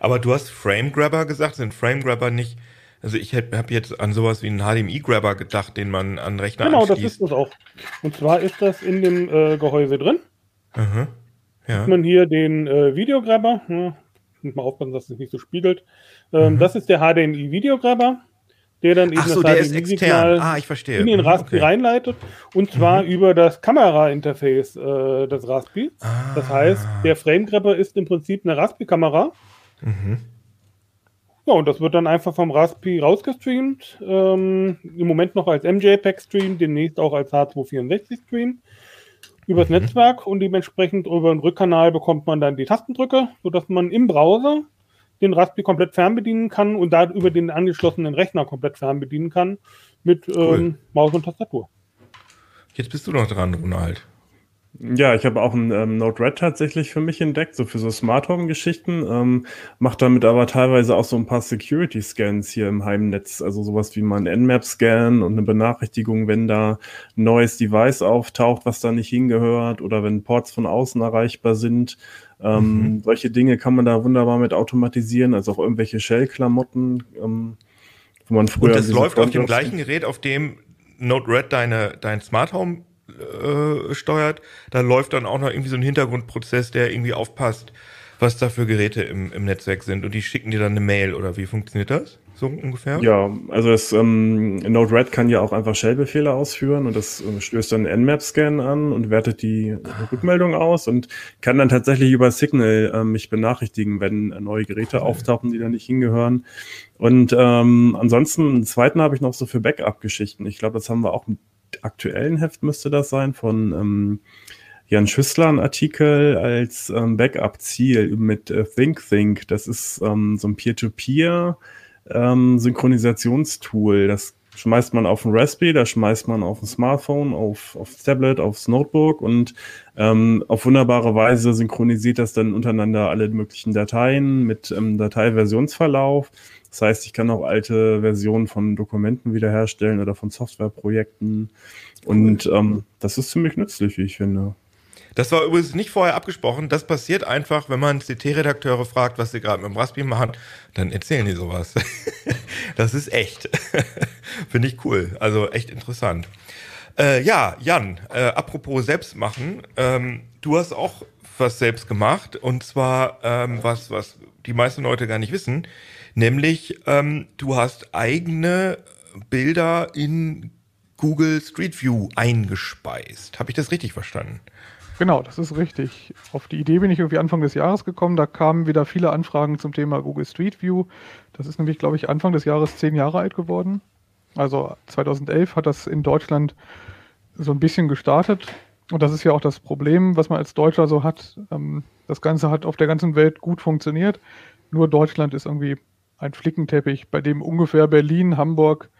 Aber 0.00 0.18
du 0.18 0.32
hast 0.32 0.48
Frame 0.48 0.92
Grabber 0.92 1.26
gesagt, 1.26 1.56
sind 1.56 1.74
Frame 1.74 2.00
Grabber 2.00 2.30
nicht 2.30 2.56
also 3.02 3.18
ich 3.18 3.34
habe 3.34 3.66
jetzt 3.70 4.00
an 4.00 4.12
sowas 4.12 4.42
wie 4.42 4.46
einen 4.46 4.60
HDMI-Grabber 4.60 5.34
gedacht, 5.34 5.76
den 5.76 5.90
man 5.90 6.20
an 6.20 6.38
Rechner 6.38 6.66
Genau, 6.66 6.82
anschließt. 6.82 7.02
das 7.04 7.12
ist 7.12 7.20
das 7.20 7.32
auch. 7.32 7.50
Und 8.02 8.14
zwar 8.14 8.40
ist 8.40 8.62
das 8.62 8.80
in 8.80 9.02
dem 9.02 9.28
äh, 9.28 9.58
Gehäuse 9.58 9.98
drin. 9.98 10.20
Aha. 10.72 11.08
Ja. 11.66 11.80
Sieht 11.80 11.88
man 11.88 12.04
hier 12.04 12.26
den 12.26 12.68
äh, 12.68 12.94
Videograbber. 12.94 13.60
Ja, 13.68 13.96
muss 14.42 14.54
mal 14.54 14.62
aufpassen, 14.62 14.92
dass 14.92 15.10
es 15.10 15.18
nicht 15.18 15.32
so 15.32 15.38
spiegelt. 15.38 15.84
Ähm, 16.32 16.54
mhm. 16.54 16.58
Das 16.58 16.76
ist 16.76 16.88
der 16.88 17.00
HDMI-Videograbber, 17.00 18.20
der 18.82 18.94
dann 18.94 19.12
eben 19.12 19.22
so, 19.22 19.42
das 19.42 19.68
HDMI-Signal 19.68 20.40
ah, 20.40 20.56
in 20.86 21.06
den 21.06 21.20
Raspberry 21.20 21.56
okay. 21.56 21.64
reinleitet. 21.64 22.16
Und 22.54 22.70
zwar 22.70 23.02
mhm. 23.02 23.08
über 23.08 23.34
das 23.34 23.60
Kamera-Interface 23.60 24.76
äh, 24.76 25.26
des 25.28 25.46
Raspberry. 25.46 25.90
Ah. 26.00 26.32
Das 26.34 26.48
heißt, 26.48 26.86
der 27.04 27.16
Frame-Grabber 27.16 27.76
ist 27.76 27.96
im 27.96 28.04
Prinzip 28.04 28.44
eine 28.44 28.56
Raspberry-Kamera. 28.56 29.32
Mhm 29.80 30.18
ja, 31.44 31.54
und 31.54 31.66
das 31.66 31.80
wird 31.80 31.94
dann 31.94 32.06
einfach 32.06 32.34
vom 32.34 32.50
Raspi 32.50 33.00
rausgestreamt. 33.00 33.98
Ähm, 34.00 34.78
Im 34.96 35.06
Moment 35.06 35.34
noch 35.34 35.48
als 35.48 35.64
MJPEG-Stream, 35.64 36.58
demnächst 36.58 37.00
auch 37.00 37.12
als 37.12 37.32
H264-Stream 37.32 38.58
übers 39.48 39.68
mhm. 39.68 39.76
Netzwerk 39.76 40.26
und 40.26 40.38
dementsprechend 40.38 41.06
über 41.06 41.34
den 41.34 41.40
Rückkanal 41.40 41.90
bekommt 41.90 42.26
man 42.26 42.40
dann 42.40 42.56
die 42.56 42.64
Tastendrücke, 42.64 43.28
sodass 43.42 43.68
man 43.68 43.90
im 43.90 44.06
Browser 44.06 44.62
den 45.22 45.32
Raspi 45.32 45.62
komplett 45.62 45.94
fernbedienen 45.94 46.48
kann 46.48 46.74
und 46.74 46.92
da 46.92 47.10
über 47.10 47.30
den 47.30 47.50
angeschlossenen 47.50 48.14
Rechner 48.14 48.44
komplett 48.44 48.78
fernbedienen 48.78 49.30
kann 49.30 49.58
mit 50.02 50.28
cool. 50.28 50.58
ähm, 50.58 50.78
Maus 50.92 51.14
und 51.14 51.24
Tastatur. 51.24 51.68
Jetzt 52.74 52.90
bist 52.90 53.06
du 53.06 53.12
noch 53.12 53.26
dran, 53.26 53.54
Ronald. 53.54 54.06
Ja, 54.78 55.14
ich 55.14 55.26
habe 55.26 55.42
auch 55.42 55.52
ein 55.52 55.70
ähm, 55.70 55.98
Node-RED 55.98 56.38
tatsächlich 56.38 56.90
für 56.90 57.00
mich 57.00 57.20
entdeckt, 57.20 57.54
so 57.54 57.66
für 57.66 57.78
so 57.78 57.90
Smart 57.90 58.28
Home-Geschichten. 58.28 59.04
Ähm, 59.06 59.46
macht 59.78 60.00
damit 60.00 60.24
aber 60.24 60.46
teilweise 60.46 60.96
auch 60.96 61.04
so 61.04 61.14
ein 61.16 61.26
paar 61.26 61.42
Security-Scans 61.42 62.48
hier 62.48 62.68
im 62.68 62.82
Heimnetz. 62.82 63.42
Also 63.42 63.62
sowas 63.62 63.94
wie 63.96 64.02
mal 64.02 64.16
ein 64.16 64.26
Nmap-Scan 64.26 65.22
und 65.22 65.32
eine 65.32 65.42
Benachrichtigung, 65.42 66.26
wenn 66.26 66.48
da 66.48 66.78
ein 67.16 67.24
neues 67.24 67.58
Device 67.58 68.00
auftaucht, 68.00 68.64
was 68.64 68.80
da 68.80 68.92
nicht 68.92 69.10
hingehört 69.10 69.82
oder 69.82 70.02
wenn 70.02 70.24
Ports 70.24 70.52
von 70.52 70.66
außen 70.66 71.02
erreichbar 71.02 71.54
sind. 71.54 71.98
Ähm, 72.42 72.82
mhm. 72.82 73.00
Solche 73.02 73.30
Dinge 73.30 73.56
kann 73.56 73.74
man 73.74 73.84
da 73.84 74.02
wunderbar 74.02 74.38
mit 74.38 74.52
automatisieren, 74.52 75.34
also 75.34 75.52
auch 75.52 75.58
irgendwelche 75.58 76.00
Shell-Klamotten, 76.00 77.04
ähm, 77.22 77.56
wo 78.26 78.34
man 78.34 78.48
früher. 78.48 78.70
Und 78.70 78.76
das 78.76 78.88
läuft 78.88 79.18
auf 79.18 79.30
dem 79.30 79.46
gleichen 79.46 79.76
Gerät, 79.76 80.04
auf 80.04 80.20
dem 80.20 80.56
Node-RED 80.98 81.52
deine, 81.52 81.96
dein 82.00 82.20
Smart 82.20 82.52
Home 82.52 82.82
äh, 83.08 83.94
steuert, 83.94 84.40
da 84.70 84.80
läuft 84.80 85.12
dann 85.12 85.26
auch 85.26 85.38
noch 85.38 85.50
irgendwie 85.50 85.68
so 85.68 85.76
ein 85.76 85.82
Hintergrundprozess, 85.82 86.70
der 86.70 86.92
irgendwie 86.92 87.12
aufpasst, 87.12 87.72
was 88.18 88.38
da 88.38 88.48
für 88.48 88.66
Geräte 88.66 89.02
im, 89.02 89.32
im 89.32 89.44
Netzwerk 89.44 89.82
sind 89.82 90.04
und 90.04 90.14
die 90.14 90.22
schicken 90.22 90.50
dir 90.50 90.60
dann 90.60 90.72
eine 90.72 90.80
Mail 90.80 91.14
oder 91.14 91.36
wie 91.36 91.46
funktioniert 91.46 91.90
das? 91.90 92.18
So 92.34 92.46
ungefähr? 92.46 92.98
Ja, 93.02 93.30
also 93.48 93.70
das 93.70 93.92
ähm, 93.92 94.56
Node-RED 94.56 95.12
kann 95.12 95.28
ja 95.28 95.40
auch 95.40 95.52
einfach 95.52 95.74
Shell-Befehle 95.74 96.32
ausführen 96.32 96.86
und 96.86 96.96
das 96.96 97.20
äh, 97.20 97.40
stößt 97.40 97.72
dann 97.72 97.84
Nmap-Scan 97.84 98.60
an 98.60 98.92
und 98.92 99.10
wertet 99.10 99.42
die 99.42 99.76
ah. 99.84 100.08
Rückmeldung 100.10 100.54
aus 100.54 100.88
und 100.88 101.08
kann 101.40 101.58
dann 101.58 101.68
tatsächlich 101.68 102.10
über 102.10 102.30
Signal 102.30 102.92
äh, 102.94 103.04
mich 103.04 103.30
benachrichtigen, 103.30 104.00
wenn 104.00 104.28
neue 104.28 104.64
Geräte 104.64 104.98
cool. 104.98 105.02
auftauchen, 105.02 105.52
die 105.52 105.58
da 105.58 105.68
nicht 105.68 105.86
hingehören. 105.86 106.46
Und 106.98 107.34
ähm, 107.38 107.96
ansonsten, 107.98 108.48
einen 108.48 108.64
zweiten 108.64 109.00
habe 109.00 109.14
ich 109.14 109.20
noch 109.20 109.34
so 109.34 109.46
für 109.46 109.60
Backup-Geschichten. 109.60 110.46
Ich 110.46 110.58
glaube, 110.58 110.74
das 110.74 110.88
haben 110.88 111.02
wir 111.02 111.12
auch 111.12 111.26
mit 111.26 111.38
aktuellen 111.82 112.36
Heft 112.38 112.62
müsste 112.62 112.90
das 112.90 113.08
sein, 113.08 113.34
von 113.34 113.72
ähm, 113.72 114.20
Jan 114.88 115.06
Schüssler 115.06 115.48
ein 115.48 115.58
Artikel 115.58 116.36
als 116.36 116.90
ähm, 116.90 117.16
Backup-Ziel 117.16 118.16
mit 118.16 118.50
äh, 118.50 118.64
ThinkThink. 118.64 119.48
Das 119.48 119.66
ist 119.66 120.02
ähm, 120.02 120.36
so 120.36 120.48
ein 120.48 120.56
Peer-to-Peer 120.56 121.56
ähm, 122.10 122.58
Synchronisationstool. 122.58 124.08
Das 124.08 124.34
schmeißt 124.54 124.94
man 124.94 125.06
auf 125.06 125.24
ein 125.24 125.32
Raspberry, 125.32 125.72
da 125.72 125.86
schmeißt 125.86 126.28
man 126.28 126.42
auf 126.42 126.62
ein 126.62 126.66
Smartphone, 126.66 127.32
auf, 127.32 127.76
aufs 127.76 128.02
Tablet, 128.02 128.38
aufs 128.38 128.68
Notebook 128.68 129.22
und 129.22 129.54
ähm, 129.96 130.44
auf 130.48 130.66
wunderbare 130.66 131.14
Weise 131.14 131.54
synchronisiert 131.54 132.18
das 132.18 132.32
dann 132.32 132.52
untereinander 132.52 133.08
alle 133.08 133.28
möglichen 133.28 133.72
Dateien 133.72 134.44
mit 134.44 134.70
ähm, 134.76 134.98
Dateiversionsverlauf. 134.98 136.30
Das 136.70 136.82
heißt, 136.82 137.06
ich 137.06 137.12
kann 137.12 137.30
auch 137.30 137.44
alte 137.44 138.00
Versionen 138.00 138.46
von 138.46 138.76
Dokumenten 138.76 139.34
wiederherstellen 139.34 140.00
oder 140.00 140.14
von 140.14 140.30
Softwareprojekten. 140.30 141.50
Und 142.06 142.50
ähm, 142.52 142.84
das 142.98 143.18
ist 143.18 143.30
ziemlich 143.30 143.56
nützlich, 143.56 143.98
wie 143.98 144.02
ich 144.02 144.16
finde. 144.16 144.54
Das 145.14 145.30
war 145.32 145.44
übrigens 145.44 145.74
nicht 145.74 145.90
vorher 145.90 146.14
abgesprochen. 146.14 146.68
Das 146.68 146.86
passiert 146.86 147.24
einfach, 147.24 147.68
wenn 147.68 147.80
man 147.80 148.00
CT-Redakteure 148.00 148.84
fragt, 148.84 149.18
was 149.18 149.32
sie 149.32 149.40
gerade 149.40 149.62
mit 149.62 149.70
dem 149.70 149.76
Raspi 149.76 150.04
machen, 150.04 150.32
dann 150.74 150.90
erzählen 150.90 151.26
die 151.26 151.32
sowas. 151.32 151.74
das 152.76 152.94
ist 152.94 153.12
echt. 153.12 153.48
Finde 154.48 154.68
ich 154.68 154.84
cool. 154.84 155.16
Also 155.20 155.50
echt 155.50 155.70
interessant. 155.70 156.28
Äh, 156.98 157.22
ja, 157.22 157.56
Jan, 157.60 158.00
äh, 158.12 158.24
apropos 158.24 158.84
selbst 158.86 159.16
machen, 159.16 159.62
ähm, 159.76 160.22
du 160.40 160.58
hast 160.58 160.72
auch 160.72 161.04
was 161.38 161.58
selbst 161.58 161.88
gemacht 161.88 162.36
und 162.36 162.62
zwar 162.62 163.18
ähm, 163.22 163.60
was, 163.62 163.90
was 163.90 164.18
die 164.46 164.52
meisten 164.52 164.82
Leute 164.82 165.06
gar 165.06 165.18
nicht 165.18 165.32
wissen. 165.32 165.66
Nämlich, 166.14 166.80
ähm, 166.86 167.28
du 167.38 167.56
hast 167.56 167.94
eigene 167.94 168.78
Bilder 169.30 169.94
in 169.94 170.50
Google 170.96 171.40
Street 171.40 171.80
View 171.82 172.08
eingespeist. 172.14 173.38
Habe 173.38 173.50
ich 173.50 173.56
das 173.56 173.70
richtig 173.70 173.92
verstanden? 173.92 174.40
Genau, 174.98 175.22
das 175.22 175.38
ist 175.38 175.56
richtig. 175.56 176.14
Auf 176.32 176.48
die 176.48 176.60
Idee 176.60 176.78
bin 176.78 176.90
ich 176.90 176.98
irgendwie 176.98 177.18
Anfang 177.18 177.40
des 177.40 177.54
Jahres 177.54 177.84
gekommen. 177.84 178.16
Da 178.16 178.26
kamen 178.26 178.66
wieder 178.66 178.84
viele 178.84 179.10
Anfragen 179.10 179.58
zum 179.58 179.72
Thema 179.72 180.00
Google 180.00 180.24
Street 180.24 180.62
View. 180.62 180.84
Das 181.32 181.46
ist 181.46 181.58
nämlich, 181.58 181.78
glaube 181.78 181.96
ich, 181.96 182.08
Anfang 182.08 182.32
des 182.32 182.44
Jahres 182.44 182.76
zehn 182.76 182.94
Jahre 182.94 183.18
alt 183.18 183.34
geworden. 183.34 183.80
Also 184.36 184.76
2011 184.86 185.56
hat 185.56 185.66
das 185.66 185.86
in 185.86 186.02
Deutschland 186.02 186.54
so 187.34 187.52
ein 187.52 187.60
bisschen 187.60 187.88
gestartet. 187.88 188.46
Und 188.90 189.02
das 189.02 189.12
ist 189.12 189.24
ja 189.24 189.32
auch 189.32 189.40
das 189.40 189.60
Problem, 189.60 190.16
was 190.16 190.28
man 190.28 190.38
als 190.38 190.54
Deutscher 190.54 190.86
so 190.86 191.02
hat. 191.02 191.38
Ähm, 191.50 191.82
das 192.06 192.20
Ganze 192.20 192.50
hat 192.50 192.66
auf 192.66 192.76
der 192.76 192.86
ganzen 192.86 193.14
Welt 193.14 193.40
gut 193.40 193.60
funktioniert. 193.60 194.20
Nur 194.70 194.88
Deutschland 194.88 195.34
ist 195.34 195.46
irgendwie 195.46 195.78
ein 196.18 196.34
Flickenteppich, 196.34 197.08
bei 197.08 197.20
dem 197.20 197.42
ungefähr 197.42 197.86
Berlin, 197.88 198.36
Hamburg, 198.36 198.90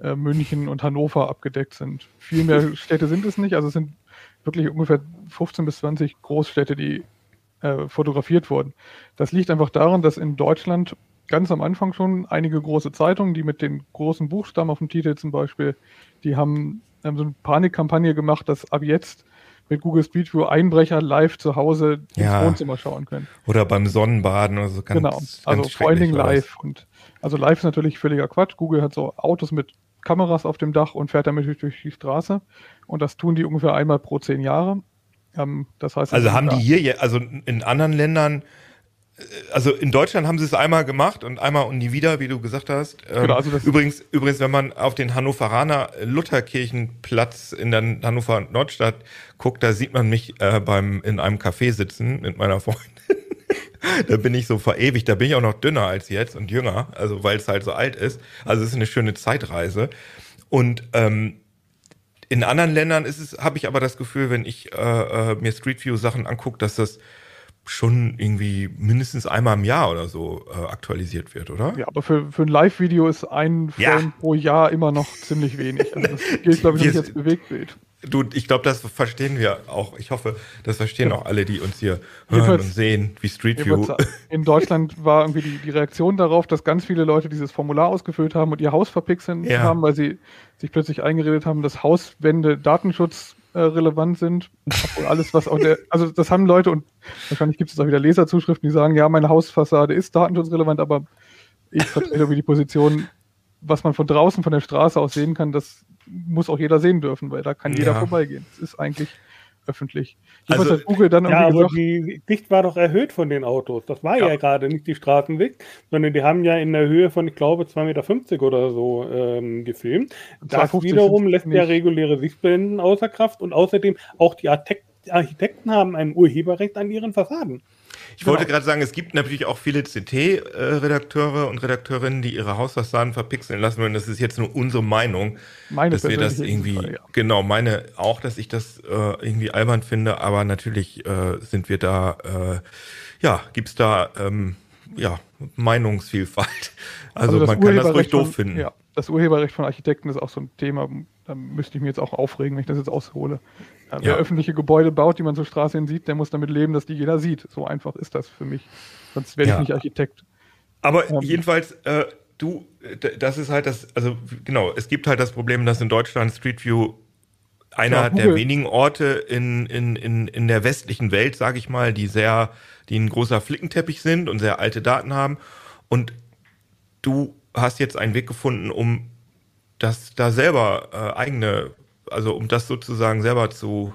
äh, 0.00 0.14
München 0.14 0.68
und 0.68 0.82
Hannover 0.82 1.28
abgedeckt 1.28 1.74
sind. 1.74 2.08
Viel 2.18 2.44
mehr 2.44 2.62
Städte 2.76 3.06
sind 3.06 3.24
es 3.24 3.38
nicht, 3.38 3.54
also 3.54 3.68
es 3.68 3.74
sind 3.74 3.92
wirklich 4.46 4.70
ungefähr 4.70 5.00
15 5.28 5.64
bis 5.64 5.78
20 5.78 6.22
Großstädte, 6.22 6.76
die 6.76 7.04
äh, 7.60 7.88
fotografiert 7.88 8.50
wurden. 8.50 8.72
Das 9.16 9.32
liegt 9.32 9.50
einfach 9.50 9.70
daran, 9.70 10.02
dass 10.02 10.16
in 10.16 10.36
Deutschland 10.36 10.96
ganz 11.28 11.50
am 11.50 11.60
Anfang 11.60 11.92
schon 11.92 12.26
einige 12.26 12.60
große 12.60 12.92
Zeitungen, 12.92 13.34
die 13.34 13.42
mit 13.42 13.60
den 13.62 13.82
großen 13.92 14.28
Buchstaben 14.28 14.70
auf 14.70 14.78
dem 14.78 14.88
Titel 14.88 15.14
zum 15.16 15.32
Beispiel, 15.32 15.76
die 16.24 16.36
haben, 16.36 16.82
haben 17.04 17.16
so 17.16 17.24
eine 17.24 17.34
Panikkampagne 17.42 18.14
gemacht, 18.14 18.48
dass 18.48 18.70
ab 18.72 18.82
jetzt 18.82 19.24
mit 19.68 19.80
Google 19.80 20.04
Street 20.04 20.32
View 20.32 20.44
Einbrecher 20.44 21.02
live 21.02 21.38
zu 21.38 21.56
Hause 21.56 22.04
ja. 22.14 22.38
ins 22.38 22.46
Wohnzimmer 22.46 22.76
schauen 22.76 23.04
können. 23.04 23.26
Oder 23.46 23.64
beim 23.64 23.86
Sonnenbaden 23.86 24.58
oder 24.58 24.68
so. 24.68 24.82
Ganz, 24.82 24.98
genau, 24.98 25.16
also 25.16 25.62
ganz 25.62 25.72
vor 25.72 25.88
allen 25.88 25.98
Dingen 25.98 26.14
live. 26.14 26.56
Und, 26.60 26.86
also 27.20 27.36
live 27.36 27.58
ist 27.58 27.64
natürlich 27.64 27.98
völliger 27.98 28.28
Quatsch. 28.28 28.56
Google 28.56 28.82
hat 28.82 28.94
so 28.94 29.14
Autos 29.16 29.50
mit 29.50 29.72
Kameras 30.06 30.46
auf 30.46 30.56
dem 30.56 30.72
Dach 30.72 30.94
und 30.94 31.10
fährt 31.10 31.26
damit 31.26 31.46
durch 31.60 31.82
die 31.82 31.90
Straße. 31.90 32.40
Und 32.86 33.02
das 33.02 33.16
tun 33.16 33.34
die 33.34 33.44
ungefähr 33.44 33.74
einmal 33.74 33.98
pro 33.98 34.18
zehn 34.18 34.40
Jahre. 34.40 34.82
Ähm, 35.36 35.66
das 35.78 35.96
heißt, 35.96 36.14
also 36.14 36.32
haben 36.32 36.48
die 36.48 36.56
hier, 36.56 37.02
also 37.02 37.20
in 37.44 37.62
anderen 37.62 37.92
Ländern 37.92 38.42
also 39.52 39.72
in 39.72 39.92
Deutschland 39.92 40.26
haben 40.26 40.38
sie 40.38 40.44
es 40.44 40.52
einmal 40.52 40.84
gemacht 40.84 41.24
und 41.24 41.38
einmal 41.38 41.64
und 41.64 41.78
nie 41.78 41.92
wieder, 41.92 42.20
wie 42.20 42.28
du 42.28 42.38
gesagt 42.38 42.68
hast. 42.68 42.98
Ähm, 43.08 43.22
genau, 43.22 43.34
also 43.34 43.50
übrigens, 43.64 44.04
übrigens, 44.10 44.40
wenn 44.40 44.50
man 44.50 44.72
auf 44.72 44.94
den 44.94 45.14
Hannoveraner 45.14 45.90
Lutherkirchenplatz 46.02 47.52
in 47.52 47.70
der 47.70 47.82
Hannover 48.02 48.42
Nordstadt 48.42 48.96
guckt, 49.38 49.62
da 49.62 49.72
sieht 49.72 49.94
man 49.94 50.10
mich 50.10 50.34
äh, 50.40 50.60
beim 50.60 51.00
in 51.02 51.18
einem 51.18 51.38
Café 51.38 51.72
sitzen 51.72 52.20
mit 52.20 52.36
meiner 52.36 52.60
Freundin. 52.60 52.92
Da 54.06 54.16
bin 54.16 54.34
ich 54.34 54.46
so 54.46 54.58
verewigt, 54.58 55.08
da 55.08 55.14
bin 55.14 55.28
ich 55.28 55.34
auch 55.34 55.40
noch 55.40 55.54
dünner 55.54 55.86
als 55.86 56.08
jetzt 56.08 56.36
und 56.36 56.50
jünger, 56.50 56.88
also 56.94 57.22
weil 57.24 57.36
es 57.36 57.48
halt 57.48 57.64
so 57.64 57.72
alt 57.72 57.96
ist. 57.96 58.20
Also 58.44 58.62
es 58.62 58.70
ist 58.70 58.76
eine 58.76 58.86
schöne 58.86 59.14
Zeitreise. 59.14 59.90
Und 60.48 60.84
ähm, 60.92 61.40
in 62.28 62.44
anderen 62.44 62.72
Ländern 62.72 63.04
ist 63.04 63.18
es, 63.18 63.38
habe 63.38 63.58
ich 63.58 63.66
aber 63.66 63.80
das 63.80 63.96
Gefühl, 63.96 64.30
wenn 64.30 64.44
ich 64.44 64.72
äh, 64.74 65.32
äh, 65.32 65.34
mir 65.36 65.52
Street 65.52 65.84
View 65.84 65.96
Sachen 65.96 66.26
angucke, 66.26 66.58
dass 66.58 66.76
das 66.76 66.98
schon 67.64 68.14
irgendwie 68.18 68.68
mindestens 68.78 69.26
einmal 69.26 69.54
im 69.54 69.64
Jahr 69.64 69.90
oder 69.90 70.08
so 70.08 70.44
äh, 70.50 70.66
aktualisiert 70.66 71.34
wird, 71.34 71.50
oder? 71.50 71.74
Ja, 71.76 71.88
aber 71.88 72.02
für, 72.02 72.30
für 72.30 72.42
ein 72.42 72.48
Live-Video 72.48 73.08
ist 73.08 73.24
ein 73.24 73.70
Frame 73.70 73.82
ja. 73.84 74.12
pro 74.20 74.34
Jahr 74.34 74.70
immer 74.70 74.92
noch 74.92 75.12
ziemlich 75.12 75.58
wenig. 75.58 75.94
Also 75.96 76.08
das 76.08 76.20
gilt, 76.42 76.60
glaube 76.60 76.78
ich, 76.78 76.84
nicht 76.84 76.96
als 76.96 77.12
Bewegtbild. 77.12 77.76
Du, 78.08 78.24
ich 78.34 78.46
glaube, 78.46 78.64
das 78.64 78.80
verstehen 78.80 79.38
wir 79.38 79.60
auch. 79.68 79.98
Ich 79.98 80.10
hoffe, 80.10 80.36
das 80.64 80.76
verstehen 80.76 81.12
auch 81.12 81.24
alle, 81.24 81.44
die 81.44 81.60
uns 81.60 81.78
hier 81.80 82.00
hören 82.28 82.60
und 82.60 82.62
sehen, 82.62 83.16
wie 83.20 83.28
Street 83.28 83.64
View. 83.64 83.86
In 84.28 84.44
Deutschland 84.44 85.04
war 85.04 85.22
irgendwie 85.22 85.42
die, 85.42 85.58
die, 85.58 85.70
Reaktion 85.70 86.16
darauf, 86.16 86.46
dass 86.46 86.64
ganz 86.64 86.84
viele 86.84 87.04
Leute 87.04 87.28
dieses 87.28 87.52
Formular 87.52 87.88
ausgefüllt 87.88 88.34
haben 88.34 88.52
und 88.52 88.60
ihr 88.60 88.72
Haus 88.72 88.88
verpixeln 88.88 89.44
ja. 89.44 89.60
haben, 89.60 89.82
weil 89.82 89.94
sie 89.94 90.18
sich 90.58 90.70
plötzlich 90.72 91.02
eingeredet 91.02 91.46
haben, 91.46 91.62
dass 91.62 91.82
Hauswände 91.82 92.56
datenschutzrelevant 92.56 94.18
sind. 94.18 94.50
Obwohl 94.66 95.06
alles, 95.06 95.34
was 95.34 95.48
auch 95.48 95.58
der, 95.58 95.78
also 95.90 96.10
das 96.10 96.30
haben 96.30 96.46
Leute 96.46 96.70
und 96.70 96.84
wahrscheinlich 97.28 97.58
gibt 97.58 97.70
es 97.70 97.80
auch 97.80 97.86
wieder 97.86 98.00
Leserzuschriften, 98.00 98.68
die 98.68 98.72
sagen, 98.72 98.94
ja, 98.94 99.08
meine 99.08 99.28
Hausfassade 99.28 99.94
ist 99.94 100.14
datenschutzrelevant, 100.14 100.80
aber 100.80 101.04
ich 101.70 101.84
vertrete 101.84 102.14
irgendwie 102.14 102.36
die 102.36 102.42
Position, 102.42 103.08
was 103.68 103.84
man 103.84 103.94
von 103.94 104.06
draußen 104.06 104.42
von 104.42 104.52
der 104.52 104.60
Straße 104.60 105.00
aus 105.00 105.14
sehen 105.14 105.34
kann, 105.34 105.52
das 105.52 105.84
muss 106.06 106.48
auch 106.48 106.58
jeder 106.58 106.78
sehen 106.78 107.00
dürfen, 107.00 107.30
weil 107.30 107.42
da 107.42 107.54
kann 107.54 107.72
jeder 107.72 107.92
ja. 107.92 107.98
vorbeigehen. 107.98 108.46
Es 108.52 108.58
ist 108.58 108.78
eigentlich 108.78 109.08
öffentlich. 109.68 110.16
Also, 110.48 110.74
hat 110.74 110.84
Google 110.84 111.08
dann 111.08 111.24
ja, 111.24 111.48
aber 111.48 111.52
gesagt, 111.52 111.72
die 111.76 112.22
Dicht 112.28 112.50
war 112.50 112.62
doch 112.62 112.76
erhöht 112.76 113.12
von 113.12 113.28
den 113.28 113.44
Autos. 113.44 113.84
Das 113.86 114.04
war 114.04 114.18
ja, 114.18 114.28
ja 114.28 114.36
gerade 114.36 114.68
nicht 114.68 114.86
die 114.86 114.94
Straßenweg, 114.94 115.64
sondern 115.90 116.12
die 116.12 116.22
haben 116.22 116.44
ja 116.44 116.56
in 116.56 116.72
der 116.72 116.86
Höhe 116.86 117.10
von, 117.10 117.26
ich 117.26 117.34
glaube, 117.34 117.64
2,50 117.64 117.84
Meter 117.84 118.42
oder 118.42 118.70
so 118.70 119.08
ähm, 119.10 119.64
gefilmt. 119.64 120.14
Das 120.40 120.72
wiederum 120.72 121.26
lässt 121.26 121.46
ja 121.46 121.64
reguläre 121.64 122.18
Sichtblenden 122.18 122.80
außer 122.80 123.08
Kraft 123.08 123.40
und 123.40 123.52
außerdem 123.52 123.96
auch 124.18 124.34
die 124.34 124.48
Architekten 124.48 125.70
haben 125.70 125.96
ein 125.96 126.14
Urheberrecht 126.14 126.76
an 126.76 126.90
ihren 126.90 127.12
Fassaden. 127.12 127.62
Ich 128.16 128.24
genau. 128.24 128.32
wollte 128.32 128.50
gerade 128.50 128.64
sagen, 128.64 128.80
es 128.80 128.92
gibt 128.92 129.12
natürlich 129.12 129.44
auch 129.44 129.58
viele 129.58 129.82
CT-Redakteure 129.82 131.48
und 131.48 131.62
Redakteurinnen, 131.62 132.22
die 132.22 132.34
ihre 132.34 132.56
Hausfassaden 132.56 133.12
verpixeln 133.12 133.60
lassen 133.60 133.82
wollen. 133.82 133.92
Das 133.92 134.08
ist 134.08 134.20
jetzt 134.20 134.38
nur 134.38 134.56
unsere 134.56 134.82
Meinung, 134.82 135.36
meine 135.68 135.90
dass 135.90 136.04
wir 136.04 136.16
das 136.16 136.40
irgendwie, 136.40 136.76
Fall, 136.76 136.92
ja. 136.92 137.00
genau, 137.12 137.42
meine 137.42 137.84
auch, 137.96 138.22
dass 138.22 138.38
ich 138.38 138.48
das 138.48 138.78
äh, 138.78 138.90
irgendwie 138.90 139.50
albern 139.50 139.82
finde, 139.82 140.20
aber 140.22 140.44
natürlich 140.44 141.04
äh, 141.04 141.38
sind 141.40 141.68
wir 141.68 141.76
da, 141.76 142.16
äh, 142.24 143.24
ja, 143.24 143.42
gibt's 143.52 143.74
da, 143.74 144.08
ähm, 144.18 144.56
ja, 144.96 145.20
Meinungsvielfalt. 145.56 146.72
Also, 147.14 147.40
also 147.40 147.46
man 147.46 147.60
kann 147.60 147.76
das 147.76 147.94
ruhig 147.94 148.08
doof 148.08 148.34
finden. 148.34 148.58
Ja, 148.58 148.72
das 148.94 149.08
Urheberrecht 149.10 149.54
von 149.54 149.64
Architekten 149.64 150.08
ist 150.08 150.16
auch 150.16 150.28
so 150.28 150.40
ein 150.40 150.50
Thema, 150.56 150.88
da 151.24 151.34
müsste 151.34 151.76
ich 151.76 151.82
mir 151.82 151.88
jetzt 151.88 152.00
auch 152.00 152.12
aufregen, 152.12 152.56
wenn 152.56 152.60
ich 152.60 152.66
das 152.66 152.78
jetzt 152.78 152.88
aushole. 152.88 153.40
Ja, 153.90 153.98
wer 154.02 154.16
öffentliche 154.16 154.52
Gebäude 154.52 154.90
baut, 154.90 155.18
die 155.18 155.22
man 155.22 155.36
zur 155.36 155.44
Straße 155.44 155.78
hin 155.78 155.86
sieht, 155.86 156.08
der 156.08 156.14
muss 156.14 156.30
damit 156.30 156.50
leben, 156.50 156.72
dass 156.72 156.86
die 156.86 156.94
jeder 156.94 157.18
sieht. 157.18 157.46
So 157.50 157.66
einfach 157.66 157.94
ist 157.96 158.14
das 158.14 158.28
für 158.28 158.44
mich. 158.44 158.62
Sonst 159.14 159.36
werde 159.36 159.52
ich 159.52 159.58
nicht 159.58 159.72
Architekt. 159.72 160.24
Aber 160.82 161.08
ähm, 161.08 161.20
jedenfalls, 161.22 161.72
äh, 161.84 162.06
du, 162.38 162.66
das 163.18 163.38
ist 163.38 163.48
halt 163.48 163.66
das, 163.66 163.88
also 163.94 164.16
genau, 164.44 164.72
es 164.74 164.88
gibt 164.88 165.06
halt 165.06 165.20
das 165.20 165.32
Problem, 165.32 165.64
dass 165.66 165.80
in 165.80 165.88
Deutschland 165.88 166.32
Street 166.32 166.64
View 166.64 166.94
einer 167.76 167.96
ja, 167.96 168.10
der 168.10 168.34
wenigen 168.34 168.66
Orte 168.66 169.04
in, 169.28 169.66
in, 169.66 169.96
in, 169.96 170.28
in 170.28 170.48
der 170.48 170.64
westlichen 170.64 171.12
Welt, 171.12 171.36
sage 171.36 171.58
ich 171.58 171.68
mal, 171.68 171.92
die 171.92 172.06
sehr, 172.06 172.50
die 172.88 172.98
ein 172.98 173.08
großer 173.08 173.40
Flickenteppich 173.40 174.00
sind 174.00 174.28
und 174.28 174.38
sehr 174.38 174.58
alte 174.58 174.80
Daten 174.80 175.12
haben. 175.12 175.38
Und 175.88 176.12
du 177.02 177.36
hast 177.54 177.78
jetzt 177.78 177.96
einen 177.96 178.14
Weg 178.14 178.26
gefunden, 178.26 178.70
um 178.70 179.10
das 179.78 180.14
da 180.14 180.30
selber 180.30 180.88
äh, 180.92 181.18
eigene, 181.18 181.72
also 182.10 182.34
um 182.34 182.48
das 182.48 182.68
sozusagen 182.68 183.22
selber 183.22 183.50
zu 183.50 183.92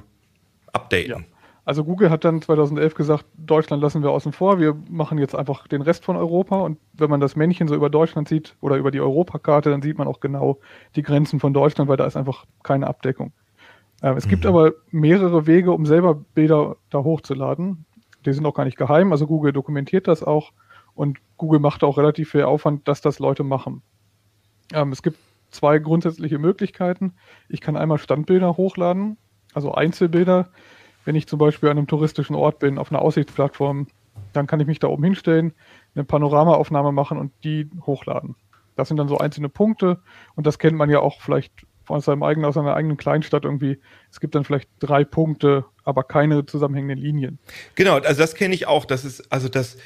updaten. 0.73 1.09
Ja. 1.09 1.37
Also 1.63 1.83
Google 1.83 2.09
hat 2.09 2.25
dann 2.25 2.41
2011 2.41 2.95
gesagt, 2.95 3.25
Deutschland 3.37 3.83
lassen 3.83 4.01
wir 4.01 4.09
außen 4.09 4.31
vor, 4.31 4.59
wir 4.59 4.75
machen 4.89 5.19
jetzt 5.19 5.35
einfach 5.35 5.67
den 5.67 5.83
Rest 5.83 6.03
von 6.03 6.15
Europa 6.15 6.59
und 6.59 6.79
wenn 6.93 7.09
man 7.09 7.19
das 7.19 7.35
Männchen 7.35 7.67
so 7.67 7.75
über 7.75 7.89
Deutschland 7.89 8.27
sieht 8.27 8.55
oder 8.61 8.77
über 8.77 8.89
die 8.89 8.99
Europakarte, 8.99 9.69
dann 9.69 9.83
sieht 9.83 9.97
man 9.97 10.07
auch 10.07 10.19
genau 10.19 10.57
die 10.95 11.03
Grenzen 11.03 11.39
von 11.39 11.53
Deutschland, 11.53 11.87
weil 11.87 11.97
da 11.97 12.05
ist 12.07 12.17
einfach 12.17 12.45
keine 12.63 12.87
Abdeckung. 12.87 13.31
Ähm, 14.01 14.17
es 14.17 14.25
mhm. 14.25 14.29
gibt 14.31 14.45
aber 14.47 14.73
mehrere 14.89 15.45
Wege, 15.45 15.71
um 15.71 15.85
selber 15.85 16.15
Bilder 16.15 16.77
da 16.89 17.03
hochzuladen. 17.03 17.85
Die 18.25 18.33
sind 18.33 18.45
auch 18.45 18.55
gar 18.55 18.65
nicht 18.65 18.77
geheim, 18.77 19.11
also 19.11 19.27
Google 19.27 19.53
dokumentiert 19.53 20.07
das 20.07 20.23
auch 20.23 20.51
und 20.95 21.19
Google 21.37 21.59
macht 21.59 21.83
auch 21.83 21.97
relativ 21.97 22.31
viel 22.31 22.43
Aufwand, 22.43 22.87
dass 22.87 23.01
das 23.01 23.19
Leute 23.19 23.43
machen. 23.43 23.83
Ähm, 24.73 24.91
es 24.91 25.03
gibt 25.03 25.19
zwei 25.51 25.79
grundsätzliche 25.79 26.39
Möglichkeiten. 26.39 27.13
Ich 27.49 27.61
kann 27.61 27.77
einmal 27.77 27.97
Standbilder 27.97 28.57
hochladen, 28.57 29.17
also 29.53 29.73
Einzelbilder. 29.73 30.49
Wenn 31.05 31.15
ich 31.15 31.27
zum 31.27 31.39
Beispiel 31.39 31.69
an 31.69 31.77
einem 31.77 31.87
touristischen 31.87 32.35
Ort 32.35 32.59
bin, 32.59 32.77
auf 32.77 32.91
einer 32.91 33.01
Aussichtsplattform, 33.01 33.87
dann 34.33 34.47
kann 34.47 34.59
ich 34.59 34.67
mich 34.67 34.79
da 34.79 34.87
oben 34.87 35.03
hinstellen, 35.03 35.53
eine 35.95 36.03
Panoramaaufnahme 36.03 36.91
machen 36.91 37.17
und 37.17 37.31
die 37.43 37.69
hochladen. 37.85 38.35
Das 38.75 38.87
sind 38.87 38.97
dann 38.97 39.07
so 39.07 39.17
einzelne 39.17 39.49
Punkte 39.49 39.99
und 40.35 40.47
das 40.47 40.59
kennt 40.59 40.77
man 40.77 40.89
ja 40.89 40.99
auch 40.99 41.21
vielleicht 41.21 41.53
von 41.83 41.99
seinem 41.99 42.23
eigenen, 42.23 42.45
aus 42.45 42.55
seiner 42.55 42.75
eigenen 42.75 42.97
Kleinstadt 42.97 43.43
irgendwie. 43.43 43.79
Es 44.11 44.19
gibt 44.19 44.35
dann 44.35 44.45
vielleicht 44.45 44.69
drei 44.79 45.03
Punkte, 45.03 45.65
aber 45.83 46.03
keine 46.03 46.45
zusammenhängenden 46.45 46.99
Linien. 46.99 47.39
Genau, 47.75 47.95
also 47.97 48.21
das 48.21 48.35
kenne 48.35 48.53
ich 48.53 48.67
auch. 48.67 48.85
Das 48.85 49.03
ist, 49.03 49.31
also 49.31 49.49
das, 49.49 49.77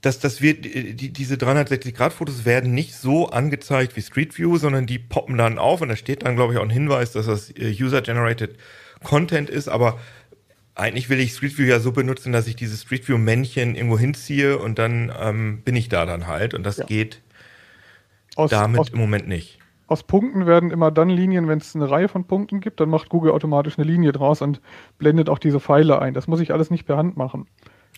dass, 0.00 0.18
dass 0.18 0.40
wir, 0.40 0.60
die, 0.60 1.12
diese 1.12 1.34
360-Grad-Fotos 1.34 2.44
werden 2.44 2.72
nicht 2.72 2.94
so 2.94 3.28
angezeigt 3.28 3.96
wie 3.96 4.02
Street 4.02 4.36
View, 4.38 4.56
sondern 4.56 4.86
die 4.86 4.98
poppen 4.98 5.36
dann 5.36 5.58
auf 5.58 5.82
und 5.82 5.88
da 5.88 5.96
steht 5.96 6.24
dann, 6.24 6.36
glaube 6.36 6.54
ich, 6.54 6.58
auch 6.58 6.64
ein 6.64 6.70
Hinweis, 6.70 7.12
dass 7.12 7.26
das 7.26 7.50
äh, 7.50 7.74
User-Generated 7.78 8.56
Content 9.02 9.50
ist, 9.50 9.68
aber 9.68 9.98
eigentlich 10.74 11.10
will 11.10 11.20
ich 11.20 11.32
Street 11.32 11.58
View 11.58 11.66
ja 11.66 11.80
so 11.80 11.92
benutzen, 11.92 12.32
dass 12.32 12.46
ich 12.46 12.56
dieses 12.56 12.82
Street 12.82 13.06
View 13.08 13.18
Männchen 13.18 13.74
irgendwo 13.74 13.98
hinziehe 13.98 14.58
und 14.58 14.78
dann 14.78 15.12
ähm, 15.20 15.60
bin 15.62 15.76
ich 15.76 15.88
da 15.88 16.06
dann 16.06 16.26
halt 16.26 16.54
und 16.54 16.64
das 16.64 16.78
ja. 16.78 16.86
geht 16.86 17.20
aus, 18.36 18.50
damit 18.50 18.80
aus, 18.80 18.88
im 18.90 18.98
Moment 18.98 19.28
nicht. 19.28 19.58
Aus 19.86 20.02
Punkten 20.02 20.46
werden 20.46 20.70
immer 20.70 20.90
dann 20.90 21.10
Linien, 21.10 21.48
wenn 21.48 21.58
es 21.58 21.74
eine 21.74 21.90
Reihe 21.90 22.08
von 22.08 22.24
Punkten 22.24 22.60
gibt, 22.60 22.80
dann 22.80 22.88
macht 22.88 23.10
Google 23.10 23.32
automatisch 23.32 23.78
eine 23.78 23.86
Linie 23.86 24.12
draus 24.12 24.40
und 24.40 24.60
blendet 24.98 25.28
auch 25.28 25.38
diese 25.38 25.60
Pfeile 25.60 26.00
ein. 26.00 26.14
Das 26.14 26.28
muss 26.28 26.40
ich 26.40 26.52
alles 26.52 26.70
nicht 26.70 26.86
per 26.86 26.96
Hand 26.96 27.16
machen. 27.16 27.46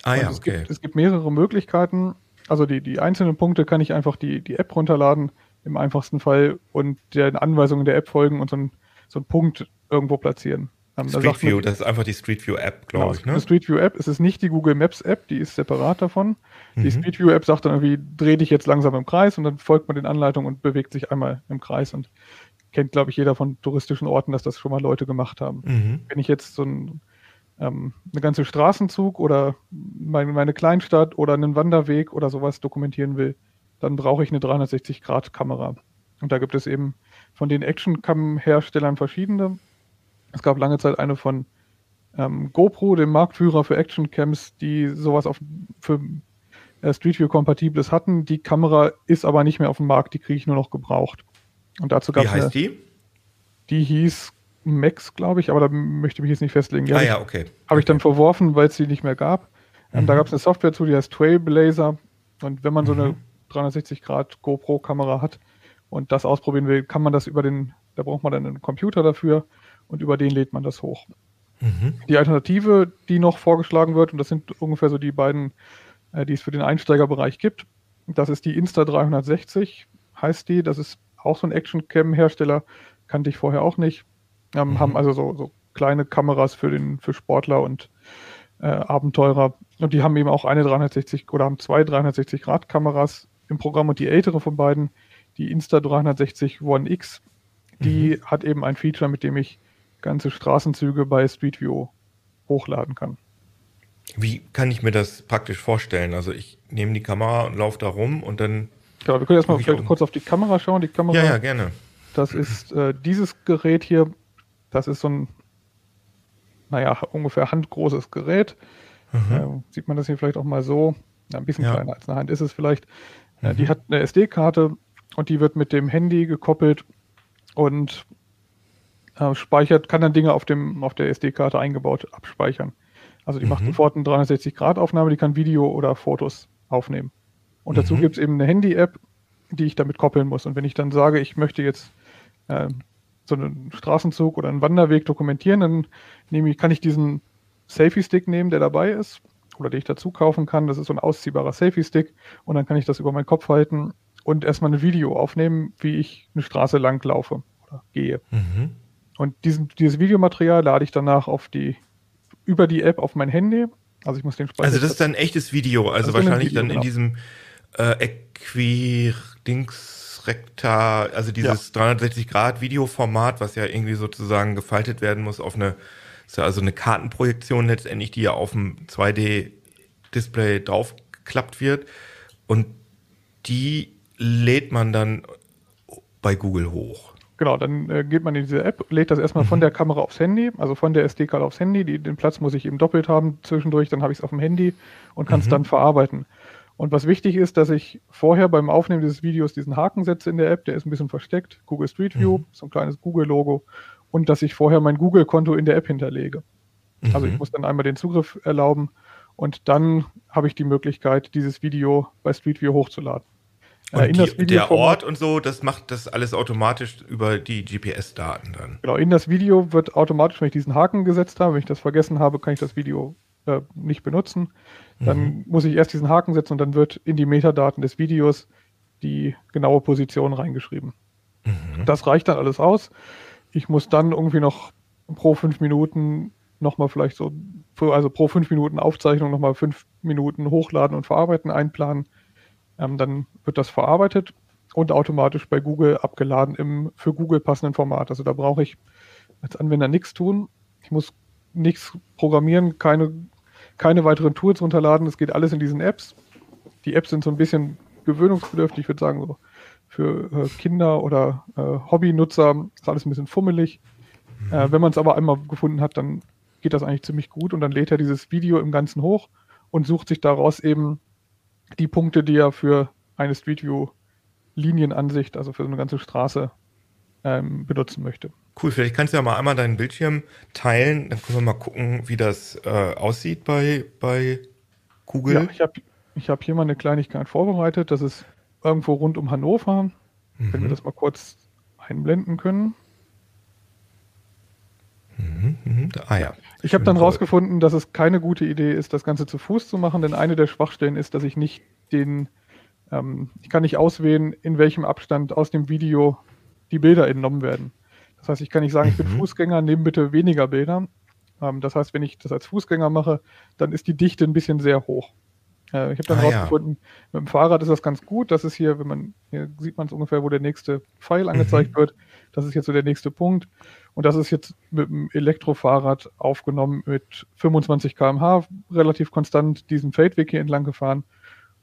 Ah 0.03 0.17
ja, 0.17 0.31
es 0.31 0.39
okay. 0.39 0.59
Gibt, 0.59 0.71
es 0.71 0.81
gibt 0.81 0.95
mehrere 0.95 1.31
Möglichkeiten. 1.31 2.15
Also 2.49 2.67
die, 2.67 2.81
die 2.81 2.99
einzelnen 3.01 3.37
Punkte 3.37 3.65
kann 3.65 3.81
ich 3.81 3.93
einfach 3.93 4.17
die, 4.17 4.43
die 4.43 4.57
App 4.57 4.75
runterladen, 4.75 5.33
im 5.65 5.77
einfachsten 5.77 6.21
Fall, 6.21 6.59
und 6.73 6.99
den 7.15 7.37
Anweisungen 7.37 7.85
der 7.85 7.97
App 7.97 8.09
folgen 8.09 8.41
und 8.41 8.51
so, 8.51 8.57
ein, 8.57 8.73
so 9.09 9.21
einen 9.21 9.27
Punkt 9.27 9.69
irgendwo 9.91 10.17
platzieren. 10.17 10.71
Ähm, 10.97 11.09
Street 11.09 11.43
View, 11.43 11.61
das 11.61 11.75
ist 11.75 11.83
einfach 11.83 12.05
die 12.05 12.13
Street 12.13 12.47
View 12.47 12.57
App, 12.57 12.87
glaube 12.89 13.07
genau, 13.07 13.15
ich. 13.15 13.25
Ne? 13.25 13.35
Die 13.35 13.41
Street 13.41 13.69
View 13.69 13.77
App, 13.77 13.97
es 13.99 14.09
ist 14.09 14.19
nicht 14.19 14.43
die 14.43 14.49
Google 14.49 14.75
Maps 14.75 15.01
App, 15.01 15.27
die 15.29 15.39
ist 15.39 15.55
separat 15.55 16.03
davon. 16.03 16.37
Mhm. 16.75 16.83
Die 16.83 16.91
Street 16.91 17.19
View 17.19 17.31
App 17.31 17.45
sagt 17.45 17.65
dann 17.65 17.73
irgendwie, 17.73 17.99
dreh 18.17 18.37
dich 18.37 18.51
jetzt 18.51 18.67
langsam 18.67 18.95
im 18.95 19.07
Kreis 19.07 19.39
und 19.39 19.45
dann 19.45 19.59
folgt 19.59 19.89
man 19.89 19.95
den 19.95 20.05
Anleitungen 20.05 20.47
und 20.47 20.63
bewegt 20.63 20.93
sich 20.93 21.11
einmal 21.11 21.43
im 21.49 21.61
Kreis 21.61 21.95
und 21.95 22.11
kennt, 22.73 22.93
glaube 22.93 23.11
ich, 23.11 23.17
jeder 23.17 23.35
von 23.35 23.59
touristischen 23.63 24.07
Orten, 24.07 24.33
dass 24.33 24.43
das 24.43 24.59
schon 24.59 24.71
mal 24.71 24.81
Leute 24.81 25.07
gemacht 25.07 25.41
haben. 25.41 25.63
Mhm. 25.65 26.01
Wenn 26.09 26.19
ich 26.19 26.29
jetzt 26.29 26.55
so 26.55 26.63
ein 26.63 27.01
ähm, 27.59 27.93
eine 28.13 28.21
ganze 28.21 28.45
Straßenzug 28.45 29.19
oder 29.19 29.55
meine, 29.71 30.33
meine 30.33 30.53
Kleinstadt 30.53 31.17
oder 31.19 31.35
einen 31.35 31.55
Wanderweg 31.55 32.13
oder 32.13 32.31
sowas 32.31 32.61
dokumentieren 32.61 33.17
will, 33.17 33.37
dann 33.81 33.97
brauche 33.97 34.23
ich 34.23 34.31
eine 34.31 34.39
360-Grad-Kamera. 34.39 35.75
Und 36.21 36.33
da 36.33 36.39
gibt 36.39 36.55
es 36.55 36.67
eben 36.67 36.95
von 37.33 37.49
den 37.49 37.63
Action-Cam-Herstellern 37.63 38.97
verschiedene. 38.97 39.59
Es 40.33 40.43
gab 40.43 40.59
lange 40.59 40.79
Zeit 40.79 40.99
eine 40.99 41.17
von 41.17 41.47
ähm, 42.17 42.53
GoPro, 42.53 42.95
dem 42.95 43.11
Marktführer 43.11 43.65
für 43.65 43.77
Action-Cams, 43.77 44.57
die 44.57 44.89
sowas 44.89 45.27
auf, 45.27 45.41
für 45.81 46.01
äh, 46.83 46.93
Street 46.93 47.19
View 47.19 47.29
kompatibles 47.29 47.91
hatten. 47.91 48.25
Die 48.25 48.39
Kamera 48.39 48.93
ist 49.07 49.25
aber 49.25 49.45
nicht 49.45 49.59
mehr 49.59 49.71
auf 49.71 49.79
dem 49.79 49.87
Markt, 49.87 50.15
die 50.15 50.19
kriege 50.19 50.37
ich 50.37 50.47
nur 50.47 50.57
noch 50.57 50.71
gebraucht. 50.71 51.25
Und 51.81 51.93
dazu 51.93 52.13
gab 52.13 52.25
es. 52.25 52.31
Wie 52.31 52.35
heißt 52.35 52.57
eine, 52.57 52.69
die? 52.69 52.79
Die 53.71 53.85
hieß 53.85 54.33
Max, 54.65 55.15
glaube 55.15 55.41
ich, 55.41 55.51
aber 55.51 55.61
da 55.61 55.69
möchte 55.69 56.21
ich 56.21 56.23
mich 56.23 56.31
jetzt 56.31 56.41
nicht 56.41 56.53
festlegen. 56.53 56.87
Ja, 56.87 56.97
ah 56.97 57.03
ja, 57.03 57.21
okay. 57.21 57.47
Habe 57.69 57.81
ich 57.81 57.87
dann 57.87 58.01
verworfen, 58.01 58.55
weil 58.55 58.69
es 58.69 58.77
die 58.77 58.87
nicht 58.87 59.03
mehr 59.03 59.17
gab. 59.17 59.49
Ähm, 59.93 60.03
mhm. 60.03 60.07
Da 60.07 60.15
gab 60.15 60.27
es 60.27 60.33
eine 60.33 60.39
Software 60.39 60.73
zu, 60.73 60.87
die 60.87 60.95
heißt 60.95 61.13
Trailblazer. 61.13 61.99
Und 62.43 62.65
wenn 62.65 62.73
man 62.73 62.87
so 62.87 62.93
eine 62.93 63.15
360 63.51 64.03
mhm. 64.09 64.25
GoPro-Kamera 64.43 65.21
hat 65.21 65.39
und 65.91 66.13
das 66.13 66.25
ausprobieren 66.25 66.67
will, 66.67 66.83
kann 66.83 67.03
man 67.03 67.13
das 67.13 67.27
über 67.27 67.43
den, 67.43 67.75
da 67.97 68.03
braucht 68.03 68.23
man 68.23 68.33
dann 68.33 68.47
einen 68.47 68.63
Computer 68.63 69.03
dafür 69.03 69.47
und 69.89 70.03
über 70.03 70.17
den 70.17 70.31
lädt 70.31 70.53
man 70.53 70.63
das 70.63 70.83
hoch. 70.83 71.07
Mhm. 71.61 71.95
Die 72.09 72.17
Alternative, 72.17 72.93
die 73.09 73.19
noch 73.19 73.39
vorgeschlagen 73.39 73.95
wird, 73.95 74.13
und 74.13 74.19
das 74.19 74.29
sind 74.29 74.61
ungefähr 74.61 74.89
so 74.89 74.99
die 74.99 75.13
beiden, 75.13 75.53
äh, 76.13 76.27
die 76.27 76.33
es 76.33 76.43
für 76.43 76.51
den 76.51 76.63
Einsteigerbereich 76.63 77.39
gibt, 77.39 77.67
das 78.07 78.29
ist 78.29 78.45
die 78.45 78.61
Insta360, 78.61 79.85
heißt 80.21 80.49
die. 80.49 80.63
Das 80.63 80.79
ist 80.79 80.99
auch 81.17 81.37
so 81.37 81.47
ein 81.47 81.53
Action-Cam-Hersteller, 81.53 82.65
kannte 83.07 83.31
ich 83.31 83.37
vorher 83.37 83.63
auch 83.63 83.77
nicht. 83.77 84.05
Ähm, 84.55 84.71
mhm. 84.71 84.81
Haben 84.81 84.97
also 84.97 85.13
so, 85.13 85.35
so, 85.35 85.51
kleine 85.75 86.05
Kameras 86.05 86.55
für, 86.55 86.71
den, 86.71 86.99
für 86.99 87.15
Sportler 87.15 87.63
und 87.63 87.89
äh, 88.61 88.67
Abenteurer. 88.67 89.55
Und 89.79 89.95
die 89.95 90.03
haben 90.03 90.17
eben 90.17 90.29
auch 90.29 90.45
eine 90.45 90.63
360 90.63 91.33
oder 91.33 91.47
haben 91.47 91.59
zwei 91.59 91.83
360-Grad-Kameras 91.83 93.29
im 93.49 93.59
Programm 93.59 93.89
und 93.89 93.99
die 93.99 94.09
ältere 94.09 94.41
von 94.41 94.57
beiden, 94.57 94.91
die 95.39 95.51
Insta 95.51 95.81
360 95.81 96.61
One 96.61 96.91
X, 96.91 97.23
die 97.81 98.17
mhm. 98.17 98.25
hat 98.27 98.45
eben 98.45 98.65
ein 98.65 98.77
Feature, 98.77 99.11
mit 99.11 99.23
dem 99.23 99.37
ich 99.37 99.59
ganze 100.03 100.31
Straßenzüge 100.31 101.07
bei 101.07 101.27
Street 101.27 101.61
View 101.61 101.89
hochladen 102.49 102.95
kann. 102.95 103.17
Wie 104.17 104.43
kann 104.53 104.71
ich 104.71 104.83
mir 104.83 104.91
das 104.91 105.23
praktisch 105.23 105.59
vorstellen? 105.59 106.13
Also 106.13 106.33
ich 106.33 106.59
nehme 106.71 106.93
die 106.93 107.03
Kamera 107.03 107.43
und 107.43 107.57
laufe 107.57 107.79
da 107.79 107.89
rum 107.89 108.23
und 108.23 108.41
dann. 108.41 108.69
Ja, 109.07 109.19
wir 109.19 109.27
können 109.27 109.39
erstmal 109.39 109.59
vielleicht 109.59 109.85
kurz 109.85 110.03
auf 110.03 110.11
die 110.11 110.21
Kamera 110.21 110.59
schauen. 110.59 110.81
Die 110.81 110.89
Kamera. 110.89 111.17
Ja, 111.17 111.25
ja, 111.25 111.39
gerne. 111.39 111.71
Das 112.15 112.35
ist 112.35 112.73
äh, 112.73 112.93
dieses 112.95 113.45
Gerät 113.45 113.85
hier. 113.85 114.11
Das 114.73 114.89
ist 114.89 115.01
so 115.01 115.09
ein, 115.09 115.29
naja, 116.71 116.99
ungefähr 117.13 117.53
handgroßes 117.53 118.11
Gerät. 118.11 118.57
Mhm. 119.13 119.37
Äh, 119.37 119.63
sieht 119.71 119.87
man 119.87 119.97
das 119.97 120.07
hier 120.07 120.19
vielleicht 120.19 120.37
auch 120.37 120.45
mal 120.45 120.63
so? 120.63 120.97
Ja, 121.33 121.39
ein 121.39 121.45
bisschen 121.45 121.65
ja. 121.65 121.75
kleiner 121.75 121.95
als 121.95 122.09
eine 122.09 122.19
Hand 122.19 122.31
ist 122.31 122.41
es 122.41 122.53
vielleicht. 122.53 122.87
Mhm. 123.41 123.49
Äh, 123.49 123.55
die 123.55 123.69
hat 123.69 123.83
eine 123.89 124.01
SD-Karte 124.01 124.73
und 125.15 125.29
die 125.29 125.39
wird 125.39 125.55
mit 125.55 125.73
dem 125.73 125.89
Handy 125.89 126.27
gekoppelt 126.27 126.85
und 127.55 128.07
äh, 129.17 129.35
speichert, 129.35 129.89
kann 129.89 130.01
dann 130.01 130.15
Dinge 130.15 130.33
auf, 130.33 130.45
dem, 130.45 130.83
auf 130.83 130.95
der 130.95 131.09
SD-Karte 131.11 131.59
eingebaut 131.59 132.07
abspeichern. 132.13 132.73
Also 133.25 133.39
die 133.39 133.45
mhm. 133.45 133.51
macht 133.51 133.65
sofort 133.65 133.95
eine 133.95 134.05
360-Grad-Aufnahme, 134.05 135.11
die 135.11 135.17
kann 135.17 135.37
Video 135.37 135.67
oder 135.67 135.95
Fotos 135.95 136.49
aufnehmen. 136.69 137.13
Und 137.63 137.79
dazu 137.79 137.95
mhm. 137.95 138.01
gibt 138.01 138.17
es 138.17 138.23
eben 138.23 138.35
eine 138.35 138.47
Handy-App, 138.47 138.99
die 139.51 139.65
ich 139.65 139.75
damit 139.75 139.99
koppeln 139.99 140.27
muss. 140.27 140.47
Und 140.47 140.57
wenn 140.57 140.65
ich 140.65 140.75
dann 140.75 140.91
sage, 140.91 141.21
ich 141.21 141.37
möchte 141.37 141.63
jetzt 141.63 141.93
äh, 142.49 142.69
so 143.25 143.35
einen 143.35 143.71
Straßenzug 143.75 144.37
oder 144.37 144.49
einen 144.49 144.63
Wanderweg 144.63 145.05
dokumentieren, 145.05 145.61
dann 145.61 145.87
nehme 146.31 146.51
ich, 146.51 146.59
kann 146.59 146.71
ich 146.71 146.81
diesen 146.81 147.23
Selfie-Stick 147.69 148.29
nehmen, 148.29 148.51
der 148.51 148.61
dabei 148.61 148.91
ist, 148.91 149.23
oder 149.59 149.71
den 149.71 149.79
ich 149.79 149.85
dazu 149.85 150.11
kaufen 150.11 150.47
kann. 150.47 150.67
Das 150.67 150.79
ist 150.79 150.87
so 150.87 150.93
ein 150.93 150.99
ausziehbarer 150.99 151.53
Selfie-Stick. 151.53 152.15
Und 152.45 152.57
dann 152.57 152.67
kann 152.67 152.77
ich 152.77 152.85
das 152.85 153.01
über 153.01 153.13
meinen 153.13 153.27
Kopf 153.27 153.49
halten 153.49 153.93
und 154.25 154.45
erstmal 154.45 154.73
ein 154.73 154.83
Video 154.83 155.17
aufnehmen, 155.17 155.73
wie 155.79 155.97
ich 155.97 156.29
eine 156.35 156.43
Straße 156.43 156.79
lang 156.79 157.05
laufe 157.05 157.43
oder 157.67 157.83
gehe. 157.93 158.21
Mhm. 158.31 158.73
Und 159.19 159.35
diesen, 159.45 159.69
dieses 159.79 159.99
Videomaterial 159.99 160.65
lade 160.65 160.85
ich 160.85 160.91
danach 160.91 161.29
auf 161.29 161.49
die, 161.49 161.77
über 162.45 162.67
die 162.67 162.83
App 162.83 162.99
auf 162.99 163.15
mein 163.15 163.29
Handy. 163.29 163.67
Also 164.05 164.19
ich 164.19 164.25
muss 164.25 164.37
den 164.37 164.49
Speicher. 164.49 164.67
Also 164.67 164.81
das 164.81 164.93
ist 164.93 165.01
dann 165.01 165.13
ein 165.13 165.17
echtes 165.17 165.53
Video, 165.53 165.91
also 165.91 166.13
wahrscheinlich 166.13 166.51
Video, 166.51 166.61
dann 166.61 166.71
in 166.71 166.81
genau. 166.81 166.83
diesem 166.83 167.17
äh, 167.79 168.05
Equidings 168.05 170.12
Recta, 170.27 171.05
also 171.05 171.33
dieses 171.33 171.73
ja. 171.75 171.83
360-Grad-Videoformat, 171.83 173.41
was 173.41 173.55
ja 173.55 173.67
irgendwie 173.67 173.95
sozusagen 173.95 174.55
gefaltet 174.55 175.01
werden 175.01 175.25
muss 175.25 175.41
auf 175.41 175.55
eine, 175.55 175.77
ist 176.27 176.39
ja 176.39 176.45
also 176.45 176.61
eine 176.61 176.73
Kartenprojektion 176.73 177.67
letztendlich, 177.67 178.11
die 178.11 178.23
ja 178.23 178.33
auf 178.33 178.53
dem 178.53 178.77
2D-Display 178.87 180.61
draufgeklappt 180.61 181.61
wird. 181.61 181.87
Und 182.47 182.67
die 183.47 183.97
lädt 184.17 184.73
man 184.73 184.93
dann 184.93 185.23
bei 186.21 186.35
Google 186.35 186.71
hoch. 186.71 187.13
Genau, 187.43 187.57
dann 187.57 187.91
äh, 187.91 188.05
geht 188.05 188.23
man 188.23 188.37
in 188.37 188.45
diese 188.45 188.63
App, 188.63 188.87
lädt 188.91 189.11
das 189.11 189.19
erstmal 189.19 189.43
mhm. 189.43 189.49
von 189.49 189.61
der 189.61 189.73
Kamera 189.73 190.01
aufs 190.01 190.21
Handy, 190.21 190.53
also 190.59 190.77
von 190.77 190.95
der 190.95 191.05
SD-Karte 191.05 191.45
aufs 191.45 191.59
Handy. 191.59 191.85
Die, 191.85 191.99
den 191.99 192.17
Platz 192.17 192.41
muss 192.41 192.55
ich 192.55 192.67
eben 192.67 192.79
doppelt 192.79 193.09
haben 193.09 193.39
zwischendurch, 193.43 193.89
dann 193.89 194.01
habe 194.03 194.13
ich 194.13 194.21
es 194.21 194.23
auf 194.23 194.31
dem 194.31 194.39
Handy 194.39 194.75
und 195.15 195.29
kann 195.29 195.41
es 195.41 195.47
mhm. 195.47 195.51
dann 195.51 195.65
verarbeiten. 195.65 196.27
Und 196.83 196.91
was 196.91 197.07
wichtig 197.07 197.37
ist, 197.37 197.59
dass 197.59 197.71
ich 197.71 198.01
vorher 198.11 198.49
beim 198.49 198.69
Aufnehmen 198.69 199.03
dieses 199.03 199.23
Videos 199.23 199.53
diesen 199.53 199.77
Haken 199.77 200.03
setze 200.03 200.31
in 200.31 200.37
der 200.37 200.51
App, 200.51 200.65
der 200.65 200.75
ist 200.75 200.85
ein 200.85 200.91
bisschen 200.91 201.09
versteckt, 201.09 201.61
Google 201.65 201.87
Street 201.87 202.19
View, 202.19 202.39
mhm. 202.39 202.47
so 202.51 202.67
ein 202.67 202.71
kleines 202.71 203.01
Google-Logo, 203.01 203.65
und 204.11 204.29
dass 204.29 204.43
ich 204.43 204.55
vorher 204.55 204.81
mein 204.81 204.99
Google-Konto 204.99 205.55
in 205.55 205.65
der 205.65 205.77
App 205.77 205.87
hinterlege. 205.87 206.43
Also 207.13 207.27
ich 207.29 207.35
mhm. 207.35 207.39
muss 207.39 207.53
dann 207.53 207.65
einmal 207.65 207.85
den 207.85 207.95
Zugriff 207.95 208.41
erlauben 208.43 208.91
und 209.37 209.69
dann 209.69 210.07
habe 210.29 210.49
ich 210.49 210.57
die 210.57 210.65
Möglichkeit, 210.65 211.37
dieses 211.37 211.63
Video 211.63 212.09
bei 212.25 212.33
Street 212.33 212.61
View 212.61 212.73
hochzuladen. 212.73 213.29
Und 213.93 214.41
die, 214.41 214.47
der 214.47 214.73
Ort 214.73 215.05
und 215.05 215.17
so, 215.17 215.39
das 215.39 215.63
macht 215.63 215.93
das 215.93 216.09
alles 216.09 216.35
automatisch 216.35 216.97
über 217.09 217.39
die 217.39 217.65
GPS-Daten 217.65 218.55
dann. 218.59 218.79
Genau, 218.83 218.97
in 218.97 219.09
das 219.09 219.29
Video 219.29 219.73
wird 219.73 219.95
automatisch, 219.95 220.41
wenn 220.41 220.47
ich 220.47 220.53
diesen 220.53 220.75
Haken 220.75 221.05
gesetzt 221.05 221.39
habe, 221.39 221.53
wenn 221.53 221.61
ich 221.61 221.67
das 221.67 221.79
vergessen 221.79 222.19
habe, 222.19 222.41
kann 222.41 222.55
ich 222.55 222.61
das 222.61 222.75
Video 222.75 223.15
äh, 223.47 223.61
nicht 223.75 224.03
benutzen. 224.03 224.53
Dann 225.01 225.19
mhm. 225.19 225.45
muss 225.47 225.65
ich 225.65 225.75
erst 225.75 225.93
diesen 225.93 226.09
Haken 226.09 226.35
setzen 226.35 226.55
und 226.55 226.61
dann 226.61 226.75
wird 226.75 226.97
in 227.05 227.17
die 227.17 227.27
Metadaten 227.27 227.83
des 227.83 227.99
Videos 227.99 228.49
die 229.03 229.35
genaue 229.53 229.81
Position 229.81 230.33
reingeschrieben. 230.33 230.93
Mhm. 231.45 231.85
Das 231.85 232.07
reicht 232.07 232.29
dann 232.29 232.39
alles 232.39 232.61
aus. 232.61 232.91
Ich 233.51 233.69
muss 233.69 233.89
dann 233.89 234.13
irgendwie 234.13 234.41
noch 234.41 234.73
pro 235.15 235.35
fünf 235.35 235.61
Minuten 235.61 236.33
nochmal 236.61 236.89
vielleicht 236.89 237.17
so, 237.17 237.33
also 237.81 238.09
pro 238.09 238.29
fünf 238.29 238.51
Minuten 238.51 238.79
Aufzeichnung 238.79 239.31
nochmal 239.31 239.55
fünf 239.55 239.87
Minuten 240.01 240.51
hochladen 240.51 240.97
und 240.97 241.07
verarbeiten 241.07 241.51
einplanen. 241.51 242.09
Ähm, 242.79 242.97
dann 242.97 243.27
wird 243.45 243.59
das 243.59 243.69
verarbeitet 243.69 244.33
und 244.75 244.93
automatisch 244.93 245.49
bei 245.49 245.61
Google 245.61 245.99
abgeladen 245.99 246.55
im 246.55 246.93
für 246.95 247.13
Google 247.13 247.41
passenden 247.41 247.75
Format. 247.75 248.11
Also 248.11 248.23
da 248.23 248.33
brauche 248.33 248.63
ich 248.63 248.77
als 249.43 249.57
Anwender 249.57 249.89
nichts 249.89 250.15
tun. 250.15 250.49
Ich 250.81 250.91
muss 250.91 251.13
nichts 251.53 251.99
programmieren, 252.17 252.79
keine, 252.79 253.13
keine 253.79 254.05
weiteren 254.05 254.35
Tools 254.35 254.61
runterladen. 254.61 255.07
Es 255.07 255.19
geht 255.19 255.35
alles 255.35 255.53
in 255.53 255.61
diesen 255.61 255.81
Apps. 255.81 256.15
Die 256.85 256.95
Apps 256.95 257.11
sind 257.11 257.25
so 257.25 257.31
ein 257.31 257.37
bisschen 257.37 257.77
gewöhnungsbedürftig, 258.05 258.81
ich 258.81 258.89
würde 258.89 259.01
sagen, 259.01 259.21
so 259.21 259.37
für 259.89 260.31
äh, 260.33 260.49
Kinder 260.49 261.03
oder 261.03 261.45
äh, 261.57 261.61
Hobbynutzer 261.61 262.67
ist 262.75 262.89
alles 262.89 263.05
ein 263.05 263.11
bisschen 263.11 263.27
fummelig. 263.27 263.81
Mhm. 264.41 264.53
Äh, 264.53 264.73
wenn 264.73 264.81
man 264.81 264.91
es 264.91 264.99
aber 264.99 265.17
einmal 265.17 265.37
gefunden 265.49 265.81
hat, 265.81 265.97
dann 265.97 266.23
geht 266.63 266.73
das 266.73 266.83
eigentlich 266.83 267.03
ziemlich 267.03 267.29
gut 267.29 267.53
und 267.53 267.61
dann 267.61 267.73
lädt 267.73 267.91
er 267.91 267.99
dieses 267.99 268.31
Video 268.31 268.59
im 268.59 268.73
Ganzen 268.73 269.03
hoch 269.03 269.29
und 269.71 269.87
sucht 269.87 270.09
sich 270.09 270.21
daraus 270.21 270.61
eben 270.61 271.01
die 271.79 271.89
Punkte, 271.89 272.25
die 272.25 272.37
er 272.37 272.53
für 272.53 272.91
eine 273.17 273.35
Street 273.35 273.63
View 273.63 273.89
Linienansicht, 274.55 275.37
also 275.37 275.53
für 275.53 275.63
so 275.63 275.69
eine 275.69 275.77
ganze 275.77 275.99
Straße, 275.99 276.51
ähm, 277.25 277.67
benutzen 277.67 278.03
möchte. 278.03 278.33
Cool, 278.61 278.71
vielleicht 278.71 278.95
kannst 278.95 279.13
du 279.13 279.17
ja 279.17 279.23
mal 279.23 279.37
einmal 279.37 279.55
deinen 279.55 279.77
Bildschirm 279.77 280.23
teilen, 280.53 281.09
dann 281.09 281.23
können 281.23 281.39
wir 281.39 281.43
mal 281.43 281.53
gucken, 281.55 282.03
wie 282.07 282.17
das 282.17 282.61
äh, 282.65 282.95
aussieht 282.95 283.45
bei, 283.45 283.85
bei 283.99 284.41
Google. 285.07 285.35
Ja, 285.35 285.49
ich 285.51 285.61
habe 285.61 285.73
ich 286.15 286.29
hab 286.29 286.45
hier 286.45 286.55
mal 286.55 286.63
eine 286.63 286.77
Kleinigkeit 286.77 287.29
vorbereitet. 287.29 287.91
Das 287.91 288.03
ist 288.03 288.27
irgendwo 288.63 288.95
rund 288.95 289.17
um 289.17 289.31
Hannover. 289.31 289.85
Mhm. 290.39 290.53
Wenn 290.53 290.63
wir 290.63 290.69
das 290.69 290.85
mal 290.85 290.93
kurz 290.93 291.37
einblenden 291.79 292.37
können. 292.37 292.75
Mhm, 295.17 295.57
mhm. 295.65 295.89
Ah 296.07 296.19
ja. 296.19 296.35
Ich 296.63 296.75
habe 296.75 296.85
dann 296.85 296.97
rausgefunden, 296.97 297.61
dass 297.61 297.73
es 297.73 297.93
keine 297.93 298.21
gute 298.21 298.45
Idee 298.45 298.73
ist, 298.73 298.93
das 298.93 299.05
Ganze 299.05 299.27
zu 299.27 299.39
Fuß 299.39 299.69
zu 299.69 299.79
machen, 299.79 300.03
denn 300.03 300.15
eine 300.15 300.37
der 300.37 300.47
Schwachstellen 300.47 300.97
ist, 300.97 301.15
dass 301.15 301.23
ich 301.23 301.37
nicht 301.37 301.63
den, 301.91 302.29
ähm, 302.91 303.31
ich 303.43 303.51
kann 303.51 303.63
nicht 303.63 303.77
auswählen, 303.77 304.33
in 304.43 304.59
welchem 304.59 304.85
Abstand 304.85 305.37
aus 305.37 305.51
dem 305.51 305.69
Video 305.69 306.19
die 306.71 306.79
Bilder 306.79 307.09
entnommen 307.09 307.43
werden. 307.43 307.73
Das 308.23 308.31
heißt, 308.31 308.41
ich 308.41 308.51
kann 308.51 308.63
nicht 308.63 308.73
sagen, 308.73 308.89
ich 308.89 308.97
bin 308.97 309.13
mhm. 309.13 309.19
Fußgänger, 309.19 309.63
nehme 309.63 309.83
bitte 309.83 310.13
weniger 310.13 310.47
Bilder. 310.47 310.87
Ähm, 311.41 311.61
das 311.61 311.75
heißt, 311.75 311.93
wenn 311.93 312.03
ich 312.03 312.19
das 312.19 312.33
als 312.33 312.47
Fußgänger 312.47 312.89
mache, 312.89 313.21
dann 313.57 313.73
ist 313.73 313.89
die 313.89 313.97
Dichte 313.97 314.25
ein 314.25 314.33
bisschen 314.33 314.61
sehr 314.61 314.87
hoch. 314.87 315.13
Äh, 315.73 315.93
ich 315.93 315.99
habe 315.99 316.09
dann 316.09 316.19
ah, 316.19 316.23
rausgefunden, 316.23 316.79
ja. 316.81 316.89
mit 317.13 317.21
dem 317.23 317.27
Fahrrad 317.27 317.63
ist 317.63 317.69
das 317.69 317.83
ganz 317.83 318.07
gut. 318.07 318.31
Das 318.31 318.45
ist 318.45 318.55
hier, 318.55 318.79
wenn 318.79 318.87
man, 318.87 319.15
hier 319.31 319.51
sieht 319.59 319.77
man 319.77 319.89
es 319.89 319.93
ungefähr, 319.93 320.23
wo 320.23 320.29
der 320.29 320.41
nächste 320.41 320.83
Pfeil 321.01 321.29
angezeigt 321.29 321.73
mhm. 321.73 321.77
wird. 321.77 321.95
Das 322.31 322.45
ist 322.45 322.55
jetzt 322.55 322.67
so 322.67 322.73
der 322.73 322.85
nächste 322.85 323.11
Punkt. 323.11 323.49
Und 323.95 324.07
das 324.07 324.15
ist 324.15 324.31
jetzt 324.31 324.55
mit 324.71 324.89
dem 324.89 325.11
Elektrofahrrad 325.13 326.11
aufgenommen 326.17 326.83
mit 326.87 327.27
25 327.37 327.97
km/h, 327.97 328.47
relativ 328.71 329.11
konstant 329.11 329.69
diesen 329.69 329.93
Feldweg 329.93 330.31
hier 330.31 330.41
entlang 330.41 330.65
gefahren. 330.65 331.05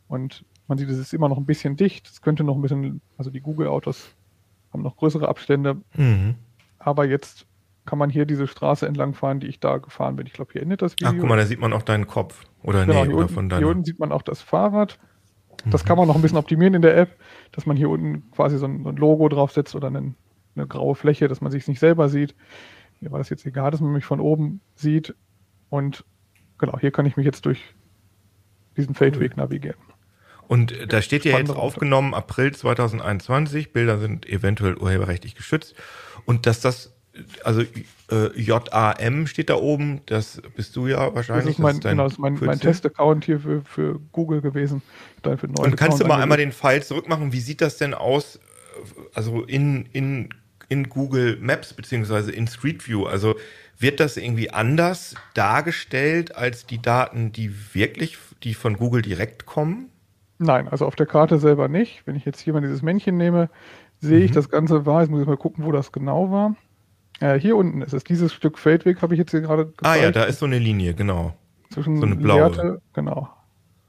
Und 0.08 0.44
man 0.68 0.78
sieht, 0.78 0.90
es 0.90 1.00
ist 1.00 1.14
immer 1.14 1.30
noch 1.30 1.38
ein 1.38 1.46
bisschen 1.46 1.76
dicht. 1.76 2.08
Es 2.08 2.22
könnte 2.22 2.44
noch 2.44 2.56
ein 2.56 2.62
bisschen, 2.62 3.02
also 3.18 3.32
die 3.32 3.42
Google-Autos 3.42 4.16
haben 4.72 4.84
noch 4.84 4.98
größere 4.98 5.28
Abstände. 5.28 5.78
Mhm. 5.96 6.36
Aber 6.90 7.06
jetzt 7.06 7.46
kann 7.86 8.00
man 8.00 8.10
hier 8.10 8.26
diese 8.26 8.48
Straße 8.48 8.88
entlang 8.88 9.14
fahren, 9.14 9.40
die 9.40 9.48
ich 9.48 9.60
da 9.60 9.78
gefahren 9.78 10.16
bin. 10.16 10.26
Ich 10.26 10.34
glaube, 10.34 10.52
hier 10.54 10.64
endet 10.64 10.82
das 10.82 10.94
Video. 10.94 11.10
Ach, 11.10 11.16
guck 11.20 11.30
mal, 11.30 11.38
da 11.38 11.46
sieht 11.46 11.60
man 11.60 11.72
auch 11.72 11.84
deinen 11.84 12.08
Kopf. 12.08 12.46
Oder 12.64 12.86
genau, 12.86 13.06
nee, 13.06 13.14
oder 13.14 13.22
unten, 13.24 13.34
von 13.34 13.48
deinem. 13.50 13.60
Hier 13.60 13.68
unten 13.68 13.86
sieht 13.86 14.00
man 14.00 14.12
auch 14.12 14.24
das 14.24 14.42
Fahrrad. 14.42 15.00
Das 15.66 15.84
mhm. 15.84 15.88
kann 15.88 15.98
man 15.98 16.08
noch 16.08 16.16
ein 16.16 16.22
bisschen 16.24 16.38
optimieren 16.38 16.74
in 16.74 16.82
der 16.82 16.98
App, 16.98 17.16
dass 17.52 17.68
man 17.68 17.78
hier 17.78 17.90
unten 17.90 18.32
quasi 18.32 18.58
so 18.58 18.66
ein, 18.66 18.84
so 18.84 18.90
ein 18.90 18.96
Logo 18.96 19.30
draufsetzt 19.30 19.76
oder 19.76 19.88
einen, 19.88 20.16
eine 20.56 20.66
graue 20.66 20.96
Fläche, 20.96 21.28
dass 21.28 21.42
man 21.42 21.52
sich 21.52 21.68
nicht 21.68 21.80
selber 21.80 22.10
sieht. 22.10 22.34
Mir 23.02 23.12
war 23.12 23.20
das 23.20 23.30
jetzt 23.30 23.46
egal, 23.46 23.70
dass 23.70 23.82
man 23.82 23.94
mich 23.94 24.06
von 24.06 24.20
oben 24.20 24.62
sieht. 24.76 25.14
Und 25.70 26.06
genau, 26.58 26.80
hier 26.80 26.92
kann 26.92 27.06
ich 27.06 27.18
mich 27.18 27.26
jetzt 27.26 27.46
durch 27.46 27.76
diesen 28.78 28.96
Feldweg 28.96 29.38
navigieren. 29.38 29.78
Und 30.50 30.92
da 30.92 31.04
steht 31.04 31.26
ja 31.26 31.38
jetzt 31.38 31.52
aufgenommen, 31.52 32.16
April 32.16 32.52
2021, 32.52 33.72
Bilder 33.72 34.00
sind 34.00 34.28
eventuell 34.28 34.76
urheberrechtlich 34.78 35.36
geschützt. 35.36 35.76
Und 36.26 36.48
dass 36.48 36.60
das 36.60 36.92
also 37.44 37.62
äh, 38.12 38.42
JAM 38.42 39.28
steht 39.28 39.52
da 39.52 39.58
oben, 39.58 40.02
das 40.08 40.42
bist 40.56 40.76
du 40.76 40.88
ja 40.88 41.14
wahrscheinlich. 41.14 41.46
Das 41.46 41.54
ist 41.54 41.60
mein, 41.60 41.76
das 41.76 41.86
ist 41.86 41.92
genau, 41.92 42.04
das 42.06 42.14
ist 42.14 42.20
mein, 42.20 42.40
mein 42.42 42.60
Test-Account 42.60 43.26
hier 43.26 43.40
für, 43.40 43.62
für 43.62 44.00
Google 44.12 44.42
gewesen. 44.42 44.82
Und 45.24 45.76
kannst 45.76 45.82
Account 45.82 46.02
du 46.02 46.08
mal 46.08 46.20
einmal 46.20 46.40
den 46.40 46.52
Pfeil 46.52 46.82
zurückmachen? 46.82 47.32
Wie 47.32 47.42
sieht 47.42 47.62
das 47.62 47.78
denn 47.78 47.94
aus, 47.94 48.40
also 49.14 49.44
in, 49.44 49.86
in, 49.92 50.30
in 50.68 50.90
Google 50.90 51.38
Maps 51.40 51.74
beziehungsweise 51.74 52.32
in 52.32 52.48
Street 52.48 52.88
View? 52.88 53.06
Also 53.06 53.36
wird 53.78 54.00
das 54.00 54.18
irgendwie 54.18 54.50
anders 54.50 55.14
dargestellt 55.36 56.36
als 56.36 56.66
die 56.66 56.82
Daten, 56.82 57.32
die 57.32 57.54
wirklich, 57.76 58.18
die 58.42 58.56
von 58.56 58.78
Google 58.78 59.04
direkt 59.04 59.46
kommen? 59.46 59.92
Nein, 60.40 60.68
also 60.70 60.86
auf 60.86 60.96
der 60.96 61.06
Karte 61.06 61.38
selber 61.38 61.68
nicht. 61.68 62.02
Wenn 62.06 62.16
ich 62.16 62.26
jetzt 62.26 62.40
hier 62.40 62.54
mal 62.54 62.62
dieses 62.62 62.82
Männchen 62.82 63.18
nehme, 63.18 63.50
sehe 64.00 64.20
mhm. 64.20 64.26
ich, 64.26 64.32
das 64.32 64.50
Ganze 64.50 64.86
war, 64.86 65.02
jetzt 65.02 65.12
muss 65.12 65.22
ich 65.22 65.28
mal 65.28 65.38
gucken, 65.38 65.66
wo 65.66 65.72
das 65.72 65.92
genau 65.92 66.32
war. 66.32 66.56
Äh, 67.20 67.38
hier 67.40 67.58
unten 67.58 67.82
ist 67.82 67.94
es. 67.94 68.06
Dieses 68.06 68.34
Stück 68.34 68.58
Feldweg 68.58 69.02
habe 69.02 69.14
ich 69.14 69.20
jetzt 69.20 69.32
hier 69.32 69.42
gerade 69.42 69.66
gezeigt. 69.66 69.86
Ah 69.86 69.96
ja, 69.96 70.12
da 70.12 70.24
ist 70.24 70.40
so 70.40 70.46
eine 70.46 70.58
Linie, 70.58 70.94
genau. 70.94 71.34
Zwischen 71.70 71.98
so 71.98 72.06
eine 72.06 72.16
blaue. 72.16 72.40
Lehrte, 72.40 72.82
genau. 72.94 73.30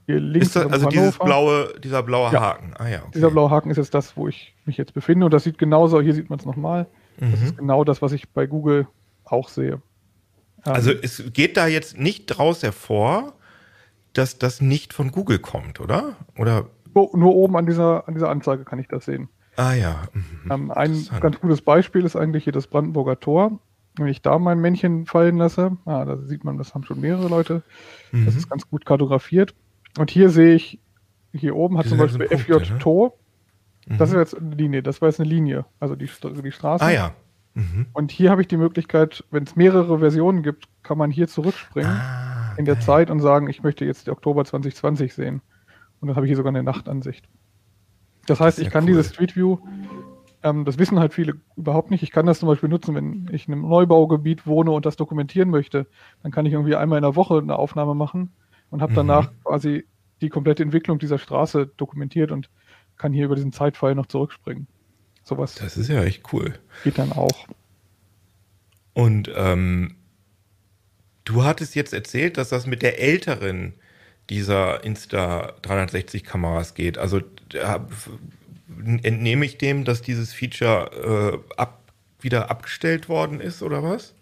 Hier 0.07 0.18
links 0.18 0.53
das, 0.53 0.66
also 0.66 0.88
dieses 0.88 1.16
blaue, 1.16 1.72
dieser 1.78 2.03
blaue 2.03 2.32
ja. 2.32 2.40
Haken. 2.40 2.74
Ah, 2.76 2.88
ja, 2.88 2.98
okay. 2.98 3.11
Dieser 3.14 3.30
blaue 3.30 3.51
Haken 3.51 3.70
ist 3.70 3.76
jetzt 3.76 3.94
das, 3.94 4.16
wo 4.16 4.26
ich 4.26 4.57
mich 4.64 4.76
jetzt 4.76 4.92
befinde. 4.92 5.26
Und 5.26 5.32
das 5.32 5.44
sieht 5.44 5.57
genauso, 5.57 6.01
hier 6.01 6.14
sieht 6.14 6.30
man 6.30 6.40
es 6.40 6.44
nochmal. 6.44 6.88
Mhm. 7.20 7.30
Das 7.30 7.42
ist 7.42 7.57
genau 7.59 7.84
das, 7.84 8.03
was 8.03 8.11
ich 8.11 8.28
bei 8.30 8.46
Google 8.46 8.88
auch 9.24 9.48
sehe. 9.48 9.80
Also 10.62 10.90
es 10.90 11.22
geht 11.32 11.57
da 11.57 11.68
jetzt 11.68 11.96
nicht 11.96 12.26
draus 12.26 12.62
hervor, 12.62 13.34
dass 14.12 14.38
das 14.38 14.61
nicht 14.61 14.92
von 14.92 15.12
Google 15.12 15.38
kommt, 15.38 15.80
oder? 15.80 16.16
Oder? 16.36 16.66
Nur 16.94 17.34
oben 17.34 17.56
an 17.56 17.66
dieser, 17.66 18.08
an 18.08 18.14
dieser 18.14 18.30
Anzeige 18.30 18.64
kann 18.64 18.78
ich 18.78 18.88
das 18.88 19.04
sehen. 19.04 19.28
Ah 19.56 19.74
ja. 19.74 20.02
Mhm. 20.12 20.50
Ähm, 20.50 20.70
ein 20.70 21.08
ganz 21.20 21.40
gutes 21.40 21.62
Beispiel 21.62 22.04
ist 22.04 22.16
eigentlich 22.16 22.44
hier 22.44 22.52
das 22.52 22.66
Brandenburger 22.66 23.20
Tor. 23.20 23.61
Wenn 23.96 24.06
ich 24.06 24.22
da 24.22 24.38
mein 24.38 24.61
Männchen 24.61 25.06
fallen 25.06 25.36
lasse, 25.36 25.76
ah, 25.84 26.04
da 26.04 26.16
sieht 26.18 26.44
man, 26.44 26.58
das 26.58 26.74
haben 26.74 26.84
schon 26.84 27.00
mehrere 27.00 27.28
Leute. 27.28 27.62
Mhm. 28.12 28.26
Das 28.26 28.36
ist 28.36 28.48
ganz 28.48 28.68
gut 28.68 28.84
kartografiert. 28.86 29.54
Und 29.98 30.11
hier 30.11 30.30
sehe 30.30 30.54
ich, 30.54 30.80
hier 31.32 31.56
oben 31.56 31.76
hat 31.78 31.84
Diese 31.84 31.96
zum 31.96 32.06
Beispiel 32.06 32.26
Punkte, 32.26 32.61
FJ 32.61 32.72
ne? 32.72 32.78
Tor. 32.78 33.14
Das 33.86 34.11
mhm. 34.11 34.16
ist 34.16 34.32
jetzt 34.32 34.40
eine 34.40 34.54
Linie, 34.54 34.82
das 34.82 35.00
war 35.00 35.08
jetzt 35.08 35.20
eine 35.20 35.28
Linie, 35.28 35.64
also 35.80 35.96
die, 35.96 36.08
also 36.22 36.42
die 36.42 36.52
Straße. 36.52 36.84
Ah 36.84 36.90
ja. 36.90 37.14
Mhm. 37.54 37.86
Und 37.92 38.12
hier 38.12 38.30
habe 38.30 38.42
ich 38.42 38.48
die 38.48 38.56
Möglichkeit, 38.56 39.24
wenn 39.30 39.42
es 39.42 39.56
mehrere 39.56 39.98
Versionen 39.98 40.42
gibt, 40.42 40.68
kann 40.82 40.98
man 40.98 41.11
hier 41.11 41.26
zurückspringen 41.26 41.90
ah, 41.90 42.20
in 42.61 42.64
der. 42.66 42.80
Zeit 42.80 43.11
und 43.11 43.20
sagen, 43.20 43.48
ich 43.48 43.62
möchte 43.62 43.84
jetzt 43.84 44.08
Oktober 44.08 44.44
2020 44.44 45.12
sehen. 45.14 45.42
Und 46.00 46.08
dann 46.08 46.16
habe 46.16 46.26
ich 46.26 46.30
hier 46.30 46.36
sogar 46.36 46.50
eine 46.50 46.62
Nachtansicht. 46.62 47.28
Das 48.26 48.40
heißt, 48.40 48.58
ich 48.58 48.70
kann 48.70 48.84
cool. 48.84 48.88
dieses 48.88 49.11
Street 49.11 49.36
View, 49.36 49.58
ähm, 50.42 50.64
das 50.64 50.78
wissen 50.78 50.98
halt 50.98 51.12
viele 51.12 51.34
überhaupt 51.56 51.90
nicht. 51.90 52.02
Ich 52.02 52.11
kann 52.11 52.26
das 52.26 52.38
zum 52.38 52.48
Beispiel 52.48 52.68
nutzen, 52.68 52.94
wenn 52.94 53.28
ich 53.32 53.48
in 53.48 53.54
einem 53.54 53.68
Neubaugebiet 53.68 54.46
wohne 54.46 54.70
und 54.70 54.86
das 54.86 54.96
dokumentieren 54.96 55.50
möchte. 55.50 55.86
Dann 56.22 56.32
kann 56.32 56.46
ich 56.46 56.52
irgendwie 56.52 56.76
einmal 56.76 56.98
in 56.98 57.02
der 57.02 57.16
Woche 57.16 57.38
eine 57.38 57.56
Aufnahme 57.56 57.94
machen 57.94 58.32
und 58.70 58.82
habe 58.82 58.94
danach 58.94 59.30
mhm. 59.30 59.44
quasi 59.44 59.86
die 60.20 60.28
komplette 60.28 60.62
Entwicklung 60.62 60.98
dieser 60.98 61.18
Straße 61.18 61.70
dokumentiert 61.76 62.30
und 62.30 62.50
kann 62.96 63.12
hier 63.12 63.24
über 63.26 63.34
diesen 63.34 63.52
Zeitpfeil 63.52 63.94
noch 63.94 64.06
zurückspringen. 64.06 64.66
Sowas. 65.22 65.54
Das 65.54 65.76
ist 65.76 65.88
ja 65.88 66.02
echt 66.02 66.32
cool. 66.32 66.54
Geht 66.84 66.98
dann 66.98 67.12
auch. 67.12 67.46
Und 68.92 69.30
ähm, 69.34 69.96
du 71.31 71.45
hattest 71.45 71.74
jetzt 71.74 71.93
erzählt, 71.93 72.37
dass 72.37 72.49
das 72.49 72.66
mit 72.66 72.83
der 72.83 73.01
älteren 73.01 73.74
dieser 74.28 74.85
Insta 74.85 75.55
360 75.62 76.24
Kameras 76.24 76.74
geht. 76.74 76.99
Also 76.99 77.20
entnehme 79.03 79.45
ich 79.45 79.59
dem, 79.59 79.85
dass 79.85 80.03
dieses 80.03 80.33
Feature 80.33 81.43
äh, 81.51 81.53
ab, 81.57 81.81
wieder 82.20 82.51
abgestellt 82.51 83.09
worden 83.09 83.41
ist 83.41 83.62
oder 83.62 83.83
was? 83.83 84.14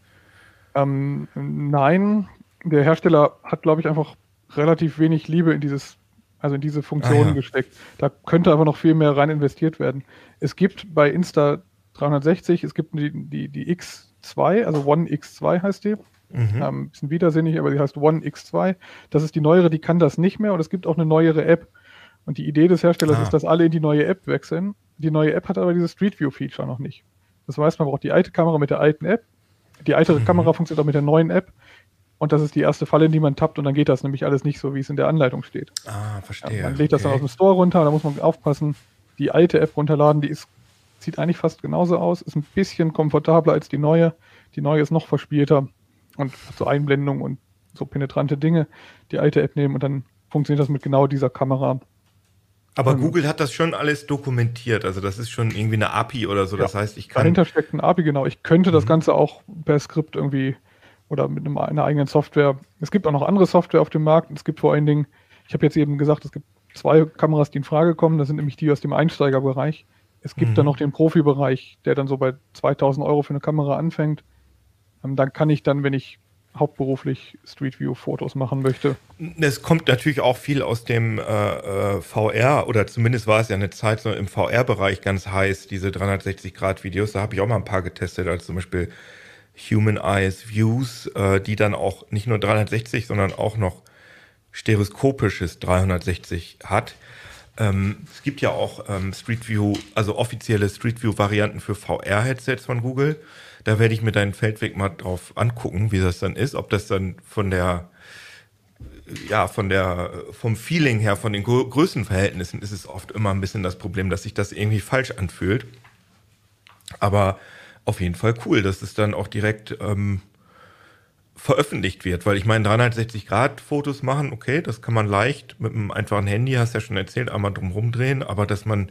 Ähm, 0.75 1.29
nein, 1.35 2.29
der 2.65 2.85
Hersteller 2.85 3.39
hat, 3.43 3.63
glaube 3.63 3.81
ich, 3.81 3.89
einfach 3.89 4.17
relativ 4.51 4.99
wenig 4.99 5.29
Liebe 5.29 5.53
in 5.53 5.61
dieses, 5.61 5.97
also 6.39 6.55
in 6.55 6.61
diese 6.61 6.83
Funktionen 6.83 7.25
ah, 7.25 7.29
ja. 7.29 7.35
gesteckt. 7.35 7.77
Da 7.99 8.09
könnte 8.09 8.53
aber 8.53 8.65
noch 8.65 8.77
viel 8.77 8.95
mehr 8.95 9.17
rein 9.17 9.31
investiert 9.31 9.79
werden. 9.79 10.05
Es 10.41 10.57
gibt 10.57 10.95
bei 10.95 11.11
Insta 11.11 11.63
360, 11.95 12.65
es 12.65 12.75
gibt 12.75 12.99
die, 12.99 13.11
die, 13.13 13.49
die 13.49 13.75
X2, 13.75 14.65
also 14.65 14.85
One 14.85 15.09
X2 15.09 15.63
heißt 15.63 15.85
die. 15.85 15.97
Mhm. 16.31 16.62
Ähm, 16.62 16.91
bisschen 16.91 17.11
widersinnig, 17.11 17.59
aber 17.59 17.70
die 17.70 17.79
heißt 17.79 17.97
One 17.97 18.20
X2. 18.20 18.76
Das 19.11 19.22
ist 19.22 19.35
die 19.35 19.41
neuere, 19.41 19.70
die 19.70 19.79
kann 19.79 19.99
das 19.99 20.18
nicht 20.18 20.39
mehr 20.39 20.53
und 20.53 20.61
es 20.61 20.70
gibt 20.70 20.87
auch 20.87 20.97
eine 20.97 21.07
neuere 21.07 21.45
App. 21.45 21.68
Und 22.26 22.37
die 22.37 22.47
Idee 22.47 22.68
des 22.68 22.83
Herstellers 22.83 23.16
ah. 23.18 23.22
ist, 23.22 23.33
dass 23.33 23.45
alle 23.45 23.66
in 23.66 23.70
die 23.70 23.81
neue 23.81 24.05
App 24.05 24.26
wechseln. 24.26 24.74
Die 24.99 25.11
neue 25.11 25.33
App 25.33 25.49
hat 25.49 25.57
aber 25.57 25.72
dieses 25.72 25.93
Street 25.93 26.20
View 26.20 26.31
Feature 26.31 26.68
noch 26.68 26.79
nicht. 26.79 27.05
Das 27.47 27.57
heißt, 27.57 27.79
man 27.79 27.89
braucht 27.89 28.03
die 28.03 28.12
alte 28.12 28.31
Kamera 28.31 28.59
mit 28.59 28.68
der 28.68 28.81
alten 28.81 29.07
App. 29.07 29.24
Die 29.87 29.95
alte 29.95 30.12
mhm. 30.12 30.24
Kamera 30.24 30.53
funktioniert 30.53 30.83
auch 30.83 30.87
mit 30.87 30.95
der 30.95 31.03
neuen 31.03 31.31
App. 31.31 31.53
Und 32.18 32.33
das 32.33 32.43
ist 32.43 32.55
die 32.55 32.61
erste 32.61 32.85
Falle, 32.85 33.07
in 33.07 33.12
die 33.12 33.20
man 33.20 33.37
tappt 33.37 33.59
und 33.59 33.64
dann 33.64 33.74
geht 33.74 33.89
das 33.89 34.03
nämlich 34.03 34.24
alles 34.24 34.45
nicht 34.45 34.59
so, 34.59 34.74
wie 34.74 34.81
es 34.81 34.91
in 34.91 34.97
der 34.97 35.07
Anleitung 35.07 35.45
steht. 35.45 35.70
Ah, 35.87 36.20
verstehe. 36.20 36.59
Ja, 36.59 36.64
man 36.64 36.74
legt 36.74 36.93
okay. 36.93 37.03
das 37.03 37.03
dann 37.05 37.12
aus 37.12 37.20
dem 37.20 37.29
Store 37.29 37.55
runter, 37.55 37.85
da 37.85 37.91
muss 37.91 38.03
man 38.03 38.18
aufpassen. 38.20 38.74
Die 39.18 39.31
alte 39.31 39.61
App 39.61 39.76
runterladen, 39.76 40.20
die 40.20 40.29
ist, 40.29 40.49
sieht 40.99 41.18
eigentlich 41.18 41.37
fast 41.37 41.62
genauso 41.62 41.97
aus, 41.97 42.20
ist 42.20 42.35
ein 42.35 42.45
bisschen 42.55 42.93
komfortabler 42.93 43.53
als 43.53 43.68
die 43.68 43.79
neue. 43.79 44.14
Die 44.57 44.61
neue 44.61 44.83
ist 44.83 44.91
noch 44.91 45.07
verspielter 45.07 45.68
und 46.19 46.33
so 46.57 46.66
Einblendungen 46.66 47.23
und 47.23 47.39
so 47.75 47.87
penetrante 47.87 48.37
Dinge. 48.37 48.66
Die 49.11 49.19
alte 49.19 49.43
App 49.43 49.57
nehmen 49.57 49.75
und 49.75 49.83
dann 49.83 50.05
funktioniert 50.31 50.61
das 50.61 50.69
mit 50.69 50.83
genau 50.83 51.07
dieser 51.07 51.31
Kamera. 51.31 51.81
Aber 52.75 52.93
ähm, 52.93 53.01
Google 53.01 53.27
hat 53.27 53.41
das 53.41 53.53
schon 53.53 53.75
alles 53.75 54.07
dokumentiert. 54.07 54.85
Also 54.85 55.01
das 55.01 55.19
ist 55.19 55.31
schon 55.31 55.51
irgendwie 55.51 55.77
eine 55.77 55.93
API 55.93 56.27
oder 56.27 56.47
so. 56.47 56.57
Ja, 56.57 56.62
das 56.62 56.75
heißt, 56.75 56.99
ich 56.99 57.09
kann. 57.09 57.23
Dahinter 57.23 57.45
steckt 57.45 57.73
ein 57.73 57.81
API, 57.81 58.03
genau. 58.03 58.27
Ich 58.27 58.43
könnte 58.43 58.71
mhm. 58.71 58.75
das 58.75 58.87
Ganze 58.87 59.14
auch 59.14 59.43
per 59.64 59.79
Skript 59.79 60.16
irgendwie 60.16 60.57
oder 61.09 61.29
mit 61.29 61.45
einem, 61.45 61.59
einer 61.59 61.85
eigenen 61.85 62.07
Software. 62.07 62.59
Es 62.81 62.91
gibt 62.91 63.07
auch 63.07 63.12
noch 63.12 63.23
andere 63.23 63.47
Software 63.47 63.81
auf 63.81 63.91
dem 63.91 64.03
Markt. 64.03 64.31
Es 64.31 64.45
gibt 64.45 64.61
vor 64.61 64.75
allen 64.75 64.87
Dingen, 64.87 65.07
ich 65.47 65.55
habe 65.55 65.64
jetzt 65.64 65.77
eben 65.77 65.99
gesagt, 65.99 66.25
es 66.25 66.33
gibt 66.33 66.47
zwei 66.75 67.05
Kameras, 67.05 67.51
die 67.51 67.59
in 67.59 67.64
Frage 67.64 67.95
kommen. 67.95 68.19
Das 68.19 68.29
sind 68.29 68.37
nämlich 68.37 68.57
die 68.57 68.71
aus 68.71 68.81
dem 68.81 68.93
Einsteigerbereich. 68.93 69.87
Es 70.21 70.35
gibt 70.35 70.51
mhm. 70.51 70.55
dann 70.55 70.66
noch 70.66 70.77
den 70.77 70.93
Profibereich, 70.93 71.79
der 71.85 71.95
dann 71.95 72.07
so 72.07 72.16
bei 72.16 72.35
2000 72.55 73.05
Euro 73.07 73.23
für 73.23 73.31
eine 73.31 73.41
Kamera 73.41 73.77
anfängt. 73.77 74.25
Ähm, 75.05 75.17
dann 75.17 75.33
kann 75.33 75.51
ich 75.51 75.63
dann, 75.63 75.83
wenn 75.83 75.93
ich 75.93 76.19
hauptberuflich 76.59 77.39
Street 77.45 77.79
View 77.79 77.95
Fotos 77.95 78.35
machen 78.35 78.63
möchte. 78.63 78.97
Es 79.39 79.63
kommt 79.63 79.89
natürlich 79.89 80.21
auch 80.21 80.37
viel 80.37 80.63
aus 80.63 80.85
dem 80.85 81.19
äh, 81.19 81.23
äh 81.23 82.01
VR 82.01 82.67
oder 82.69 82.87
zumindest 82.87 83.27
war 83.27 83.41
es 83.41 83.49
ja 83.49 83.55
eine 83.55 83.71
Zeit 83.71 84.01
so 84.01 84.13
im 84.13 84.27
VR-Bereich 84.27 85.01
ganz 85.01 85.29
heiß, 85.29 85.69
diese 85.69 85.93
360 85.93 86.55
Grad 86.55 86.85
Videos. 86.85 87.13
Da 87.13 87.21
habe 87.21 87.35
ich 87.35 87.41
auch 87.41 87.47
mal 87.47 87.57
ein 87.57 87.65
paar 87.65 87.83
getestet, 87.83 88.27
als 88.29 88.47
zum 88.47 88.57
Beispiel 88.57 88.91
Human 89.71 89.97
Eyes 89.97 90.49
Views, 90.49 91.07
äh, 91.15 91.41
die 91.41 91.57
dann 91.57 91.75
auch 91.75 92.11
nicht 92.11 92.27
nur 92.27 92.39
360, 92.39 93.07
sondern 93.07 93.33
auch 93.33 93.57
noch 93.57 93.83
stereoskopisches 94.53 95.59
360 95.59 96.59
hat. 96.65 96.95
Ähm, 97.59 97.99
es 98.13 98.23
gibt 98.23 98.41
ja 98.41 98.51
auch 98.51 98.85
ähm, 98.89 99.13
Street 99.13 99.49
View, 99.49 99.75
also 99.95 100.17
offizielle 100.17 100.69
Street 100.69 101.03
View 101.03 101.19
Varianten 101.19 101.61
für 101.61 101.75
VR-Headsets 101.75 102.65
von 102.65 102.83
Google. 102.83 103.21
Da 103.69 103.79
werde 103.79 103.93
ich 103.93 104.01
mir 104.01 104.12
deinen 104.12 104.33
Feldweg 104.33 104.79
mal 104.79 104.89
drauf 104.89 105.33
angucken, 105.35 105.93
wie 105.93 106.01
das 106.01 106.21
dann 106.21 106.37
ist, 106.37 106.55
ob 106.55 106.71
das 106.71 106.87
dann 106.87 107.16
von 107.23 107.51
der 107.51 107.91
ja, 109.29 109.47
von 109.47 109.69
der, 109.69 110.11
vom 110.33 110.57
Feeling 110.57 111.01
her, 111.01 111.16
von 111.16 111.35
den 111.35 111.43
Größenverhältnissen 111.43 112.62
ist 112.62 112.73
es 112.73 112.87
oft 112.87 113.12
immer 113.12 113.29
ein 113.31 113.43
bisschen 113.43 113.62
das 113.62 113.77
Problem, 113.77 114.09
dass 114.09 114.23
sich 114.23 114.33
das 114.33 114.53
irgendwie 114.53 114.81
falsch 114.81 115.11
anfühlt. 115.11 115.66
Aber 116.99 117.39
auf 117.85 118.01
jeden 118.01 118.14
Fall 118.14 118.33
cool, 118.47 118.62
dass 118.62 118.81
es 118.81 118.95
dann 118.95 119.12
auch 119.12 119.29
direkt 119.29 119.77
ähm, 119.83 120.23
veröffentlicht 121.37 122.07
wird, 122.07 122.25
weil 122.25 122.39
ich 122.39 122.47
meine, 122.47 122.64
360 122.64 123.27
Grad 123.27 123.61
Fotos 123.61 124.03
machen, 124.03 124.33
okay, 124.33 124.62
das 124.62 124.81
kann 124.81 124.95
man 124.95 125.07
leicht 125.07 125.61
mit 125.61 125.75
einem 125.75 125.91
einfachen 125.91 126.27
Handy, 126.27 126.55
hast 126.55 126.73
ja 126.73 126.81
schon 126.81 126.97
erzählt, 126.97 127.31
einmal 127.31 127.53
drum 127.53 127.73
rumdrehen, 127.73 128.23
aber 128.23 128.47
dass 128.47 128.64
man, 128.64 128.91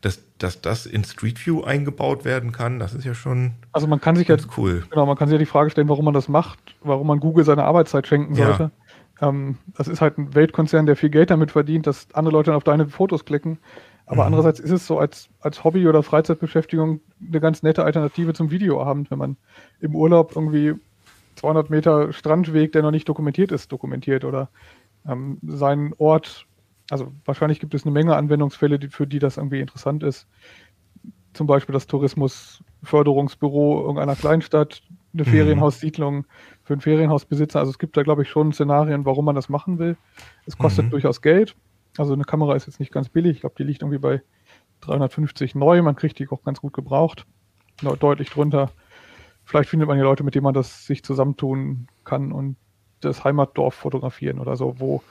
dass, 0.00 0.20
dass 0.38 0.60
das 0.60 0.86
in 0.86 1.04
Street 1.04 1.44
View 1.44 1.62
eingebaut 1.62 2.24
werden 2.24 2.52
kann, 2.52 2.78
das 2.78 2.94
ist 2.94 3.04
ja 3.04 3.14
schon 3.14 3.52
Also 3.72 3.86
man 3.86 4.00
kann 4.00 4.16
sich 4.16 4.28
jetzt, 4.28 4.48
cool. 4.56 4.84
Genau, 4.90 5.06
man 5.06 5.16
kann 5.16 5.28
sich 5.28 5.34
ja 5.34 5.38
die 5.38 5.46
Frage 5.46 5.70
stellen, 5.70 5.88
warum 5.88 6.04
man 6.04 6.14
das 6.14 6.28
macht, 6.28 6.58
warum 6.82 7.06
man 7.06 7.20
Google 7.20 7.44
seine 7.44 7.64
Arbeitszeit 7.64 8.06
schenken 8.06 8.34
sollte. 8.34 8.70
Ja. 9.20 9.28
Ähm, 9.28 9.58
das 9.76 9.88
ist 9.88 10.00
halt 10.00 10.18
ein 10.18 10.34
Weltkonzern, 10.34 10.86
der 10.86 10.96
viel 10.96 11.10
Geld 11.10 11.30
damit 11.30 11.50
verdient, 11.50 11.86
dass 11.86 12.08
andere 12.14 12.32
Leute 12.32 12.46
dann 12.46 12.56
auf 12.56 12.64
deine 12.64 12.88
Fotos 12.88 13.24
klicken. 13.24 13.58
Aber 14.06 14.22
mhm. 14.22 14.26
andererseits 14.28 14.58
ist 14.58 14.70
es 14.70 14.86
so 14.86 14.98
als, 14.98 15.28
als 15.40 15.62
Hobby- 15.62 15.86
oder 15.86 16.02
Freizeitbeschäftigung 16.02 17.00
eine 17.26 17.40
ganz 17.40 17.62
nette 17.62 17.84
Alternative 17.84 18.32
zum 18.32 18.50
Videoabend, 18.50 19.10
wenn 19.10 19.18
man 19.18 19.36
im 19.80 19.94
Urlaub 19.94 20.32
irgendwie 20.34 20.74
200 21.36 21.70
Meter 21.70 22.12
Strandweg, 22.12 22.72
der 22.72 22.82
noch 22.82 22.90
nicht 22.90 23.08
dokumentiert 23.08 23.52
ist, 23.52 23.70
dokumentiert 23.70 24.24
oder 24.24 24.48
ähm, 25.06 25.38
seinen 25.42 25.94
Ort. 25.98 26.46
Also 26.90 27.12
wahrscheinlich 27.24 27.60
gibt 27.60 27.74
es 27.74 27.84
eine 27.84 27.92
Menge 27.92 28.16
Anwendungsfälle, 28.16 28.78
die, 28.78 28.88
für 28.88 29.06
die 29.06 29.20
das 29.20 29.36
irgendwie 29.36 29.60
interessant 29.60 30.02
ist. 30.02 30.26
Zum 31.32 31.46
Beispiel 31.46 31.72
das 31.72 31.86
Tourismusförderungsbüro 31.86 33.82
irgendeiner 33.82 34.16
Kleinstadt, 34.16 34.82
eine 35.14 35.22
mhm. 35.22 35.28
Ferienhaussiedlung 35.28 36.26
für 36.64 36.74
einen 36.74 36.80
Ferienhausbesitzer. 36.80 37.60
Also 37.60 37.70
es 37.70 37.78
gibt 37.78 37.96
da, 37.96 38.02
glaube 38.02 38.22
ich, 38.22 38.28
schon 38.28 38.52
Szenarien, 38.52 39.04
warum 39.04 39.24
man 39.24 39.36
das 39.36 39.48
machen 39.48 39.78
will. 39.78 39.96
Es 40.46 40.58
kostet 40.58 40.86
mhm. 40.86 40.90
durchaus 40.90 41.22
Geld. 41.22 41.54
Also 41.96 42.12
eine 42.12 42.24
Kamera 42.24 42.56
ist 42.56 42.66
jetzt 42.66 42.80
nicht 42.80 42.92
ganz 42.92 43.08
billig. 43.08 43.36
Ich 43.36 43.40
glaube, 43.40 43.54
die 43.56 43.64
liegt 43.64 43.82
irgendwie 43.82 43.98
bei 43.98 44.22
350 44.80 45.54
neu. 45.54 45.82
Man 45.82 45.96
kriegt 45.96 46.18
die 46.18 46.28
auch 46.28 46.42
ganz 46.42 46.60
gut 46.60 46.72
gebraucht. 46.72 47.26
Deutlich 48.00 48.30
drunter. 48.30 48.70
Vielleicht 49.44 49.70
findet 49.70 49.88
man 49.88 49.98
ja 49.98 50.04
Leute, 50.04 50.22
mit 50.24 50.34
denen 50.34 50.44
man 50.44 50.54
das 50.54 50.86
sich 50.86 51.02
zusammentun 51.02 51.86
kann 52.04 52.32
und 52.32 52.56
das 53.00 53.24
Heimatdorf 53.24 53.74
fotografieren 53.74 54.38
oder 54.38 54.56
so, 54.56 54.78
wo. 54.78 55.02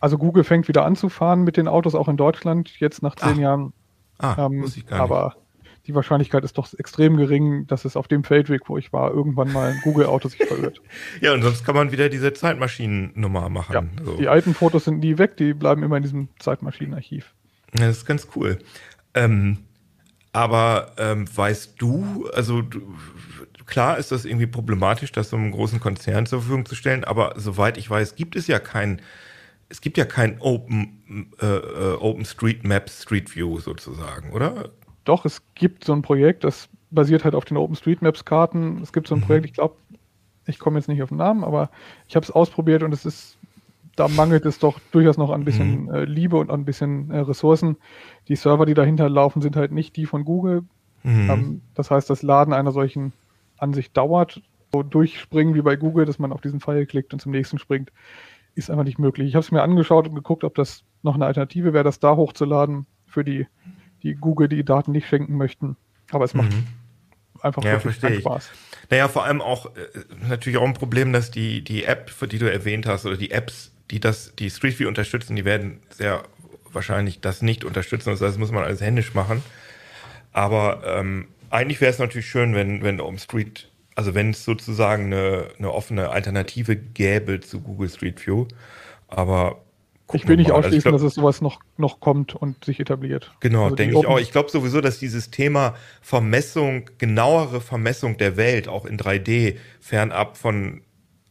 Also 0.00 0.18
Google 0.18 0.44
fängt 0.44 0.68
wieder 0.68 0.84
an 0.84 0.96
zu 0.96 1.08
fahren 1.08 1.42
mit 1.42 1.56
den 1.56 1.68
Autos 1.68 1.94
auch 1.94 2.08
in 2.08 2.16
Deutschland, 2.16 2.70
jetzt 2.78 3.02
nach 3.02 3.16
zehn 3.16 3.34
Ach. 3.34 3.38
Jahren. 3.38 3.72
Ah, 4.18 4.46
ähm, 4.46 4.60
muss 4.60 4.76
ich 4.76 4.86
gar 4.86 4.96
nicht. 4.96 5.02
Aber 5.02 5.36
die 5.86 5.94
Wahrscheinlichkeit 5.94 6.44
ist 6.44 6.58
doch 6.58 6.72
extrem 6.74 7.16
gering, 7.16 7.66
dass 7.66 7.84
es 7.84 7.96
auf 7.96 8.08
dem 8.08 8.22
Feldweg, 8.22 8.68
wo 8.68 8.76
ich 8.76 8.92
war, 8.92 9.10
irgendwann 9.10 9.50
mal 9.52 9.72
ein 9.72 9.80
Google-Auto 9.82 10.28
sich 10.28 10.44
verirrt. 10.44 10.80
ja, 11.20 11.32
und 11.32 11.42
sonst 11.42 11.64
kann 11.64 11.74
man 11.74 11.92
wieder 11.92 12.10
diese 12.10 12.32
Zeitmaschinennummer 12.34 13.48
machen. 13.48 13.72
Ja, 13.72 14.04
so. 14.04 14.16
Die 14.16 14.28
alten 14.28 14.54
Fotos 14.54 14.84
sind 14.84 14.98
nie 14.98 15.16
weg, 15.16 15.36
die 15.38 15.54
bleiben 15.54 15.82
immer 15.82 15.96
in 15.96 16.02
diesem 16.02 16.28
Zeitmaschinenarchiv. 16.38 17.34
Ja, 17.78 17.86
das 17.86 17.98
ist 17.98 18.06
ganz 18.06 18.28
cool. 18.36 18.58
Ähm, 19.14 19.58
aber 20.32 20.92
ähm, 20.98 21.24
weißt 21.34 21.80
du, 21.80 22.28
also 22.34 22.60
du, 22.60 22.82
klar 23.64 23.98
ist 23.98 24.12
das 24.12 24.26
irgendwie 24.26 24.46
problematisch, 24.46 25.10
das 25.10 25.30
so 25.30 25.36
einem 25.36 25.52
großen 25.52 25.80
Konzern 25.80 26.26
zur 26.26 26.40
Verfügung 26.40 26.66
zu 26.66 26.74
stellen, 26.74 27.04
aber 27.04 27.32
soweit 27.36 27.78
ich 27.78 27.88
weiß, 27.88 28.14
gibt 28.14 28.36
es 28.36 28.46
ja 28.46 28.58
kein, 28.58 29.00
es 29.68 29.80
gibt 29.80 29.98
ja 29.98 30.04
kein 30.04 30.40
Open, 30.40 31.32
äh, 31.40 31.46
äh 31.46 31.94
Open 32.00 32.24
Street 32.24 32.64
Maps 32.64 33.02
Street 33.02 33.34
View 33.34 33.58
sozusagen, 33.60 34.32
oder? 34.32 34.70
Doch, 35.04 35.24
es 35.24 35.42
gibt 35.54 35.84
so 35.84 35.92
ein 35.92 36.02
Projekt, 36.02 36.44
das 36.44 36.68
basiert 36.90 37.24
halt 37.24 37.34
auf 37.34 37.44
den 37.44 37.56
Open 37.56 37.76
Street 37.76 38.02
Maps 38.02 38.24
Karten. 38.24 38.80
Es 38.82 38.92
gibt 38.92 39.08
so 39.08 39.14
ein 39.14 39.20
mhm. 39.20 39.24
Projekt, 39.24 39.46
ich 39.46 39.52
glaube, 39.52 39.76
ich 40.46 40.58
komme 40.58 40.78
jetzt 40.78 40.88
nicht 40.88 41.02
auf 41.02 41.10
den 41.10 41.18
Namen, 41.18 41.44
aber 41.44 41.70
ich 42.08 42.16
habe 42.16 42.24
es 42.24 42.30
ausprobiert 42.30 42.82
und 42.82 42.92
es 42.92 43.04
ist, 43.04 43.36
da 43.96 44.08
mangelt 44.08 44.46
es 44.46 44.58
doch 44.58 44.78
durchaus 44.92 45.18
noch 45.18 45.30
ein 45.30 45.44
bisschen 45.44 45.84
mhm. 45.84 45.94
äh, 45.94 46.04
Liebe 46.04 46.36
und 46.36 46.50
ein 46.50 46.64
bisschen 46.64 47.10
äh, 47.10 47.18
Ressourcen. 47.18 47.76
Die 48.28 48.36
Server, 48.36 48.64
die 48.64 48.74
dahinter 48.74 49.08
laufen, 49.08 49.42
sind 49.42 49.56
halt 49.56 49.72
nicht 49.72 49.96
die 49.96 50.06
von 50.06 50.24
Google. 50.24 50.62
Mhm. 51.02 51.30
Ähm, 51.30 51.62
das 51.74 51.90
heißt, 51.90 52.08
das 52.08 52.22
Laden 52.22 52.54
einer 52.54 52.72
solchen 52.72 53.12
Ansicht 53.58 53.96
dauert. 53.96 54.40
So 54.72 54.82
durchspringen 54.82 55.54
wie 55.54 55.62
bei 55.62 55.76
Google, 55.76 56.04
dass 56.04 56.18
man 56.18 56.32
auf 56.32 56.42
diesen 56.42 56.60
Pfeil 56.60 56.86
klickt 56.86 57.12
und 57.12 57.20
zum 57.20 57.32
nächsten 57.32 57.58
springt, 57.58 57.90
ist 58.58 58.70
einfach 58.70 58.84
nicht 58.84 58.98
möglich. 58.98 59.28
Ich 59.28 59.34
habe 59.34 59.44
es 59.44 59.52
mir 59.52 59.62
angeschaut 59.62 60.08
und 60.08 60.14
geguckt, 60.14 60.44
ob 60.44 60.54
das 60.54 60.84
noch 61.02 61.14
eine 61.14 61.26
Alternative 61.26 61.72
wäre, 61.72 61.84
das 61.84 62.00
da 62.00 62.16
hochzuladen 62.16 62.86
für 63.06 63.24
die, 63.24 63.46
die 64.02 64.14
Google 64.14 64.48
die 64.48 64.64
Daten 64.64 64.92
nicht 64.92 65.08
schenken 65.08 65.36
möchten. 65.36 65.76
Aber 66.10 66.24
es 66.24 66.34
macht 66.34 66.52
mhm. 66.52 66.66
einfach 67.40 67.64
ja, 67.64 67.72
wirklich 67.72 68.00
keinen 68.00 68.20
Spaß. 68.20 68.50
Naja, 68.90 69.08
vor 69.08 69.24
allem 69.24 69.40
auch 69.40 69.66
äh, 69.66 69.70
natürlich 70.28 70.58
auch 70.58 70.66
ein 70.66 70.74
Problem, 70.74 71.12
dass 71.12 71.30
die, 71.30 71.62
die 71.62 71.84
App, 71.84 72.10
für 72.10 72.28
die 72.28 72.38
du 72.38 72.50
erwähnt 72.50 72.86
hast, 72.86 73.06
oder 73.06 73.16
die 73.16 73.30
Apps, 73.30 73.72
die 73.90 74.00
das, 74.00 74.34
die 74.36 74.50
Street 74.50 74.78
View 74.78 74.88
unterstützen, 74.88 75.36
die 75.36 75.44
werden 75.44 75.80
sehr 75.90 76.24
wahrscheinlich 76.72 77.20
das 77.20 77.42
nicht 77.42 77.64
unterstützen. 77.64 78.10
Das 78.10 78.20
heißt, 78.20 78.32
das 78.32 78.38
muss 78.38 78.52
man 78.52 78.64
alles 78.64 78.80
händisch 78.80 79.14
machen. 79.14 79.42
Aber 80.32 80.82
ähm, 80.84 81.28
eigentlich 81.50 81.80
wäre 81.80 81.90
es 81.90 81.98
natürlich 81.98 82.28
schön, 82.28 82.54
wenn, 82.54 82.82
wenn 82.82 83.00
OpenStreet, 83.00 83.67
also 83.98 84.14
wenn 84.14 84.30
es 84.30 84.44
sozusagen 84.44 85.06
eine, 85.06 85.48
eine 85.58 85.72
offene 85.72 86.10
Alternative 86.10 86.76
gäbe 86.76 87.40
zu 87.40 87.60
Google 87.60 87.88
Street 87.88 88.24
View. 88.24 88.46
Aber 89.08 89.64
ich 90.12 90.28
will 90.28 90.36
nicht 90.36 90.52
ausschließen, 90.52 90.92
also 90.92 90.98
glaub, 90.98 91.02
dass 91.02 91.02
es 91.02 91.14
sowas 91.14 91.40
noch, 91.40 91.58
noch 91.78 91.98
kommt 91.98 92.36
und 92.36 92.64
sich 92.64 92.78
etabliert. 92.78 93.32
Genau, 93.40 93.64
also 93.64 93.74
denke 93.74 93.98
ich 93.98 94.06
auch. 94.06 94.20
Ich 94.20 94.30
glaube 94.30 94.50
sowieso, 94.50 94.80
dass 94.80 95.00
dieses 95.00 95.32
Thema 95.32 95.74
Vermessung, 96.00 96.88
genauere 96.98 97.60
Vermessung 97.60 98.18
der 98.18 98.36
Welt, 98.36 98.68
auch 98.68 98.84
in 98.84 98.98
3D, 98.98 99.56
fernab 99.80 100.36
von, 100.36 100.82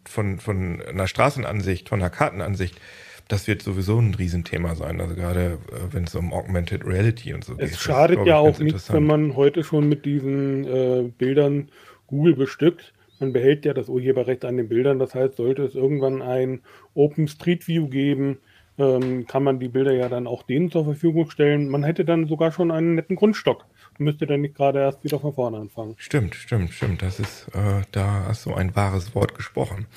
von, 0.05 0.37
von 0.37 0.81
einer 0.81 1.07
Straßenansicht, 1.07 1.87
von 1.87 2.01
einer 2.01 2.09
Kartenansicht, 2.09 2.81
das 3.29 3.47
wird 3.47 3.61
sowieso 3.61 3.97
ein 3.97 4.13
Riesenthema 4.13 4.75
sein. 4.75 4.99
Also 4.99 5.15
gerade 5.15 5.57
äh, 5.71 5.93
wenn 5.93 6.03
es 6.03 6.15
um 6.15 6.33
Augmented 6.33 6.85
Reality 6.85 7.33
und 7.33 7.45
so 7.45 7.53
es 7.53 7.59
geht. 7.59 7.71
Es 7.71 7.79
schadet 7.79 8.25
ja 8.25 8.39
auch 8.39 8.59
nichts, 8.59 8.91
wenn 8.91 9.05
man 9.05 9.37
heute 9.37 9.63
schon 9.63 9.87
mit 9.87 10.03
diesen 10.03 10.65
äh, 10.65 11.03
Bildern 11.17 11.69
Google 12.07 12.35
bestückt. 12.35 12.93
Man 13.19 13.33
behält 13.33 13.65
ja 13.65 13.73
das 13.73 13.89
Urheberrecht 13.89 14.45
an 14.45 14.57
den 14.57 14.69
Bildern. 14.69 14.99
Das 14.99 15.15
heißt, 15.15 15.35
sollte 15.37 15.63
es 15.63 15.75
irgendwann 15.75 16.21
ein 16.21 16.61
Open 16.93 17.27
Street 17.27 17.67
View 17.67 17.87
geben, 17.87 18.39
ähm, 18.77 19.25
kann 19.25 19.43
man 19.43 19.59
die 19.59 19.69
Bilder 19.69 19.93
ja 19.93 20.07
dann 20.07 20.27
auch 20.27 20.43
denen 20.43 20.69
zur 20.71 20.85
Verfügung 20.85 21.29
stellen. 21.29 21.69
Man 21.69 21.83
hätte 21.83 22.05
dann 22.05 22.27
sogar 22.27 22.51
schon 22.51 22.71
einen 22.71 22.95
netten 22.95 23.15
Grundstock 23.15 23.65
müsste 23.99 24.25
dann 24.25 24.41
nicht 24.41 24.55
gerade 24.55 24.79
erst 24.79 25.03
wieder 25.03 25.19
von 25.19 25.33
vorne 25.33 25.57
anfangen. 25.57 25.95
Stimmt, 25.97 26.35
stimmt, 26.35 26.71
stimmt. 26.71 27.01
Das 27.01 27.19
ist, 27.19 27.47
äh, 27.53 27.81
da 27.91 28.25
hast 28.27 28.45
du 28.45 28.53
ein 28.53 28.75
wahres 28.75 29.15
Wort 29.15 29.35
gesprochen. 29.35 29.87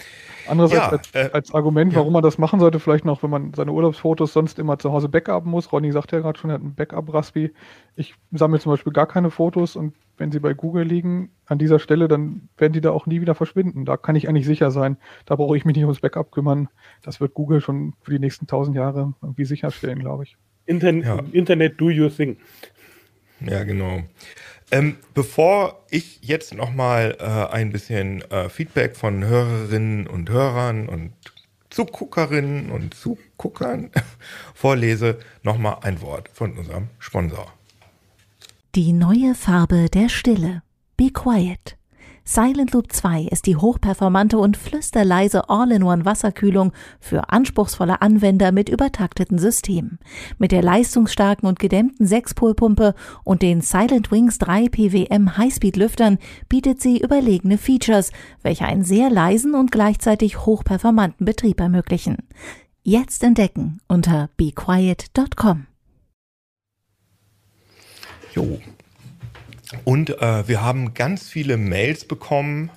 Andererseits 0.49 0.81
ja, 0.83 0.91
als, 0.91 1.15
äh, 1.15 1.31
als, 1.33 1.55
Argument, 1.55 1.95
warum 1.95 2.09
ja. 2.09 2.13
man 2.15 2.23
das 2.23 2.39
machen 2.39 2.61
sollte, 2.61 2.81
vielleicht 2.81 3.05
noch, 3.05 3.23
wenn 3.23 3.31
man 3.31 3.55
seine 3.55 3.73
Urlaubsfotos 3.73 4.33
sonst 4.33 4.59
immer 4.59 4.79
zu 4.79 4.93
Hause 4.93 5.09
backupen 5.09 5.51
muss. 5.51 5.73
Ronny 5.73 5.93
sagt 5.93 6.13
ja 6.13 6.21
gerade 6.21 6.39
schon, 6.39 6.51
er 6.51 6.55
hat 6.55 6.63
ein 6.63 6.75
Backup-Raspi. 6.75 7.53
Ich 7.97 8.15
sammle 8.33 8.59
zum 8.59 8.73
Beispiel 8.73 8.93
gar 8.93 9.07
keine 9.07 9.31
Fotos 9.31 9.77
und 9.77 9.95
wenn 10.21 10.31
sie 10.31 10.39
bei 10.39 10.53
Google 10.53 10.85
liegen, 10.85 11.31
an 11.47 11.59
dieser 11.59 11.79
Stelle, 11.79 12.07
dann 12.07 12.49
werden 12.59 12.75
die 12.75 12.81
da 12.81 12.91
auch 12.91 13.07
nie 13.07 13.21
wieder 13.21 13.35
verschwinden. 13.35 13.85
Da 13.87 13.97
kann 13.97 14.17
ich 14.17 14.29
eigentlich 14.29 14.47
sicher 14.47 14.71
sein. 14.71 14.99
Da 15.25 15.35
brauche 15.37 15.57
ich 15.57 15.65
mich 15.65 15.75
nicht 15.75 15.85
ums 15.85 16.01
Backup 16.01 16.31
kümmern. 16.31 16.69
Das 17.03 17.21
wird 17.21 17.35
Google 17.35 17.61
schon 17.61 17.95
für 18.03 18.13
die 18.13 18.19
nächsten 18.19 18.47
tausend 18.47 18.77
Jahre 18.77 19.15
irgendwie 19.23 19.47
sicherstellen, 19.47 19.99
glaube 19.99 20.25
ich. 20.25 20.37
Internet, 20.67 21.05
ja. 21.07 21.19
Internet 21.33 21.81
do 21.81 21.87
your 21.87 22.15
thing. 22.15 22.37
Ja, 23.41 23.65
genau. 23.65 24.03
Ähm, 24.71 24.97
bevor 25.15 25.85
ich 25.91 26.21
jetzt 26.23 26.55
nochmal 26.55 27.17
äh, 27.19 27.55
ein 27.55 27.73
bisschen 27.73 28.23
äh, 28.31 28.49
Feedback 28.49 28.97
von 28.97 29.25
Hörerinnen 29.25 30.07
und 30.07 30.31
Hörern 30.31 30.89
und 30.89 31.13
Zuguckerinnen 31.71 32.71
und 32.71 32.95
Zuguckern 32.95 33.91
vorlese, 34.55 35.19
nochmal 35.43 35.79
ein 35.83 36.01
Wort 36.01 36.29
von 36.33 36.57
unserem 36.57 36.89
Sponsor. 36.99 37.53
Die 38.75 38.93
neue 38.93 39.35
Farbe 39.35 39.89
der 39.89 40.09
Stille. 40.09 40.63
Be 40.97 41.11
quiet. 41.11 41.80
Silent 42.33 42.71
Loop 42.71 42.93
2 42.93 43.23
ist 43.23 43.47
die 43.47 43.57
hochperformante 43.57 44.39
und 44.39 44.57
flüsterleise 44.57 45.51
All-in-One 45.51 46.05
Wasserkühlung 46.05 46.73
für 47.01 47.31
anspruchsvolle 47.31 48.03
Anwender 48.03 48.53
mit 48.53 48.69
übertakteten 48.69 49.37
Systemen. 49.37 49.99
Mit 50.39 50.53
der 50.53 50.63
leistungsstarken 50.63 51.49
und 51.49 51.59
gedämmten 51.59 52.07
Sechspolpumpe 52.07 52.95
und 53.25 53.43
den 53.43 53.63
Silent 53.63 54.13
Wings 54.13 54.39
3 54.39 54.69
PWM 54.69 55.39
Highspeed 55.39 55.77
Lüftern 55.77 56.19
bietet 56.49 56.81
sie 56.81 57.01
überlegene 57.01 57.59
Features, 57.59 58.13
welche 58.43 58.65
einen 58.65 58.85
sehr 58.85 59.11
leisen 59.11 59.57
und 59.57 59.73
gleichzeitig 59.73 60.47
hochperformanten 60.47 61.27
Betrieb 61.27 61.59
ermöglichen. 61.59 62.19
Jetzt 62.85 63.25
entdecken 63.25 63.81
unter 63.89 64.31
bequiet.com. 64.37 65.67
Jo. 68.37 68.61
Und 69.85 70.11
äh, 70.21 70.49
wir 70.49 70.63
haben 70.63 70.95
ganz 70.95 71.29
viele 71.29 71.57
Mails 71.57 72.05
bekommen 72.05 72.71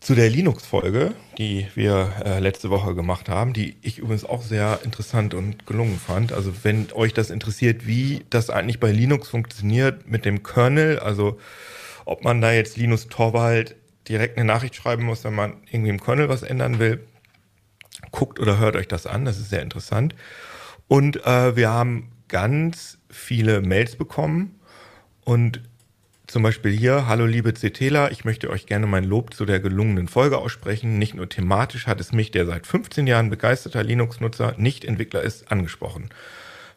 zu 0.00 0.14
der 0.14 0.30
Linux-Folge, 0.30 1.14
die 1.38 1.66
wir 1.74 2.12
äh, 2.24 2.38
letzte 2.38 2.70
Woche 2.70 2.94
gemacht 2.94 3.28
haben, 3.28 3.52
die 3.52 3.76
ich 3.82 3.98
übrigens 3.98 4.24
auch 4.24 4.42
sehr 4.42 4.80
interessant 4.84 5.34
und 5.34 5.66
gelungen 5.66 5.98
fand. 5.98 6.32
Also 6.32 6.52
wenn 6.62 6.86
euch 6.92 7.12
das 7.12 7.30
interessiert, 7.30 7.86
wie 7.86 8.24
das 8.30 8.48
eigentlich 8.48 8.80
bei 8.80 8.92
Linux 8.92 9.28
funktioniert 9.28 10.08
mit 10.08 10.24
dem 10.24 10.42
Kernel, 10.42 11.00
also 11.00 11.38
ob 12.04 12.24
man 12.24 12.40
da 12.40 12.52
jetzt 12.52 12.76
Linus 12.76 13.08
Torvald 13.08 13.76
direkt 14.08 14.38
eine 14.38 14.46
Nachricht 14.46 14.76
schreiben 14.76 15.04
muss, 15.04 15.24
wenn 15.24 15.34
man 15.34 15.54
irgendwie 15.70 15.90
im 15.90 16.00
Kernel 16.00 16.28
was 16.28 16.42
ändern 16.42 16.78
will, 16.78 17.04
guckt 18.12 18.38
oder 18.40 18.58
hört 18.58 18.76
euch 18.76 18.88
das 18.88 19.06
an, 19.06 19.24
das 19.24 19.38
ist 19.38 19.50
sehr 19.50 19.62
interessant. 19.62 20.14
Und 20.86 21.26
äh, 21.26 21.56
wir 21.56 21.70
haben 21.70 22.12
ganz 22.28 22.98
viele 23.10 23.60
Mails 23.60 23.96
bekommen 23.96 24.57
und 25.28 25.60
zum 26.26 26.42
Beispiel 26.42 26.72
hier, 26.72 27.06
hallo 27.06 27.26
liebe 27.26 27.52
CTler, 27.52 28.12
ich 28.12 28.24
möchte 28.24 28.48
euch 28.48 28.64
gerne 28.64 28.86
mein 28.86 29.04
Lob 29.04 29.34
zu 29.34 29.44
der 29.44 29.60
gelungenen 29.60 30.08
Folge 30.08 30.38
aussprechen. 30.38 30.96
Nicht 30.98 31.12
nur 31.12 31.28
thematisch 31.28 31.86
hat 31.86 32.00
es 32.00 32.12
mich, 32.12 32.30
der 32.30 32.46
seit 32.46 32.66
15 32.66 33.06
Jahren 33.06 33.28
begeisterter 33.28 33.82
Linux-Nutzer, 33.82 34.54
nicht 34.56 34.86
Entwickler 34.86 35.20
ist, 35.20 35.52
angesprochen. 35.52 36.08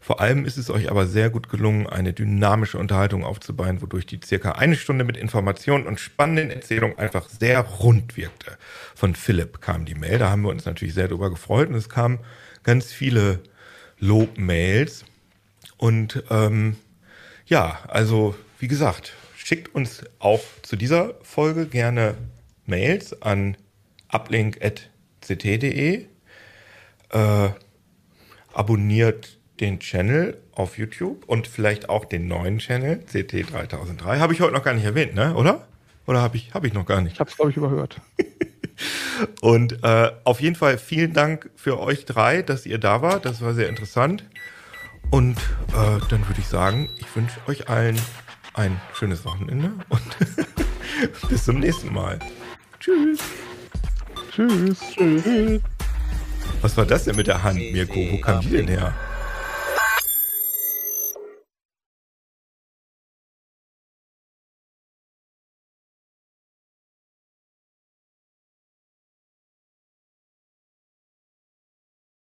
Vor 0.02 0.20
allem 0.20 0.43
ist 0.43 0.58
es 0.58 0.70
euch 0.70 0.91
aber 0.91 1.08
sehr 1.08 1.30
gut 1.30 1.47
gelungen, 1.47 1.88
eine 1.88 2.12
dynamische 2.12 2.78
Unterhaltung 2.78 3.24
aufzubauen, 3.24 3.82
wodurch 3.82 4.06
die 4.06 4.20
circa 4.22 4.52
eine 4.52 4.76
Stunde 4.76 5.06
mit 5.06 5.16
Informationen 5.16 5.88
und 5.88 6.02
spannenden 6.02 6.52
Erzählungen 6.52 6.97
einfach 6.97 7.30
sehr 7.30 7.62
rund 7.62 8.18
wirkte. 8.18 8.58
Von 8.95 9.16
Philipp 9.16 9.62
kam 9.62 9.86
die 9.86 9.95
Mail, 9.95 10.20
da 10.20 10.30
haben 10.30 10.41
wir 10.41 10.49
uns 10.49 10.66
natürlich 10.66 10.93
sehr 10.93 11.08
drüber 11.08 11.30
gefreut 11.30 11.70
und 11.70 11.76
es 11.76 11.88
kamen 11.88 12.20
ganz 12.64 12.91
viele 12.91 13.39
Lob-Mails. 13.99 15.06
Und 15.78 16.26
ähm, 16.30 16.76
ja, 17.52 17.78
also 17.89 18.34
wie 18.60 18.70
gesagt, 18.70 19.14
schickt 19.36 19.76
uns 19.76 20.04
auch 20.20 20.39
zu 20.62 20.78
dieser 20.78 21.16
Folge 21.22 21.66
gerne 21.66 22.16
Mails 22.66 23.22
an 23.22 23.58
uplink.ct.de. 24.08 26.06
Äh, 27.10 27.49
abonniert 28.54 29.38
den 29.60 29.82
Channel 29.82 30.38
auf 30.54 30.78
YouTube 30.78 31.26
und 31.28 31.45
vielleicht 31.45 31.89
auch 31.89 32.06
den 32.06 32.30
neuen 32.30 32.60
Channel 32.60 33.04
CT3003. 33.12 34.20
Habe 34.20 34.34
ich 34.34 34.39
heute 34.39 34.54
noch 34.54 34.64
gar 34.64 34.74
nicht 34.74 34.86
erwähnt, 34.86 35.14
ne? 35.14 35.36
Oder? 35.36 35.68
Oder 36.08 36.22
habe 36.22 36.38
ich, 36.38 36.54
hab 36.54 36.64
ich 36.64 36.72
noch 36.72 36.86
gar 36.86 37.02
nicht? 37.02 37.16
Ich 37.16 37.20
habe 37.20 37.30
es, 37.30 37.36
glaube 37.36 37.52
ich, 37.52 37.58
überhört. 37.58 37.99
und 39.41 39.84
äh, 39.84 40.12
auf 40.24 40.39
jeden 40.39 40.56
Fall 40.56 40.78
vielen 40.78 41.12
Dank 41.12 41.49
für 41.58 41.82
euch 41.82 42.06
drei, 42.06 42.43
dass 42.43 42.66
ihr 42.66 42.78
da 42.78 43.02
wart. 43.02 43.26
Das 43.26 43.41
war 43.41 43.54
sehr 43.54 43.68
interessant. 43.68 44.24
Und 45.12 45.38
äh, 45.38 45.99
dann 46.09 46.28
würde 46.28 46.39
ich 46.39 46.47
sagen, 46.47 46.89
ich 46.95 47.16
wünsche 47.16 47.39
euch 47.47 47.70
allen 47.70 47.99
ein 48.53 48.80
schönes 48.93 49.24
Wochenende 49.26 49.72
und 49.89 50.01
bis 51.30 51.45
zum 51.45 51.59
nächsten 51.59 51.93
Mal. 51.93 52.20
Tschüss. 52.80 53.20
Tschüss. 54.34 54.80
Tschüss. 54.95 55.62
Was 56.62 56.78
war 56.78 56.86
das 56.86 57.03
denn 57.03 57.16
mit 57.16 57.28
der 57.28 57.43
Hand, 57.43 57.59
Mirko? 57.59 57.95
Wo 57.95 58.22
kam 58.22 58.41
die 58.41 58.49
denn 58.49 58.68
her? 58.68 58.93